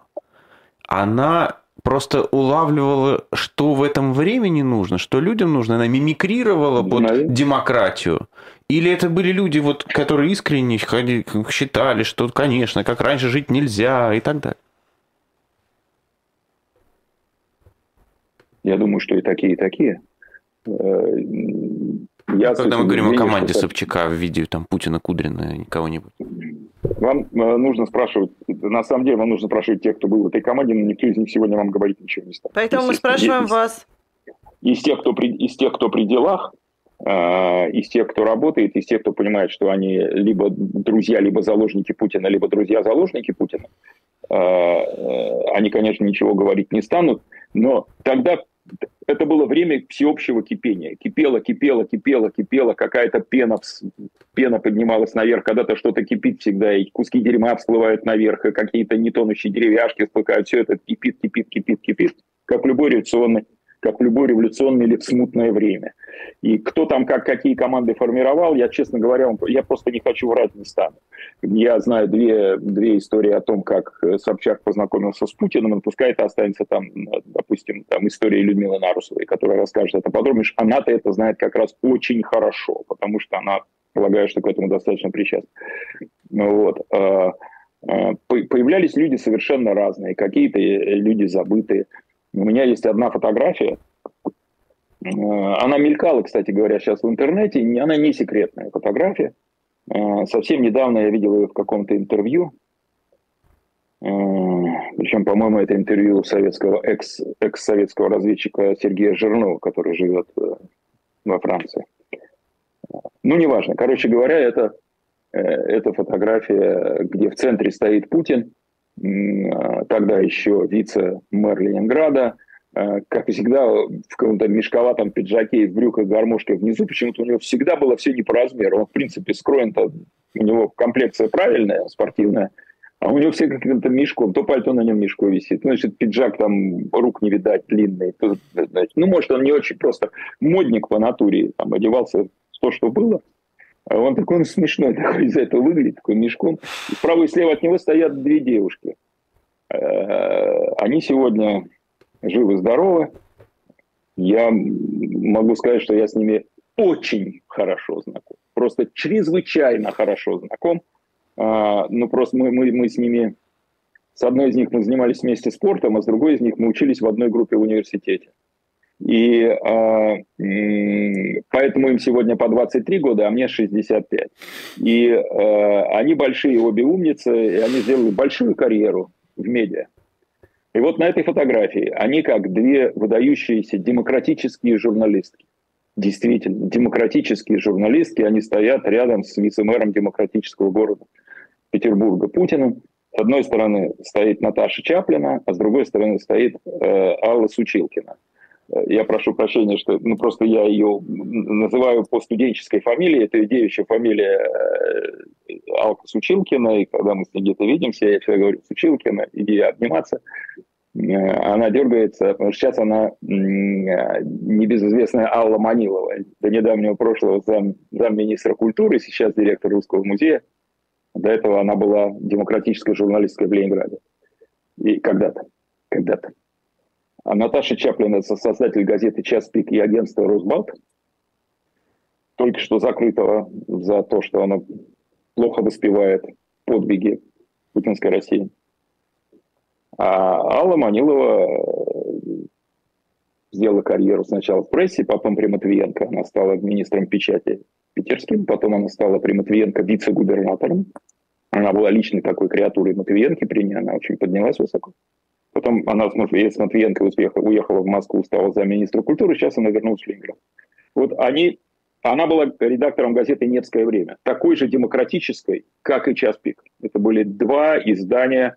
она 0.88 1.60
просто 1.84 2.24
улавливала, 2.24 3.24
что 3.32 3.74
в 3.74 3.82
этом 3.82 4.14
времени 4.14 4.62
нужно, 4.62 4.98
что 4.98 5.20
людям 5.20 5.52
нужно, 5.52 5.76
она 5.76 5.86
мимикрировала 5.86 6.82
под 6.82 7.32
демократию. 7.32 8.26
Или 8.68 8.90
это 8.90 9.10
были 9.10 9.30
люди, 9.30 9.58
вот, 9.58 9.84
которые 9.84 10.32
искренне 10.32 10.78
считали, 10.78 12.02
что, 12.02 12.28
конечно, 12.30 12.82
как 12.82 13.00
раньше 13.02 13.28
жить 13.28 13.50
нельзя 13.50 14.12
и 14.14 14.20
так 14.20 14.40
далее? 14.40 14.56
Я 18.64 18.78
думаю, 18.78 18.98
что 19.00 19.14
и 19.14 19.20
такие, 19.20 19.52
и 19.52 19.56
такие. 19.56 20.00
Э, 20.66 20.70
я 22.38 22.54
Когда 22.54 22.78
мы 22.78 22.84
говорим 22.84 23.10
о 23.10 23.14
команде 23.14 23.52
что... 23.52 23.60
Собчака 23.60 24.08
в 24.08 24.14
виде 24.14 24.46
там 24.46 24.64
Путина, 24.64 24.98
Кудрина, 25.00 25.66
кого-нибудь. 25.68 26.12
Вам 26.84 27.20
э, 27.20 27.56
нужно 27.56 27.86
спрашивать, 27.86 28.30
на 28.46 28.82
самом 28.82 29.04
деле 29.04 29.16
вам 29.16 29.30
нужно 29.30 29.48
спрашивать 29.48 29.82
тех, 29.82 29.96
кто 29.96 30.06
был 30.06 30.24
в 30.24 30.26
этой 30.26 30.42
команде, 30.42 30.74
но 30.74 30.80
никто 30.80 31.06
из 31.06 31.16
них 31.16 31.30
сегодня 31.30 31.56
вам 31.56 31.70
говорить 31.70 32.00
ничего 32.00 32.26
не 32.26 32.34
станет. 32.34 32.54
Поэтому 32.54 32.86
мы 32.86 32.94
спрашиваем 32.94 33.44
из, 33.44 33.50
вас. 33.50 33.86
Из 34.60 34.82
тех, 34.82 35.00
кто 35.00 35.14
при, 35.14 35.34
из 35.34 35.56
тех, 35.56 35.72
кто 35.72 35.88
при 35.88 36.04
делах, 36.04 36.52
э, 37.04 37.70
из 37.70 37.88
тех, 37.88 38.08
кто 38.08 38.24
работает, 38.24 38.76
из 38.76 38.84
тех, 38.84 39.00
кто 39.00 39.12
понимает, 39.12 39.50
что 39.50 39.70
они 39.70 39.98
либо 39.98 40.50
друзья, 40.50 41.20
либо 41.20 41.40
заложники 41.40 41.92
Путина, 41.92 42.26
либо 42.26 42.48
друзья-заложники 42.48 43.32
Путина, 43.32 43.64
э, 44.28 44.34
э, 44.34 45.40
они, 45.54 45.70
конечно, 45.70 46.04
ничего 46.04 46.34
говорить 46.34 46.70
не 46.70 46.82
станут, 46.82 47.22
но 47.54 47.86
тогда 48.02 48.38
это 49.06 49.26
было 49.26 49.46
время 49.46 49.84
всеобщего 49.88 50.42
кипения. 50.42 50.96
Кипело, 50.96 51.40
кипело, 51.40 51.84
кипело, 51.84 52.30
кипело, 52.30 52.72
какая-то 52.74 53.20
пена, 53.20 53.56
пена 54.34 54.58
поднималась 54.58 55.14
наверх, 55.14 55.44
когда-то 55.44 55.76
что-то 55.76 56.04
кипит 56.04 56.40
всегда, 56.40 56.74
и 56.74 56.86
куски 56.90 57.20
дерьма 57.20 57.54
всплывают 57.56 58.04
наверх, 58.04 58.44
и 58.46 58.52
какие-то 58.52 58.96
нетонущие 58.96 59.52
деревяшки 59.52 60.06
всплывают, 60.06 60.48
все 60.48 60.60
это 60.60 60.78
кипит, 60.78 61.18
кипит, 61.20 61.48
кипит, 61.48 61.80
кипит, 61.82 62.16
как 62.46 62.64
в 62.64 62.66
любой 62.66 62.90
революционной 62.90 63.46
как 63.84 64.00
в 64.00 64.02
любой 64.02 64.28
революционное 64.28 64.86
или 64.86 64.96
смутное 64.96 65.52
время. 65.52 65.92
И 66.40 66.56
кто 66.56 66.86
там 66.86 67.04
как 67.04 67.26
какие 67.26 67.54
команды 67.54 67.92
формировал, 67.94 68.54
я, 68.54 68.68
честно 68.68 68.98
говоря, 68.98 69.28
я 69.46 69.62
просто 69.62 69.90
не 69.90 70.00
хочу 70.00 70.30
врать, 70.30 70.54
не 70.54 70.64
стану. 70.64 70.96
Я 71.42 71.78
знаю 71.80 72.08
две, 72.08 72.56
две 72.56 72.96
истории 72.96 73.32
о 73.32 73.42
том, 73.42 73.62
как 73.62 74.02
Собчак 74.16 74.62
познакомился 74.62 75.26
с 75.26 75.34
Путиным, 75.34 75.72
но 75.72 75.80
пускай 75.82 76.12
это 76.12 76.24
останется 76.24 76.64
там, 76.64 76.86
допустим, 77.26 77.84
там 77.84 78.06
история 78.06 78.40
Людмилы 78.40 78.78
Нарусовой, 78.78 79.26
которая 79.26 79.58
расскажет 79.58 79.96
это 79.96 80.10
подробнее. 80.10 80.46
Она-то 80.56 80.90
это 80.90 81.12
знает 81.12 81.36
как 81.36 81.54
раз 81.54 81.76
очень 81.82 82.22
хорошо, 82.22 82.84
потому 82.88 83.20
что 83.20 83.36
она, 83.36 83.60
полагаю, 83.92 84.28
что 84.28 84.40
к 84.40 84.46
этому 84.46 84.68
достаточно 84.68 85.10
причастна. 85.10 85.50
Вот. 86.30 86.86
А, 86.90 87.32
а, 87.86 88.14
появлялись 88.28 88.96
люди 88.96 89.16
совершенно 89.16 89.74
разные, 89.74 90.14
какие-то 90.14 90.58
люди 90.58 91.26
забытые. 91.26 91.84
У 92.34 92.44
меня 92.44 92.64
есть 92.64 92.84
одна 92.84 93.10
фотография, 93.10 93.78
э, 94.24 95.08
она 95.08 95.78
мелькала, 95.78 96.22
кстати 96.22 96.50
говоря, 96.50 96.80
сейчас 96.80 97.02
в 97.02 97.08
интернете, 97.08 97.60
она 97.80 97.96
не 97.96 98.12
секретная 98.12 98.70
фотография. 98.70 99.34
Э, 99.88 100.26
совсем 100.26 100.62
недавно 100.62 100.98
я 100.98 101.10
видел 101.10 101.34
ее 101.36 101.46
в 101.46 101.52
каком-то 101.52 101.96
интервью, 101.96 102.52
э, 104.02 104.08
причем, 104.96 105.24
по-моему, 105.24 105.60
это 105.60 105.76
интервью 105.76 106.24
советского, 106.24 106.80
экс, 106.82 107.20
экс-советского 107.40 108.08
разведчика 108.08 108.74
Сергея 108.80 109.14
Жирнова, 109.14 109.58
который 109.58 109.94
живет 109.96 110.26
во 111.24 111.38
Франции. 111.38 111.84
Ну, 113.22 113.36
неважно. 113.36 113.76
Короче 113.76 114.08
говоря, 114.08 114.38
это, 114.38 114.72
это 115.32 115.92
фотография, 115.92 116.98
где 117.04 117.30
в 117.30 117.36
центре 117.36 117.70
стоит 117.70 118.08
Путин– 118.08 118.52
тогда 119.00 120.20
еще 120.20 120.66
вице-мэр 120.68 121.60
Ленинграда, 121.60 122.36
а, 122.74 123.00
как 123.08 123.28
всегда, 123.28 123.66
в 123.66 124.16
каком-то 124.16 124.48
мешковатом 124.48 125.10
пиджаке 125.10 125.62
и 125.62 125.66
в 125.66 125.74
брюках 125.74 126.06
гармошке 126.06 126.54
внизу, 126.54 126.86
почему-то 126.86 127.22
у 127.22 127.24
него 127.24 127.38
всегда 127.38 127.76
было 127.76 127.96
все 127.96 128.12
не 128.12 128.22
по 128.22 128.34
размеру. 128.34 128.78
Он, 128.78 128.86
в 128.86 128.90
принципе, 128.90 129.32
скроен-то, 129.32 129.92
у 130.36 130.42
него 130.42 130.68
комплекция 130.68 131.28
правильная, 131.28 131.86
спортивная, 131.86 132.50
а 132.98 133.12
у 133.12 133.18
него 133.18 133.30
все 133.30 133.46
каким-то 133.46 133.88
мешком. 133.88 134.32
То 134.32 134.42
пальто 134.42 134.72
на 134.72 134.82
нем 134.82 134.98
мешко 134.98 135.26
висит, 135.26 135.62
ну, 135.64 135.70
значит, 135.70 135.98
пиджак 135.98 136.36
там, 136.36 136.88
рук 136.92 137.22
не 137.22 137.30
видать, 137.30 137.66
длинный. 137.68 138.14
Значит, 138.52 138.92
ну, 138.96 139.06
может, 139.06 139.30
он 139.30 139.44
не 139.44 139.52
очень 139.52 139.78
просто 139.78 140.10
модник 140.40 140.88
по 140.88 140.98
натуре, 140.98 141.52
там, 141.56 141.72
одевался 141.72 142.26
то, 142.60 142.70
что 142.70 142.90
было– 142.90 143.20
а 143.33 143.33
он 143.90 144.14
такой 144.14 144.38
он 144.38 144.44
смешной 144.44 144.94
такой 144.94 145.26
из 145.26 145.36
этого 145.36 145.62
выглядит, 145.62 145.96
такой 145.96 146.14
мешком. 146.14 146.58
И 146.90 146.94
справа 146.94 147.24
и 147.24 147.28
слева 147.28 147.52
от 147.52 147.62
него 147.62 147.78
стоят 147.78 148.22
две 148.22 148.40
девушки. 148.40 148.96
Э, 149.70 150.72
они 150.78 151.00
сегодня 151.00 151.64
живы-здоровы. 152.22 153.12
Я 154.16 154.50
могу 154.50 155.56
сказать, 155.56 155.82
что 155.82 155.94
я 155.94 156.06
с 156.06 156.14
ними 156.14 156.46
очень 156.76 157.42
хорошо 157.48 158.00
знаком. 158.00 158.36
Просто 158.54 158.88
чрезвычайно 158.92 159.90
хорошо 159.90 160.38
знаком. 160.38 160.82
А, 161.36 161.86
ну, 161.88 162.08
просто 162.08 162.36
мы, 162.36 162.50
мы, 162.52 162.70
мы 162.72 162.88
с 162.88 162.96
ними... 162.96 163.36
С 164.14 164.22
одной 164.22 164.50
из 164.50 164.54
них 164.54 164.70
мы 164.70 164.84
занимались 164.84 165.22
вместе 165.22 165.50
спортом, 165.50 165.96
а 165.96 166.02
с 166.02 166.06
другой 166.06 166.34
из 166.34 166.40
них 166.40 166.56
мы 166.56 166.68
учились 166.68 167.00
в 167.00 167.06
одной 167.06 167.30
группе 167.30 167.56
в 167.56 167.62
университете. 167.62 168.30
И 169.00 169.42
э, 169.42 170.22
поэтому 171.50 171.88
им 171.88 171.98
сегодня 171.98 172.36
по 172.36 172.48
23 172.48 172.98
года, 173.00 173.26
а 173.26 173.30
мне 173.30 173.48
65. 173.48 174.28
И 174.78 175.08
э, 175.08 175.82
они 175.96 176.14
большие 176.14 176.60
обе 176.60 176.84
умницы, 176.84 177.30
и 177.30 177.56
они 177.56 177.80
сделали 177.80 178.10
большую 178.10 178.54
карьеру 178.54 179.10
в 179.36 179.46
медиа. 179.46 179.86
И 180.74 180.80
вот 180.80 180.98
на 180.98 181.04
этой 181.04 181.22
фотографии 181.22 181.92
они 181.94 182.22
как 182.22 182.52
две 182.52 182.90
выдающиеся 182.94 183.78
демократические 183.78 184.78
журналистки. 184.78 185.46
Действительно, 185.96 186.68
демократические 186.68 187.58
журналистки, 187.58 188.22
они 188.22 188.40
стоят 188.40 188.84
рядом 188.86 189.22
с 189.22 189.36
вице-мэром 189.36 189.92
демократического 189.92 190.70
города 190.70 191.04
Петербурга 191.70 192.26
Путиным. 192.26 192.82
С 193.16 193.20
одной 193.20 193.44
стороны 193.44 193.94
стоит 194.02 194.40
Наташа 194.40 194.82
Чаплина, 194.82 195.40
а 195.46 195.54
с 195.54 195.58
другой 195.58 195.86
стороны 195.86 196.18
стоит 196.18 196.56
э, 196.66 197.14
Алла 197.22 197.46
Сучилкина. 197.46 198.16
Я 198.68 199.04
прошу 199.04 199.34
прощения, 199.34 199.76
что 199.76 199.98
ну, 200.00 200.16
просто 200.16 200.44
я 200.44 200.64
ее 200.64 201.00
называю 201.06 202.04
по 202.04 202.20
студенческой 202.20 202.80
фамилии. 202.80 203.24
Это 203.24 203.44
девичья 203.44 203.84
фамилия 203.84 204.40
э, 205.48 205.54
Алка 205.78 206.06
Сучилкина. 206.06 206.80
И 206.80 206.84
когда 206.86 207.14
мы 207.14 207.24
с 207.24 207.34
ней 207.34 207.42
где-то 207.42 207.64
видимся, 207.64 208.06
я 208.06 208.20
всегда 208.20 208.38
говорю, 208.38 208.62
Сучилкина, 208.66 209.26
иди 209.32 209.58
обниматься. 209.58 210.20
Э, 210.94 211.30
она 211.42 211.70
дергается, 211.70 212.28
потому 212.28 212.52
что 212.52 212.60
сейчас 212.60 212.78
она 212.78 213.12
небезызвестная 213.20 215.30
Алла 215.30 215.58
Манилова. 215.58 216.14
До 216.40 216.48
недавнего 216.48 216.94
прошлого 216.94 217.42
зам, 217.46 217.74
замминистра 217.90 218.54
культуры, 218.54 218.98
сейчас 218.98 219.34
директор 219.34 219.70
Русского 219.70 220.04
музея. 220.04 220.42
До 221.14 221.30
этого 221.30 221.60
она 221.60 221.76
была 221.76 222.12
демократической 222.18 222.94
журналисткой 222.94 223.48
в 223.48 223.52
Ленинграде. 223.52 223.98
И 224.78 225.00
когда-то, 225.00 225.42
когда-то. 225.90 226.32
А 227.24 227.34
Наташа 227.34 227.76
Чаплин, 227.76 228.14
это 228.14 228.36
создатель 228.36 228.84
газеты 228.84 229.22
«Час 229.22 229.48
пик» 229.48 229.72
и 229.72 229.78
агентства 229.78 230.26
«Росбалт», 230.26 230.70
только 232.36 232.60
что 232.60 232.78
закрытого 232.78 233.50
за 233.66 234.02
то, 234.02 234.20
что 234.20 234.42
она 234.42 234.58
плохо 235.34 235.62
воспевает 235.62 236.24
подвиги 236.66 237.22
путинской 237.72 238.10
России. 238.10 238.50
А 239.96 240.60
Алла 240.60 240.76
Манилова 240.76 242.44
сделала 243.52 243.82
карьеру 243.82 244.24
сначала 244.24 244.62
в 244.62 244.70
прессе, 244.70 245.04
потом 245.04 245.36
при 245.36 245.46
Матвиенко. 245.46 246.08
Она 246.08 246.24
стала 246.24 246.54
министром 246.54 247.06
печати 247.06 247.62
питерским, 247.94 248.44
потом 248.44 248.74
она 248.74 248.88
стала 248.88 249.18
при 249.18 249.32
Матвиенко 249.32 249.82
вице-губернатором. 249.82 250.86
Она 251.50 251.72
была 251.72 251.90
личной 251.90 252.20
такой 252.20 252.48
креатурой 252.48 252.94
Матвиенко, 252.94 253.46
при 253.46 253.62
ней 253.62 253.76
она 253.76 253.94
очень 253.94 254.16
поднялась 254.16 254.58
высоко. 254.58 254.92
Потом 255.64 255.82
она 255.86 256.10
с 256.10 256.14
Матвиенко 256.14 257.02
уехала, 257.04 257.42
уехала 257.42 257.80
в 257.80 257.86
Москву, 257.86 258.22
стала 258.22 258.52
за 258.52 258.64
министра 258.64 259.00
культуры, 259.00 259.34
сейчас 259.34 259.56
она 259.56 259.70
вернулась 259.70 260.02
в 260.02 260.06
Ленинград. 260.06 260.36
Вот 260.94 261.18
они, 261.18 261.58
она 262.02 262.26
была 262.26 262.52
редактором 262.60 263.14
газеты 263.14 263.46
«Невское 263.46 263.86
время», 263.86 264.18
такой 264.24 264.56
же 264.56 264.68
демократической, 264.68 265.64
как 265.80 266.06
и 266.06 266.14
«Час 266.14 266.36
пик». 266.36 266.62
Это 266.82 266.98
были 266.98 267.22
два 267.22 267.78
издания, 267.78 268.56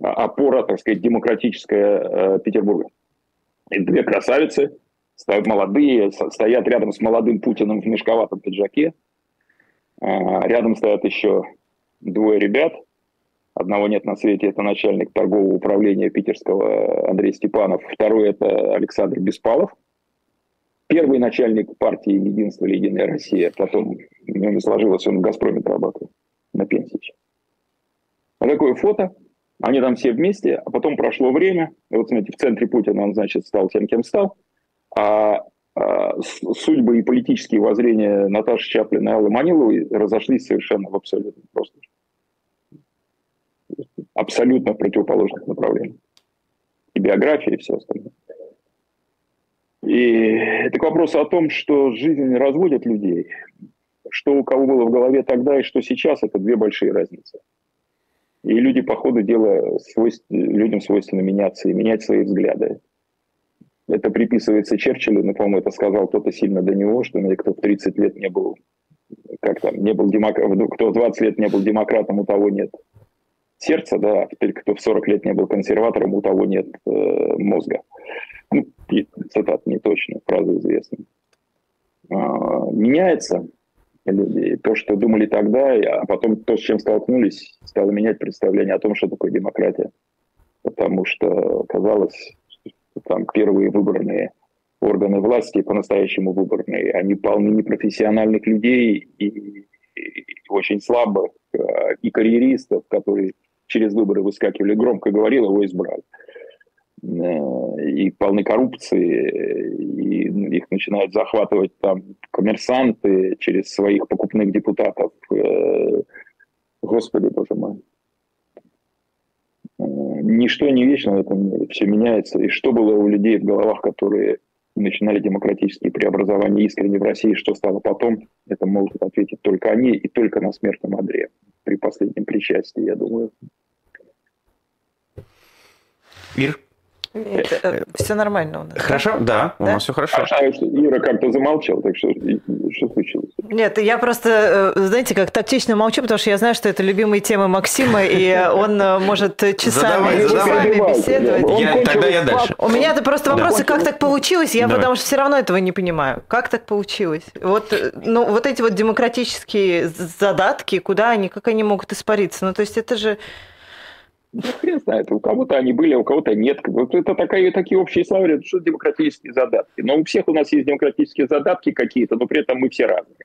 а, 0.00 0.12
опора, 0.12 0.62
так 0.62 0.78
сказать, 0.78 1.00
демократическая 1.00 1.98
э, 1.98 2.38
Петербурга. 2.38 2.88
И 3.72 3.80
две 3.80 4.04
красавицы, 4.04 4.76
стоят 5.16 5.48
молодые, 5.48 6.12
стоят 6.12 6.68
рядом 6.68 6.92
с 6.92 7.00
молодым 7.00 7.40
Путиным 7.40 7.80
в 7.80 7.86
мешковатом 7.86 8.38
пиджаке. 8.38 8.94
А, 10.00 10.46
рядом 10.46 10.76
стоят 10.76 11.02
еще 11.02 11.42
двое 12.00 12.38
ребят. 12.38 12.74
Одного 13.54 13.86
нет 13.86 14.04
на 14.04 14.16
свете, 14.16 14.48
это 14.48 14.62
начальник 14.62 15.12
торгового 15.12 15.54
управления 15.54 16.10
питерского 16.10 17.08
Андрей 17.08 17.32
Степанов. 17.32 17.82
Второй 17.92 18.30
это 18.30 18.74
Александр 18.74 19.20
Беспалов. 19.20 19.70
Первый 20.88 21.18
начальник 21.18 21.78
партии 21.78 22.12
«Единство 22.12 22.66
или 22.66 22.76
Единая 22.76 23.06
Россия». 23.06 23.52
Потом 23.56 23.96
у 24.26 24.32
него 24.32 24.50
не 24.50 24.60
сложилось, 24.60 25.06
он 25.06 25.18
в 25.18 25.20
«Газпроме» 25.20 25.62
работал 25.64 26.10
на 26.52 26.66
пенсии. 26.66 27.14
А 28.40 28.48
такое 28.48 28.74
фото. 28.74 29.14
Они 29.62 29.80
там 29.80 29.94
все 29.94 30.12
вместе, 30.12 30.56
а 30.56 30.70
потом 30.70 30.96
прошло 30.96 31.30
время. 31.32 31.70
И 31.90 31.96
вот, 31.96 32.08
смотрите, 32.08 32.32
в 32.32 32.40
центре 32.40 32.66
Путина 32.66 33.04
он, 33.04 33.14
значит, 33.14 33.46
стал 33.46 33.68
тем, 33.68 33.86
кем 33.86 34.02
стал. 34.02 34.36
А, 34.96 35.44
а 35.76 36.20
судьбы 36.20 36.98
и 36.98 37.02
политические 37.02 37.60
воззрения 37.60 38.26
Наташи 38.26 38.68
Чаплина 38.68 39.10
и 39.10 39.12
Аллы 39.12 39.30
Маниловой 39.30 39.86
разошлись 39.88 40.46
совершенно 40.46 40.90
в 40.90 40.96
абсолютно 40.96 41.42
просто. 41.52 41.78
Абсолютно 44.14 44.74
противоположных 44.74 45.46
направлениях. 45.46 45.96
И 46.94 47.00
биография, 47.00 47.54
и 47.54 47.56
все 47.58 47.76
остальное. 47.76 48.12
И 49.82 50.22
это 50.66 50.78
к 50.78 50.82
вопросу 50.82 51.20
о 51.20 51.26
том, 51.26 51.50
что 51.50 51.90
жизнь 51.90 52.34
разводит 52.34 52.86
людей. 52.86 53.28
Что 54.08 54.32
у 54.34 54.44
кого 54.44 54.66
было 54.66 54.84
в 54.84 54.90
голове 54.90 55.24
тогда 55.24 55.58
и 55.58 55.62
что 55.62 55.82
сейчас, 55.82 56.22
это 56.22 56.38
две 56.38 56.56
большие 56.56 56.92
разницы. 56.92 57.40
И 58.44 58.52
люди, 58.52 58.82
по 58.82 58.94
ходу 58.94 59.22
дела, 59.22 59.78
свойств... 59.80 60.24
людям 60.30 60.80
свойственно 60.80 61.20
меняться 61.20 61.68
и 61.68 61.72
менять 61.72 62.02
свои 62.02 62.22
взгляды. 62.22 62.80
Это 63.88 64.10
приписывается 64.10 64.78
Черчиллю, 64.78 65.24
но, 65.24 65.34
по-моему, 65.34 65.58
это 65.58 65.70
сказал 65.70 66.06
кто-то 66.06 66.30
сильно 66.30 66.62
до 66.62 66.74
него, 66.74 67.02
что 67.02 67.20
кто 67.36 67.52
в 67.52 67.60
30 67.60 67.98
лет 67.98 68.16
не 68.16 68.28
был, 68.30 68.56
как 69.40 69.60
там, 69.60 69.76
не 69.76 69.92
был 69.92 70.08
демократом, 70.08 70.68
кто 70.68 70.90
в 70.90 70.92
20 70.92 71.20
лет 71.20 71.38
не 71.38 71.48
был 71.48 71.60
демократом, 71.60 72.20
у 72.20 72.24
того 72.24 72.48
нет 72.48 72.70
сердца, 73.64 73.98
да, 73.98 74.22
а 74.22 74.26
теперь 74.26 74.52
кто 74.52 74.74
в 74.74 74.80
40 74.80 75.08
лет 75.08 75.24
не 75.24 75.32
был 75.32 75.46
консерватором, 75.46 76.14
у 76.14 76.22
того 76.22 76.44
нет 76.44 76.66
э, 76.86 76.90
мозга. 77.38 77.80
Ну, 78.52 78.66
цитат 79.30 79.66
не 79.66 79.78
точно, 79.78 80.20
фраза 80.26 80.56
известная. 80.58 81.04
А, 82.10 82.70
меняется 82.70 83.46
люди. 84.06 84.56
То, 84.56 84.74
что 84.74 84.96
думали 84.96 85.26
тогда, 85.26 85.72
а 85.72 86.06
потом 86.06 86.36
то, 86.36 86.56
с 86.56 86.60
чем 86.60 86.78
столкнулись, 86.78 87.58
стало 87.64 87.90
менять 87.90 88.18
представление 88.18 88.74
о 88.74 88.78
том, 88.78 88.94
что 88.94 89.08
такое 89.08 89.30
демократия. 89.30 89.90
Потому 90.62 91.04
что 91.04 91.64
казалось, 91.68 92.36
что 92.62 93.00
там 93.04 93.26
первые 93.32 93.70
выборные 93.70 94.30
органы 94.80 95.20
власти, 95.20 95.62
по-настоящему 95.62 96.32
выборные, 96.32 96.92
они 96.92 97.14
полны 97.14 97.50
непрофессиональных 97.50 98.46
людей 98.46 99.08
и, 99.18 99.26
и 99.26 99.66
очень 100.48 100.80
слабых, 100.80 101.30
а, 101.54 101.92
и 102.02 102.10
карьеристов, 102.10 102.84
которые 102.88 103.32
через 103.66 103.94
выборы 103.94 104.22
выскакивали, 104.22 104.74
громко 104.74 105.10
говорил, 105.10 105.44
его 105.44 105.64
избрали. 105.64 106.02
Э, 107.02 107.90
и 107.90 108.10
полны 108.10 108.44
коррупции, 108.44 109.74
и 109.76 110.56
их 110.56 110.70
начинают 110.70 111.12
захватывать 111.12 111.76
там 111.80 112.02
коммерсанты 112.30 113.36
через 113.40 113.72
своих 113.72 114.08
покупных 114.08 114.52
депутатов. 114.52 115.12
Э, 115.32 116.02
господи, 116.82 117.28
боже 117.28 117.54
мой. 117.54 117.82
Э, 119.78 119.84
ничто 120.22 120.68
не 120.70 120.86
вечно 120.86 121.16
в 121.16 121.20
этом 121.20 121.50
мире, 121.50 121.66
все 121.68 121.86
меняется. 121.86 122.38
И 122.40 122.48
что 122.48 122.72
было 122.72 122.94
у 122.94 123.08
людей 123.08 123.38
в 123.38 123.44
головах, 123.44 123.82
которые 123.82 124.38
начинали 124.80 125.20
демократические 125.20 125.92
преобразования 125.92 126.64
искренне 126.64 126.98
в 126.98 127.02
России, 127.02 127.34
что 127.34 127.54
стало 127.54 127.80
потом, 127.80 128.28
это 128.48 128.66
могут 128.66 129.02
ответить 129.02 129.40
только 129.42 129.70
они 129.70 129.92
и 129.92 130.08
только 130.08 130.40
на 130.40 130.52
смертном 130.52 130.96
одре 130.96 131.28
при 131.62 131.76
последнем 131.76 132.24
причастии, 132.24 132.82
я 132.82 132.96
думаю. 132.96 133.32
Ир? 136.36 136.58
Нет, 137.14 137.60
э, 137.62 137.84
все 137.94 138.14
нормально 138.14 138.62
у 138.62 138.64
нас. 138.64 138.74
Хорошо, 138.76 139.18
да, 139.20 139.54
у 139.60 139.64
нас 139.64 139.84
все 139.84 139.92
хорошо. 139.92 140.26
А, 140.28 140.44
Ира 140.44 140.98
как-то 140.98 141.30
замолчал, 141.30 141.80
так 141.80 141.96
что 141.96 142.08
что 142.10 142.88
случилось? 142.88 143.30
Нет, 143.38 143.78
я 143.78 143.98
просто, 143.98 144.72
э, 144.74 144.80
знаете, 144.80 145.14
как 145.14 145.30
тактично 145.30 145.76
молчу, 145.76 146.02
потому 146.02 146.18
что 146.18 146.30
я 146.30 146.38
знаю, 146.38 146.56
что 146.56 146.68
это 146.68 146.82
любимые 146.82 147.20
темы 147.20 147.46
Максима, 147.46 148.02
и 148.04 148.36
он 148.52 148.80
э, 148.82 148.98
может 148.98 149.36
часами, 149.36 150.28
часами 150.28 150.92
беседовать. 150.92 151.60
Я, 151.60 151.84
тогда 151.84 152.06
я 152.08 152.22
дальше. 152.22 152.54
У 152.58 152.68
меня 152.68 152.90
это 152.90 153.02
просто 153.02 153.30
вопросы, 153.30 153.58
да. 153.58 153.64
как 153.64 153.84
так 153.84 154.00
получилось, 154.00 154.56
я 154.56 154.62
Давай. 154.62 154.78
потому 154.78 154.96
что 154.96 155.04
все 155.06 155.16
равно 155.16 155.38
этого 155.38 155.58
не 155.58 155.70
понимаю. 155.70 156.24
Как 156.26 156.48
так 156.48 156.66
получилось? 156.66 157.24
Вот, 157.40 157.72
ну, 157.94 158.24
вот 158.24 158.46
эти 158.46 158.60
вот 158.60 158.74
демократические 158.74 159.88
задатки, 159.88 160.80
куда 160.80 161.10
они, 161.10 161.28
как 161.28 161.46
они 161.46 161.62
могут 161.62 161.92
испариться? 161.92 162.44
Ну, 162.44 162.52
то 162.52 162.60
есть 162.62 162.76
это 162.76 162.96
же 162.96 163.18
ну, 164.34 164.42
хрен 164.60 164.80
знает, 164.80 165.12
у 165.12 165.20
кого-то 165.20 165.56
они 165.56 165.72
были, 165.72 165.94
а 165.94 165.98
у 165.98 166.04
кого-то 166.04 166.34
нет. 166.34 166.58
Вот 166.66 166.94
это 166.94 167.14
такая, 167.14 167.52
такие 167.52 167.78
общие 167.78 168.04
слова, 168.04 168.26
что 168.44 168.58
демократические 168.58 169.32
задатки. 169.32 169.80
Но 169.80 169.96
у 169.96 170.04
всех 170.04 170.26
у 170.26 170.34
нас 170.34 170.52
есть 170.52 170.66
демократические 170.66 171.28
задатки 171.28 171.70
какие-то, 171.70 172.16
но 172.16 172.26
при 172.26 172.40
этом 172.40 172.58
мы 172.58 172.68
все 172.68 172.86
разные. 172.86 173.16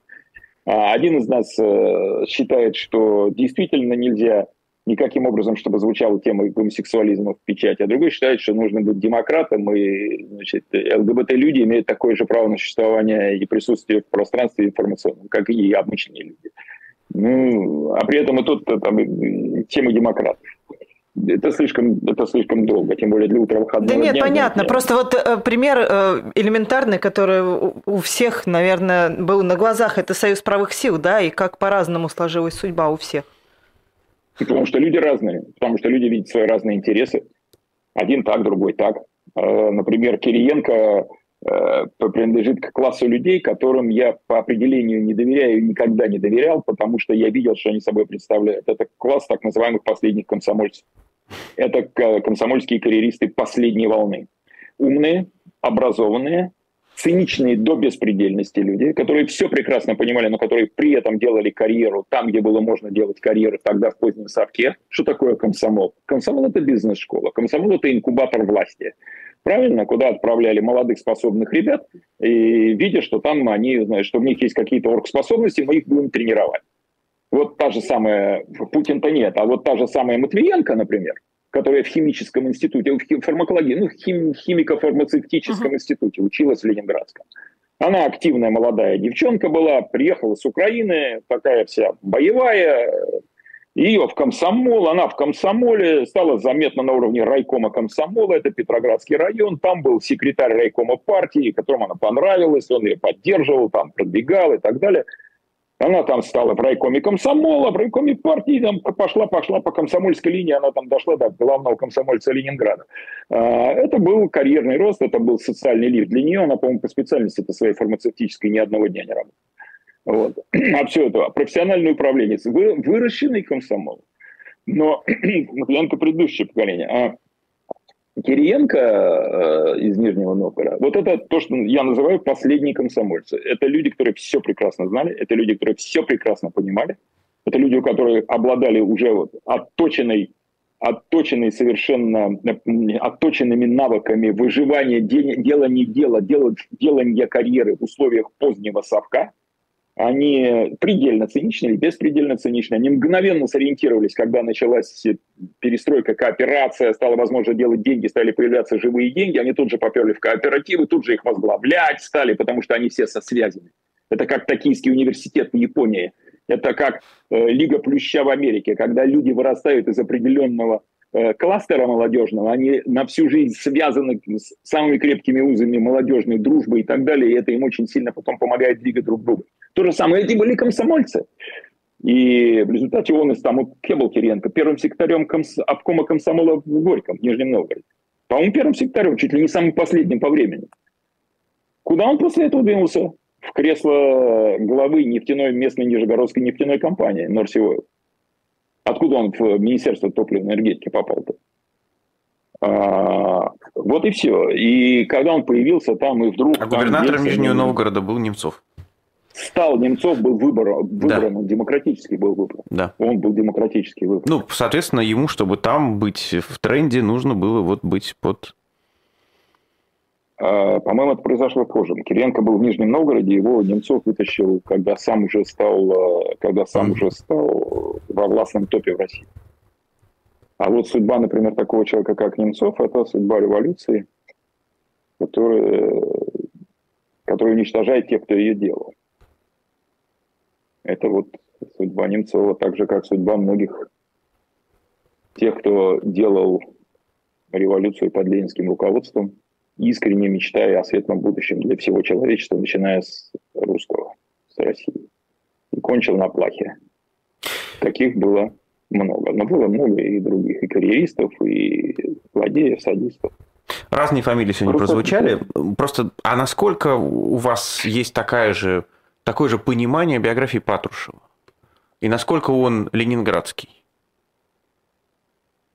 А 0.66 0.94
один 0.94 1.18
из 1.18 1.28
нас 1.28 1.58
э, 1.58 2.26
считает, 2.28 2.76
что 2.76 3.30
действительно 3.30 3.94
нельзя 3.94 4.48
никаким 4.86 5.26
образом, 5.26 5.56
чтобы 5.56 5.80
звучала 5.80 6.20
тема 6.20 6.48
гомосексуализма 6.48 7.34
в 7.34 7.40
печати, 7.44 7.82
а 7.82 7.88
другой 7.88 8.12
считает, 8.12 8.40
что 8.40 8.54
нужно 8.54 8.82
быть 8.82 9.00
демократом, 9.00 9.74
и 9.74 10.26
значит, 10.26 10.66
ЛГБТ-люди 10.72 11.62
имеют 11.62 11.88
такое 11.88 12.16
же 12.16 12.26
право 12.26 12.48
на 12.48 12.58
существование 12.58 13.38
и 13.38 13.46
присутствие 13.46 14.02
в 14.02 14.10
пространстве 14.10 14.66
информационном, 14.66 15.28
как 15.28 15.50
и 15.50 15.72
обычные 15.74 16.24
люди. 16.24 16.52
Ну, 17.14 17.94
а 17.94 18.06
при 18.06 18.20
этом 18.20 18.40
и 18.40 18.44
тут 18.44 18.66
там, 18.66 18.98
тема 19.66 19.92
демократов 19.92 20.44
это 21.28 21.52
слишком, 21.52 22.00
это 22.08 22.26
слишком 22.26 22.66
долго, 22.66 22.96
тем 22.96 23.10
более 23.10 23.28
для 23.28 23.40
утра 23.40 23.60
выходного 23.60 23.94
Да 23.94 23.96
нет, 23.96 24.14
дня, 24.14 24.22
понятно. 24.22 24.64
Просто 24.64 24.96
вот 24.96 25.14
э, 25.14 25.38
пример 25.38 25.78
э, 25.80 26.22
элементарный, 26.36 26.98
который 26.98 27.42
у 27.86 27.98
всех, 28.00 28.48
наверное, 28.48 29.10
был 29.10 29.44
на 29.44 29.56
глазах, 29.56 29.98
это 29.98 30.14
союз 30.14 30.42
правых 30.42 30.74
сил, 30.74 30.98
да, 30.98 31.22
и 31.22 31.30
как 31.30 31.58
по-разному 31.58 32.10
сложилась 32.10 32.54
судьба 32.54 32.90
у 32.90 32.98
всех. 32.98 33.24
Потому 34.38 34.66
что 34.66 34.80
люди 34.80 34.98
разные, 34.98 35.44
потому 35.60 35.78
что 35.78 35.90
люди 35.90 36.06
видят 36.06 36.30
свои 36.30 36.46
разные 36.46 36.78
интересы. 36.78 37.24
Один 37.94 38.24
так, 38.24 38.44
другой 38.44 38.74
так. 38.74 38.98
Э, 39.36 39.70
например, 39.70 40.18
Кириенко 40.18 41.08
принадлежит 41.42 42.62
к 42.62 42.72
классу 42.72 43.08
людей, 43.08 43.40
которым 43.40 43.90
я 43.90 44.18
по 44.28 44.40
определению 44.40 45.04
не 45.04 45.14
доверяю 45.14 45.60
и 45.60 45.62
никогда 45.62 46.08
не 46.08 46.20
доверял, 46.20 46.62
потому 46.62 47.00
что 47.00 47.14
я 47.14 47.30
видел, 47.30 47.56
что 47.56 47.70
они 47.70 47.80
собой 47.80 48.06
представляют. 48.06 48.68
Это 48.68 48.88
класс 48.98 49.26
так 49.28 49.44
называемых 49.44 49.84
последних 49.84 50.28
комсомольцев. 50.28 50.84
Это 51.56 51.84
комсомольские 52.22 52.80
карьеристы 52.80 53.30
последней 53.30 53.88
волны. 53.88 54.28
Умные, 54.78 55.28
образованные, 55.62 56.52
циничные 56.96 57.56
до 57.56 57.76
беспредельности 57.76 58.60
люди, 58.60 58.92
которые 58.92 59.26
все 59.26 59.48
прекрасно 59.48 59.96
понимали, 59.96 60.28
но 60.28 60.38
которые 60.38 60.68
при 60.68 60.92
этом 60.94 61.18
делали 61.18 61.50
карьеру 61.50 62.06
там, 62.10 62.28
где 62.28 62.42
было 62.42 62.60
можно 62.60 62.92
делать 62.92 63.22
карьеру 63.22 63.58
тогда 63.64 63.90
в 63.90 63.98
позднем 63.98 64.28
совке. 64.28 64.76
Что 64.90 65.06
такое 65.06 65.36
комсомол? 65.36 65.96
Комсомол– 66.06 66.46
это 66.48 66.60
бизнес-школа, 66.60 67.32
комсомол– 67.32 67.72
это 67.74 67.90
инкубатор 67.92 68.46
власти. 68.46 68.94
Правильно, 69.44 69.86
куда 69.86 70.10
отправляли 70.10 70.60
молодых 70.60 71.00
способных 71.00 71.54
ребят, 71.54 71.88
и 72.20 72.74
видя, 72.74 73.02
что 73.02 73.20
там 73.20 73.48
они, 73.50 73.80
знают, 73.80 74.06
что 74.06 74.20
у 74.20 74.24
них 74.24 74.42
есть 74.42 74.54
какие-то 74.54 74.90
оргспособности, 74.90 75.62
мы 75.62 75.78
их 75.78 75.88
будем 75.88 76.10
тренировать. 76.10 76.62
Вот 77.32 77.58
та 77.58 77.70
же 77.70 77.82
самая, 77.82 78.44
Путин-то 78.72 79.10
нет, 79.10 79.38
а 79.38 79.46
вот 79.46 79.64
та 79.64 79.78
же 79.78 79.88
самая 79.88 80.18
Матвиенко, 80.18 80.76
например, 80.76 81.14
которая 81.52 81.84
в 81.84 81.88
химическом 81.88 82.48
институте, 82.48 82.92
в 82.92 83.22
фармакологии, 83.22 83.76
ну, 83.76 83.90
хим, 83.90 84.34
химико-фармацевтическом 84.34 85.72
uh-huh. 85.72 85.76
институте 85.76 86.22
училась 86.22 86.62
в 86.62 86.66
Ленинградском. 86.66 87.26
Она 87.80 88.06
активная 88.06 88.50
молодая 88.50 88.98
девчонка 88.98 89.48
была, 89.48 89.82
приехала 89.82 90.36
с 90.36 90.46
Украины, 90.46 91.22
такая 91.28 91.66
вся 91.66 91.94
боевая, 92.02 92.92
ее 93.80 94.08
в 94.08 94.14
комсомол, 94.14 94.90
она 94.90 95.08
в 95.08 95.16
комсомоле 95.16 96.06
стала 96.06 96.38
заметна 96.38 96.84
на 96.84 96.94
уровне 96.94 97.24
райкома 97.24 97.70
комсомола, 97.70 98.34
это 98.34 98.52
Петроградский 98.52 99.16
район, 99.16 99.58
там 99.58 99.82
был 99.82 100.02
секретарь 100.02 100.54
райкома 100.54 100.98
партии, 100.98 101.52
которому 101.52 101.86
она 101.86 101.96
понравилась, 101.96 102.70
он 102.70 102.86
ее 102.86 102.98
поддерживал, 102.98 103.70
там 103.70 103.92
продвигал 103.92 104.54
и 104.54 104.58
так 104.58 104.80
далее. 104.80 105.06
Она 105.82 106.04
там 106.04 106.22
стала 106.24 106.56
в 106.56 106.60
райкоме 106.60 107.00
комсомола, 107.00 107.72
в 107.72 107.78
райкоме 107.78 108.16
партии, 108.16 108.60
там 108.60 108.82
пошла, 108.82 109.28
пошла 109.28 109.62
по 109.62 109.72
комсомольской 109.72 110.34
линии, 110.34 110.52
она 110.52 110.72
там 110.72 110.90
дошла 110.90 111.16
до 111.16 111.30
главного 111.30 111.78
комсомольца 111.78 112.34
Ленинграда. 112.34 112.84
А, 113.30 113.72
это 113.72 113.98
был 113.98 114.28
карьерный 114.28 114.76
рост, 114.76 115.02
это 115.02 115.20
был 115.20 115.40
социальный 115.40 115.88
лифт. 115.88 116.10
Для 116.10 116.22
нее 116.22 116.44
она, 116.44 116.58
по-моему, 116.58 116.82
по 116.82 116.90
специальности 116.90 117.40
это 117.40 117.54
своей 117.54 117.76
фармацевтической 117.76 118.50
ни 118.50 118.58
одного 118.58 118.88
дня 118.88 119.06
не 119.06 119.14
работала. 119.14 119.34
Вот. 120.06 120.38
А 120.74 120.86
все 120.86 121.08
это 121.08 121.30
профессиональный 121.30 121.92
управленец, 121.92 122.46
вы, 122.46 122.76
выращенный 122.76 123.44
комсомол. 123.44 124.04
Но 124.66 125.04
Янка 125.68 125.98
предыдущее 125.98 126.48
поколение. 126.48 126.88
А 126.88 127.16
Кириенко 128.22 128.78
э, 128.78 129.80
из 129.80 129.98
Нижнего 129.98 130.34
Новгорода, 130.34 130.78
вот 130.80 130.96
это 130.96 131.18
то, 131.18 131.40
что 131.40 131.56
я 131.56 131.84
называю 131.84 132.20
последние 132.20 132.74
комсомольцы. 132.74 133.38
Это 133.38 133.68
люди, 133.68 133.92
которые 133.92 134.14
все 134.14 134.42
прекрасно 134.42 134.88
знали, 134.88 135.14
это 135.14 135.36
люди, 135.36 135.54
которые 135.54 135.76
все 135.76 136.04
прекрасно 136.04 136.52
понимали, 136.52 136.98
это 137.46 137.58
люди, 137.58 137.80
которые 137.80 138.22
обладали 138.28 138.82
уже 138.82 139.14
вот 139.14 139.32
отточенной, 139.46 140.32
отточенной 140.80 141.52
совершенно, 141.52 142.38
отточенными 143.00 143.66
навыками 143.66 144.32
выживания, 144.32 145.00
делания 145.00 145.86
дела, 145.86 146.20
делания 146.22 147.28
карьеры 147.28 147.78
в 147.78 147.84
условиях 147.84 148.32
позднего 148.38 148.82
совка– 148.82 149.32
они 150.00 150.78
предельно 150.80 151.28
циничны 151.28 151.68
или 151.68 151.76
беспредельно 151.76 152.38
циничны. 152.38 152.76
Они 152.76 152.90
мгновенно 152.90 153.48
сориентировались, 153.48 154.14
когда 154.14 154.44
началась 154.44 155.06
перестройка, 155.60 156.16
кооперация, 156.16 156.94
стало 156.94 157.18
возможно 157.18 157.54
делать 157.54 157.82
деньги, 157.82 158.08
стали 158.08 158.32
появляться 158.32 158.80
живые 158.80 159.12
деньги, 159.12 159.38
они 159.38 159.52
тут 159.52 159.70
же 159.70 159.78
поперли 159.78 160.14
в 160.14 160.22
кооперативы, 160.22 160.88
тут 160.88 161.06
же 161.06 161.16
их 161.16 161.26
возглавлять 161.26 162.00
стали, 162.02 162.34
потому 162.34 162.62
что 162.62 162.76
они 162.76 162.88
все 162.88 163.08
со 163.08 163.20
связями. 163.20 163.72
Это 164.10 164.26
как 164.26 164.46
Токийский 164.46 164.90
университет 164.90 165.50
в 165.52 165.58
Японии. 165.58 166.14
Это 166.48 166.74
как 166.74 167.02
э, 167.30 167.50
Лига 167.50 167.80
Плюща 167.80 168.24
в 168.24 168.30
Америке, 168.30 168.76
когда 168.76 169.04
люди 169.04 169.32
вырастают 169.32 169.90
из 169.90 170.00
определенного 170.00 170.82
кластера 171.38 171.88
молодежного, 171.88 172.52
они 172.52 172.82
на 172.86 173.06
всю 173.06 173.30
жизнь 173.30 173.56
связаны 173.56 174.20
с 174.28 174.54
самыми 174.64 174.98
крепкими 174.98 175.42
узами 175.42 175.78
молодежной 175.78 176.38
дружбы 176.38 176.82
и 176.82 176.84
так 176.84 177.04
далее, 177.04 177.32
и 177.32 177.36
это 177.36 177.52
им 177.52 177.64
очень 177.64 177.88
сильно 177.88 178.12
потом 178.12 178.38
помогает 178.38 178.80
двигать 178.80 179.06
друг 179.06 179.24
друга. 179.24 179.44
То 179.74 179.84
же 179.84 179.92
самое, 179.92 180.24
эти 180.24 180.38
были 180.38 180.56
комсомольцы. 180.56 181.26
И 182.04 182.62
в 182.62 182.72
результате 182.72 183.14
он 183.14 183.32
из 183.32 183.42
там, 183.42 183.58
вот 183.58 183.74
Кебл 183.82 184.10
Кириенко, 184.10 184.50
первым 184.50 184.78
секретарем 184.78 185.26
комс, 185.26 185.58
обкома 185.58 186.06
комсомола 186.06 186.62
в 186.64 186.84
Горьком, 186.84 187.18
в 187.18 187.22
Нижнем 187.22 187.52
Новгороде. 187.52 187.86
По-моему, 188.28 188.54
первым 188.54 188.74
секретарем, 188.74 189.18
чуть 189.18 189.34
ли 189.34 189.42
не 189.42 189.48
самым 189.48 189.74
последним 189.74 190.20
по 190.20 190.30
времени. 190.30 190.68
Куда 191.84 192.08
он 192.08 192.18
после 192.18 192.46
этого 192.46 192.64
двинулся? 192.64 193.12
В 193.42 193.54
кресло 193.54 194.58
главы 194.60 195.04
нефтяной 195.04 195.52
местной 195.52 195.86
нижегородской 195.86 196.44
нефтяной 196.44 196.78
компании 196.78 197.26
Норсиойл. 197.26 197.86
Откуда 198.90 199.18
он 199.18 199.32
в 199.32 199.60
Министерство 199.60 200.12
топливной 200.12 200.56
энергетики 200.56 200.90
попал-то? 200.90 201.36
А, 202.62 203.52
вот 203.76 204.06
и 204.06 204.12
все. 204.12 204.50
И 204.50 205.06
когда 205.06 205.34
он 205.34 205.46
появился 205.46 205.96
там, 205.96 206.24
и 206.24 206.32
вдруг... 206.32 206.56
А 206.60 206.66
губернатором 206.66 207.24
Нижнего 207.24 207.54
Новгорода 207.54 208.02
был 208.02 208.18
Немцов. 208.18 208.64
Стал 209.32 209.78
Немцов, 209.78 210.20
был 210.20 210.38
выбор, 210.38 210.84
выбран, 210.84 211.36
да. 211.36 211.44
демократический 211.44 212.18
был 212.18 212.34
выбор. 212.34 212.58
Да. 212.70 212.94
Он 212.98 213.20
был 213.20 213.32
демократический 213.34 214.06
выбор. 214.06 214.24
Ну, 214.28 214.44
соответственно, 214.50 215.00
ему, 215.00 215.28
чтобы 215.30 215.56
там 215.56 216.00
быть 216.00 216.36
в 216.42 216.60
тренде, 216.60 217.02
нужно 217.02 217.36
было 217.36 217.62
вот 217.62 217.80
быть 217.84 218.16
под 218.20 218.56
по-моему, 220.40 221.14
это 221.14 221.22
произошло 221.22 221.66
позже. 221.66 221.96
Кириенко 221.96 222.42
был 222.42 222.58
в 222.58 222.62
Нижнем 222.62 222.92
Новгороде, 222.92 223.36
его 223.36 223.62
Немцов 223.62 224.04
вытащил, 224.06 224.62
когда 224.64 224.96
сам 224.96 225.26
уже 225.26 225.44
стал, 225.44 225.92
а, 225.92 226.36
когда 226.40 226.66
сам 226.66 226.92
уже 226.92 227.12
стал 227.12 228.00
во 228.08 228.28
властном 228.28 228.66
топе 228.68 228.96
в 228.96 229.00
России. 229.00 229.28
А 230.58 230.70
вот 230.70 230.88
судьба, 230.88 231.20
например, 231.20 231.56
такого 231.56 231.86
человека, 231.86 232.16
как 232.16 232.38
Немцов, 232.38 232.80
это 232.80 233.04
судьба 233.04 233.42
революции, 233.42 234.08
которая, 235.20 236.04
которая 237.26 237.56
уничтожает 237.56 238.08
тех, 238.08 238.24
кто 238.24 238.34
ее 238.34 238.56
делал. 238.56 238.94
Это 240.84 241.10
вот 241.10 241.28
судьба 241.76 242.08
Немцова, 242.08 242.56
так 242.56 242.78
же, 242.78 242.88
как 242.88 243.06
судьба 243.06 243.36
многих 243.36 243.90
тех, 245.36 245.60
кто 245.60 246.00
делал 246.02 246.62
революцию 247.52 248.10
под 248.10 248.28
ленинским 248.28 248.70
руководством– 248.70 249.34
искренне 249.80 250.28
мечтая 250.28 250.80
о 250.80 250.84
светлом 250.84 251.20
будущем 251.20 251.62
для 251.62 251.78
всего 251.78 252.02
человечества, 252.02 252.58
начиная 252.58 253.02
с 253.02 253.32
русского, 253.54 254.14
с 254.50 254.58
России. 254.60 255.10
И 255.72 255.80
кончил 255.80 256.18
на 256.18 256.30
плахе. 256.30 256.78
Таких 257.80 258.18
было 258.18 258.54
много. 258.90 259.32
Но 259.32 259.46
было 259.46 259.68
много 259.68 260.02
и 260.02 260.20
других, 260.20 260.62
и 260.62 260.68
карьеристов, 260.68 261.32
и 261.42 261.96
злодеев, 262.34 262.82
садистов. 262.82 263.32
Разные 263.90 264.22
фамилии 264.24 264.52
сегодня 264.52 264.78
Просто... 264.78 264.96
прозвучали. 264.96 265.40
Просто, 265.78 266.12
а 266.24 266.36
насколько 266.36 266.96
у 266.96 267.38
вас 267.38 267.86
есть 267.86 268.14
такая 268.14 268.54
же, 268.54 268.86
такое 269.24 269.50
же 269.50 269.58
понимание 269.58 270.20
биографии 270.20 270.60
Патрушева? 270.60 271.20
И 272.02 272.10
насколько 272.10 272.52
он 272.52 272.90
ленинградский? 272.94 273.79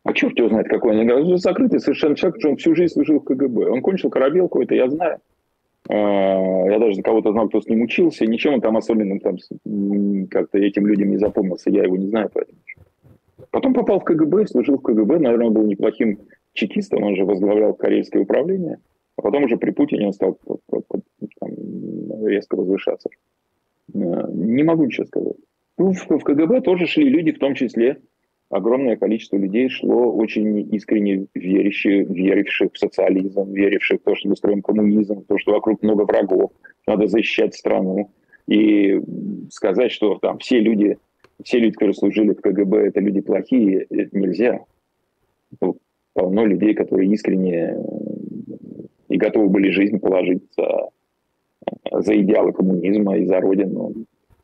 А 0.04 0.12
черт 0.12 0.38
его 0.38 0.50
знает, 0.50 0.68
какой 0.68 1.00
он. 1.00 1.10
Он 1.10 1.38
закрытый 1.38 1.80
совершенно 1.80 2.14
человек, 2.14 2.38
что 2.38 2.50
он 2.50 2.56
всю 2.56 2.74
жизнь 2.74 2.92
служил 2.92 3.20
в 3.20 3.24
КГБ. 3.24 3.70
Он 3.70 3.80
кончил 3.80 4.10
корабелку, 4.10 4.62
это 4.62 4.74
я 4.74 4.88
знаю. 4.88 5.18
А, 5.88 5.94
я 5.94 6.78
даже 6.78 7.00
кого-то 7.02 7.32
знал, 7.32 7.48
кто 7.48 7.62
с 7.62 7.68
ним 7.68 7.82
учился. 7.82 8.26
Ничем 8.26 8.54
он 8.54 8.60
там 8.60 8.76
особенным 8.76 9.20
там, 9.20 9.36
как-то 10.30 10.58
этим 10.58 10.86
людям 10.86 11.10
не 11.10 11.16
запомнился. 11.16 11.70
Я 11.70 11.84
его 11.84 11.96
не 11.96 12.06
знаю, 12.06 12.30
поэтому. 12.32 12.58
Потом 13.50 13.72
попал 13.72 14.00
в 14.00 14.04
КГБ, 14.04 14.46
служил 14.46 14.76
в 14.76 14.82
КГБ. 14.82 15.20
Наверное, 15.20 15.46
он 15.46 15.54
был 15.54 15.64
неплохим 15.64 16.18
чекистом. 16.52 17.02
Он 17.02 17.16
же 17.16 17.24
возглавлял 17.24 17.72
корейское 17.72 18.22
управление. 18.22 18.78
А 19.16 19.22
потом 19.22 19.44
уже 19.44 19.56
при 19.56 19.70
Путине 19.70 20.08
он 20.08 20.12
стал 20.12 20.38
там, 21.40 21.50
резко 22.26 22.56
возвышаться. 22.56 23.08
А, 23.94 24.28
не 24.30 24.62
могу 24.64 24.84
ничего 24.84 25.06
сказать. 25.06 25.36
Ну, 25.78 25.92
в 25.92 26.24
КГБ 26.24 26.60
тоже 26.60 26.86
шли 26.86 27.08
люди, 27.08 27.32
в 27.32 27.38
том 27.38 27.54
числе 27.54 28.00
огромное 28.54 28.96
количество 28.96 29.36
людей 29.36 29.68
шло 29.68 30.12
очень 30.12 30.72
искренне 30.72 31.26
верящих, 31.34 32.08
веривших 32.08 32.72
в 32.72 32.78
социализм, 32.78 33.52
веривших 33.52 34.00
в 34.00 34.04
то, 34.04 34.14
что 34.14 34.28
мы 34.28 34.36
строим 34.36 34.62
коммунизм, 34.62 35.22
в 35.22 35.24
то, 35.24 35.38
что 35.38 35.52
вокруг 35.52 35.82
много 35.82 36.02
врагов, 36.02 36.52
надо 36.86 37.08
защищать 37.08 37.54
страну. 37.54 38.10
И 38.46 39.00
сказать, 39.50 39.90
что 39.90 40.18
там 40.18 40.38
все 40.38 40.60
люди, 40.60 40.98
все 41.42 41.58
люди, 41.58 41.72
которые 41.72 41.94
служили 41.94 42.32
в 42.32 42.40
КГБ, 42.40 42.88
это 42.88 43.00
люди 43.00 43.20
плохие, 43.22 43.86
это 43.90 44.16
нельзя. 44.16 44.60
Полно 46.12 46.44
людей, 46.44 46.74
которые 46.74 47.10
искренне 47.10 47.76
и 49.08 49.16
готовы 49.16 49.48
были 49.48 49.70
жизнь 49.70 49.98
положить 49.98 50.44
за, 50.56 50.90
за 51.90 52.16
идеалы 52.20 52.52
коммунизма 52.52 53.18
и 53.18 53.26
за 53.26 53.40
Родину, 53.40 53.94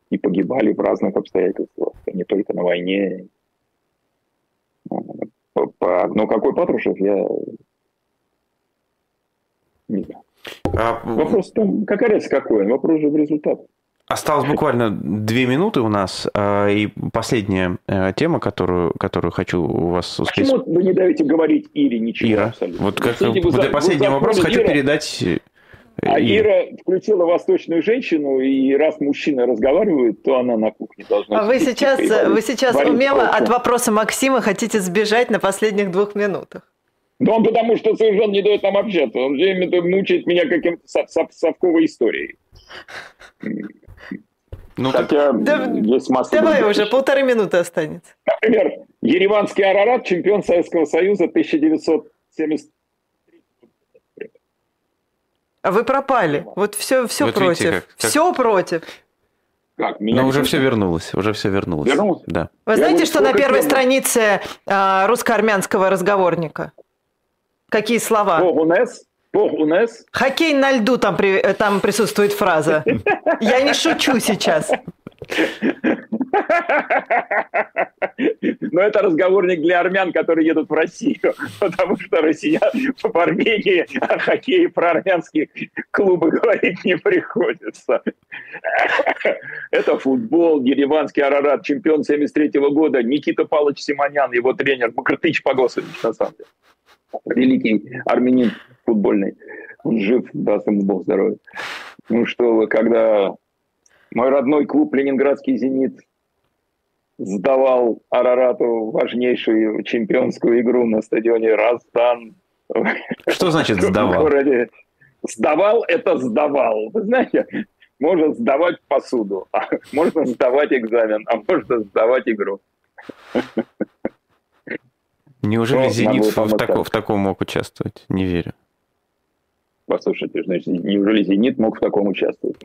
и 0.09 0.17
погибали 0.17 0.73
в 0.73 0.79
разных 0.81 1.15
обстоятельствах, 1.15 1.93
не 2.13 2.25
только 2.25 2.53
на 2.53 2.63
войне, 2.63 3.27
ну, 5.55 6.27
какой 6.27 6.53
Патрушев, 6.53 6.97
я 6.97 7.25
не 9.87 10.03
знаю. 10.03 10.23
А... 10.73 11.01
Вопрос 11.03 11.51
в 11.51 11.53
том, 11.53 11.85
какая 11.85 12.09
разница 12.09 12.29
какой, 12.29 12.65
вопрос 12.65 13.01
же 13.01 13.09
в 13.09 13.15
результат. 13.15 13.61
Осталось 14.07 14.45
буквально 14.45 14.89
две 14.91 15.45
минуты 15.45 15.79
у 15.79 15.87
нас, 15.87 16.27
а, 16.33 16.67
и 16.67 16.87
последняя 17.13 17.77
э, 17.87 18.11
тема, 18.13 18.41
которую, 18.41 18.93
которую 18.99 19.31
хочу 19.31 19.63
у 19.63 19.87
вас 19.87 20.19
успеть... 20.19 20.51
Почему 20.51 20.73
вы 20.73 20.83
не 20.83 20.91
даете 20.91 21.23
говорить 21.23 21.69
Ире 21.73 21.99
ничего 21.99 22.29
Ира. 22.29 22.45
абсолютно? 22.47 22.85
Вот 22.85 22.99
как, 22.99 23.13
Кстати, 23.13 23.39
вы, 23.39 23.69
последний 23.69 24.09
вопрос 24.09 24.39
Ира, 24.39 24.45
хочу 24.45 24.65
передать 24.65 25.23
а 26.03 26.19
Ира 26.19 26.75
включила 26.81 27.25
восточную 27.25 27.83
женщину, 27.83 28.39
и 28.39 28.73
раз 28.75 28.99
мужчина 28.99 29.45
разговаривает, 29.45 30.23
то 30.23 30.39
она 30.39 30.57
на 30.57 30.71
кухне 30.71 31.05
должна... 31.07 31.41
А 31.41 31.45
вы 31.45 31.59
сейчас, 31.59 31.99
вы 31.99 32.41
сейчас 32.41 32.75
умело 32.75 33.27
от 33.27 33.49
вопроса 33.49 33.91
Максима 33.91 34.41
хотите 34.41 34.79
сбежать 34.79 35.29
на 35.29 35.39
последних 35.39 35.91
двух 35.91 36.15
минутах. 36.15 36.63
Да 37.19 37.33
он 37.33 37.43
потому 37.43 37.77
что 37.77 37.95
совершенно 37.95 38.31
не 38.31 38.41
дает 38.41 38.63
нам 38.63 38.77
общаться. 38.77 39.19
Он 39.19 39.35
все 39.35 39.53
время 39.53 39.81
мучает 39.83 40.25
меня 40.25 40.47
каким-то 40.47 40.83
совковой 40.87 41.85
историей. 41.85 42.37
Ну, 44.77 44.89
Хотя 44.89 45.31
да, 45.33 45.71
есть 45.71 46.09
масса... 46.09 46.35
Давай 46.35 46.63
уже, 46.63 46.87
полторы 46.87 47.21
минуты 47.21 47.57
останется. 47.57 48.13
Например, 48.25 48.71
Ереванский 49.03 49.63
Арарат, 49.63 50.05
чемпион 50.05 50.43
Советского 50.43 50.85
Союза 50.85 51.25
1970 51.25 52.71
а 55.61 55.71
вы 55.71 55.83
пропали. 55.83 56.45
Вот 56.55 56.75
все, 56.75 57.07
все 57.07 57.25
вот 57.25 57.35
против. 57.35 57.59
Видите, 57.59 57.81
как, 57.81 57.97
как... 57.97 58.09
Все 58.09 58.33
против. 58.33 58.81
Как? 59.77 59.99
Меня 59.99 60.21
Но 60.21 60.27
уже 60.27 60.43
все 60.43 60.59
вернулось, 60.59 61.13
уже 61.13 61.33
все 61.33 61.49
вернулось. 61.49 61.89
Вернулось? 61.89 62.21
Да. 62.25 62.49
Вы 62.65 62.75
знаете, 62.75 62.97
говорю, 62.97 63.11
что 63.11 63.19
на 63.21 63.33
первой 63.33 63.63
странице 63.63 64.41
э, 64.67 65.05
русско-армянского 65.07 65.89
разговорника? 65.89 66.71
Какие 67.69 67.99
слова? 67.99 68.39
Погунес? 68.39 69.05
Погунес? 69.31 70.05
Хоккей 70.11 70.53
на 70.53 70.71
льду 70.71 70.97
там, 70.97 71.15
при, 71.15 71.37
э, 71.37 71.53
там 71.53 71.79
присутствует 71.79 72.33
фраза. 72.33 72.83
Я 73.39 73.61
не 73.61 73.73
шучу 73.73 74.19
сейчас. 74.19 74.69
Но 78.71 78.81
это 78.81 79.01
разговорник 79.01 79.61
для 79.61 79.79
армян, 79.79 80.11
которые 80.11 80.47
едут 80.47 80.69
в 80.69 80.73
Россию, 80.73 81.33
потому 81.59 81.97
что 81.97 82.21
россиян 82.21 82.71
в 83.01 83.17
Армении 83.17 83.85
о 83.99 84.19
хоккее 84.19 84.69
про 84.69 84.91
армянские 84.91 85.49
клубы 85.91 86.29
говорить 86.41 86.83
не 86.85 86.97
приходится. 86.97 88.01
Это 89.71 89.97
футбол, 89.97 90.63
Ереванский 90.63 91.23
Арарат, 91.23 91.63
чемпион 91.63 92.03
73 92.03 92.49
-го 92.49 92.71
года, 92.71 93.03
Никита 93.03 93.45
Павлович 93.45 93.79
Симонян, 93.79 94.31
его 94.33 94.53
тренер, 94.53 94.91
Бакартыч 94.91 95.43
Погосович, 95.43 96.03
на 96.03 96.13
самом 96.13 96.33
деле. 96.37 96.49
Великий 97.25 98.01
армянин 98.05 98.51
футбольный. 98.85 99.35
Он 99.83 99.99
жив, 99.99 100.29
даст 100.33 100.67
ему 100.67 100.83
Бог 100.83 101.03
здоровья. 101.03 101.37
Ну 102.09 102.25
что 102.25 102.67
когда 102.67 103.35
мой 104.13 104.29
родной 104.29 104.65
клуб 104.65 104.93
«Ленинградский 104.93 105.57
«Зенит» 105.57 105.99
сдавал 107.17 108.01
Арарату 108.09 108.91
важнейшую 108.91 109.83
чемпионскую 109.83 110.61
игру 110.61 110.85
на 110.85 111.01
стадионе 111.01 111.55
Раздан. 111.55 112.35
Что 113.27 113.51
значит 113.51 113.81
сдавал? 113.81 114.23
Городе. 114.23 114.69
Сдавал– 115.27 115.83
это 115.87 116.17
сдавал. 116.17 116.89
Вы 116.93 117.03
знаете, 117.03 117.45
можно 117.99 118.33
сдавать 118.33 118.81
посуду, 118.87 119.47
а 119.51 119.67
можно 119.93 120.25
сдавать 120.25 120.73
экзамен, 120.73 121.23
а 121.27 121.37
можно 121.47 121.79
сдавать 121.81 122.27
игру. 122.27 122.59
Неужели 125.43 125.83
Что 125.83 125.89
«Зенит» 125.89 126.25
в, 126.25 126.37
в, 126.37 126.57
тако, 126.57 126.83
в 126.83 126.89
таком 126.89 127.19
мог 127.19 127.41
участвовать? 127.41 128.05
Не 128.09 128.25
верю. 128.25 128.53
Послушайте, 129.85 130.43
значит, 130.43 130.67
неужели 130.67 131.23
«Зенит» 131.23 131.57
мог 131.57 131.77
в 131.77 131.79
таком 131.79 132.07
участвовать? 132.07 132.57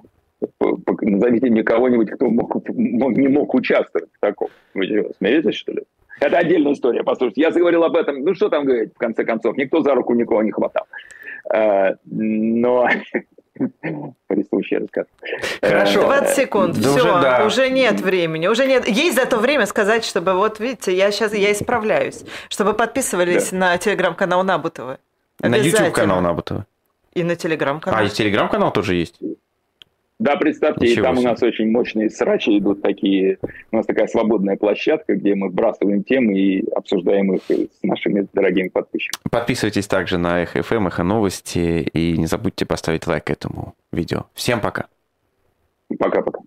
Назовите 1.01 1.51
мне 1.51 1.63
кого-нибудь, 1.63 2.11
кто 2.11 2.29
мог, 2.29 2.55
мог, 2.69 3.17
не 3.17 3.29
мог 3.29 3.55
участвовать 3.55 4.11
в 4.13 4.21
таком. 4.21 4.49
Вы 4.75 5.11
смеетесь, 5.19 5.55
что 5.55 5.73
ли? 5.73 5.83
Это 6.21 6.39
отдельная 6.39 6.73
история, 6.73 7.03
послушайте. 7.03 7.43
Я 7.43 7.51
заговорил 7.51 7.85
об 7.85 7.97
этом, 7.97 8.23
ну 8.23 8.35
что 8.35 8.49
там 8.49 8.65
говорить, 8.65 8.95
в 8.95 8.99
конце 8.99 9.25
концов, 9.25 9.57
никто 9.57 9.83
за 9.83 9.95
руку 9.95 10.15
никого 10.15 10.43
не 10.43 10.51
хватал. 10.51 10.85
А, 11.53 11.95
но 12.05 12.89
присущий 14.27 14.79
рассказ. 14.79 15.07
Хорошо. 15.61 16.03
20 16.03 16.37
секунд. 16.37 16.75
Да 16.75 16.81
Все, 16.81 17.01
уже, 17.01 17.23
да. 17.23 17.45
уже 17.47 17.71
нет 17.71 18.01
времени. 18.01 18.47
Уже 18.47 18.67
нет. 18.67 18.89
Есть 18.89 19.17
за 19.17 19.27
то 19.27 19.39
время 19.39 19.67
сказать, 19.67 20.05
чтобы 20.05 20.35
вот 20.35 20.59
видите, 20.59 20.97
я 20.97 21.11
сейчас 21.11 21.35
я 21.35 21.53
исправляюсь, 21.53 22.25
чтобы 22.49 22.73
подписывались 22.73 23.51
да. 23.51 23.59
на 23.59 23.79
телеграм-канал 23.79 24.43
Набутова. 24.43 24.99
На 25.41 25.57
YouTube 25.57 25.93
канал 25.93 26.21
Набутова. 26.21 26.67
И 27.13 27.23
на 27.23 27.37
телеграм-канал. 27.37 28.01
А, 28.01 28.05
и 28.05 28.09
телеграм-канал 28.09 28.73
тоже 28.73 28.95
есть? 28.95 29.19
Да, 30.19 30.37
представьте, 30.37 30.87
Ничего 30.87 31.01
и 31.01 31.05
там 31.05 31.17
себе. 31.17 31.27
у 31.27 31.31
нас 31.31 31.43
очень 31.43 31.71
мощные 31.71 32.09
срачи 32.09 32.59
идут 32.59 32.81
такие. 32.81 33.39
У 33.71 33.77
нас 33.77 33.85
такая 33.85 34.07
свободная 34.07 34.57
площадка, 34.57 35.15
где 35.15 35.35
мы 35.35 35.51
вбрасываем 35.51 36.03
темы 36.05 36.39
и 36.39 36.71
обсуждаем 36.71 37.35
их 37.35 37.43
с 37.49 37.83
нашими 37.83 38.27
дорогими 38.33 38.69
подписчиками. 38.69 39.21
Подписывайтесь 39.31 39.87
также 39.87 40.17
на 40.17 40.43
Эхо 40.43 40.63
ФМ, 40.63 40.87
Эхо 40.89 41.03
Новости 41.03 41.83
и 41.83 42.17
не 42.17 42.27
забудьте 42.27 42.65
поставить 42.65 43.07
лайк 43.07 43.31
этому 43.31 43.75
видео. 43.93 44.25
Всем 44.33 44.61
пока. 44.63 44.87
Пока-пока. 45.99 46.41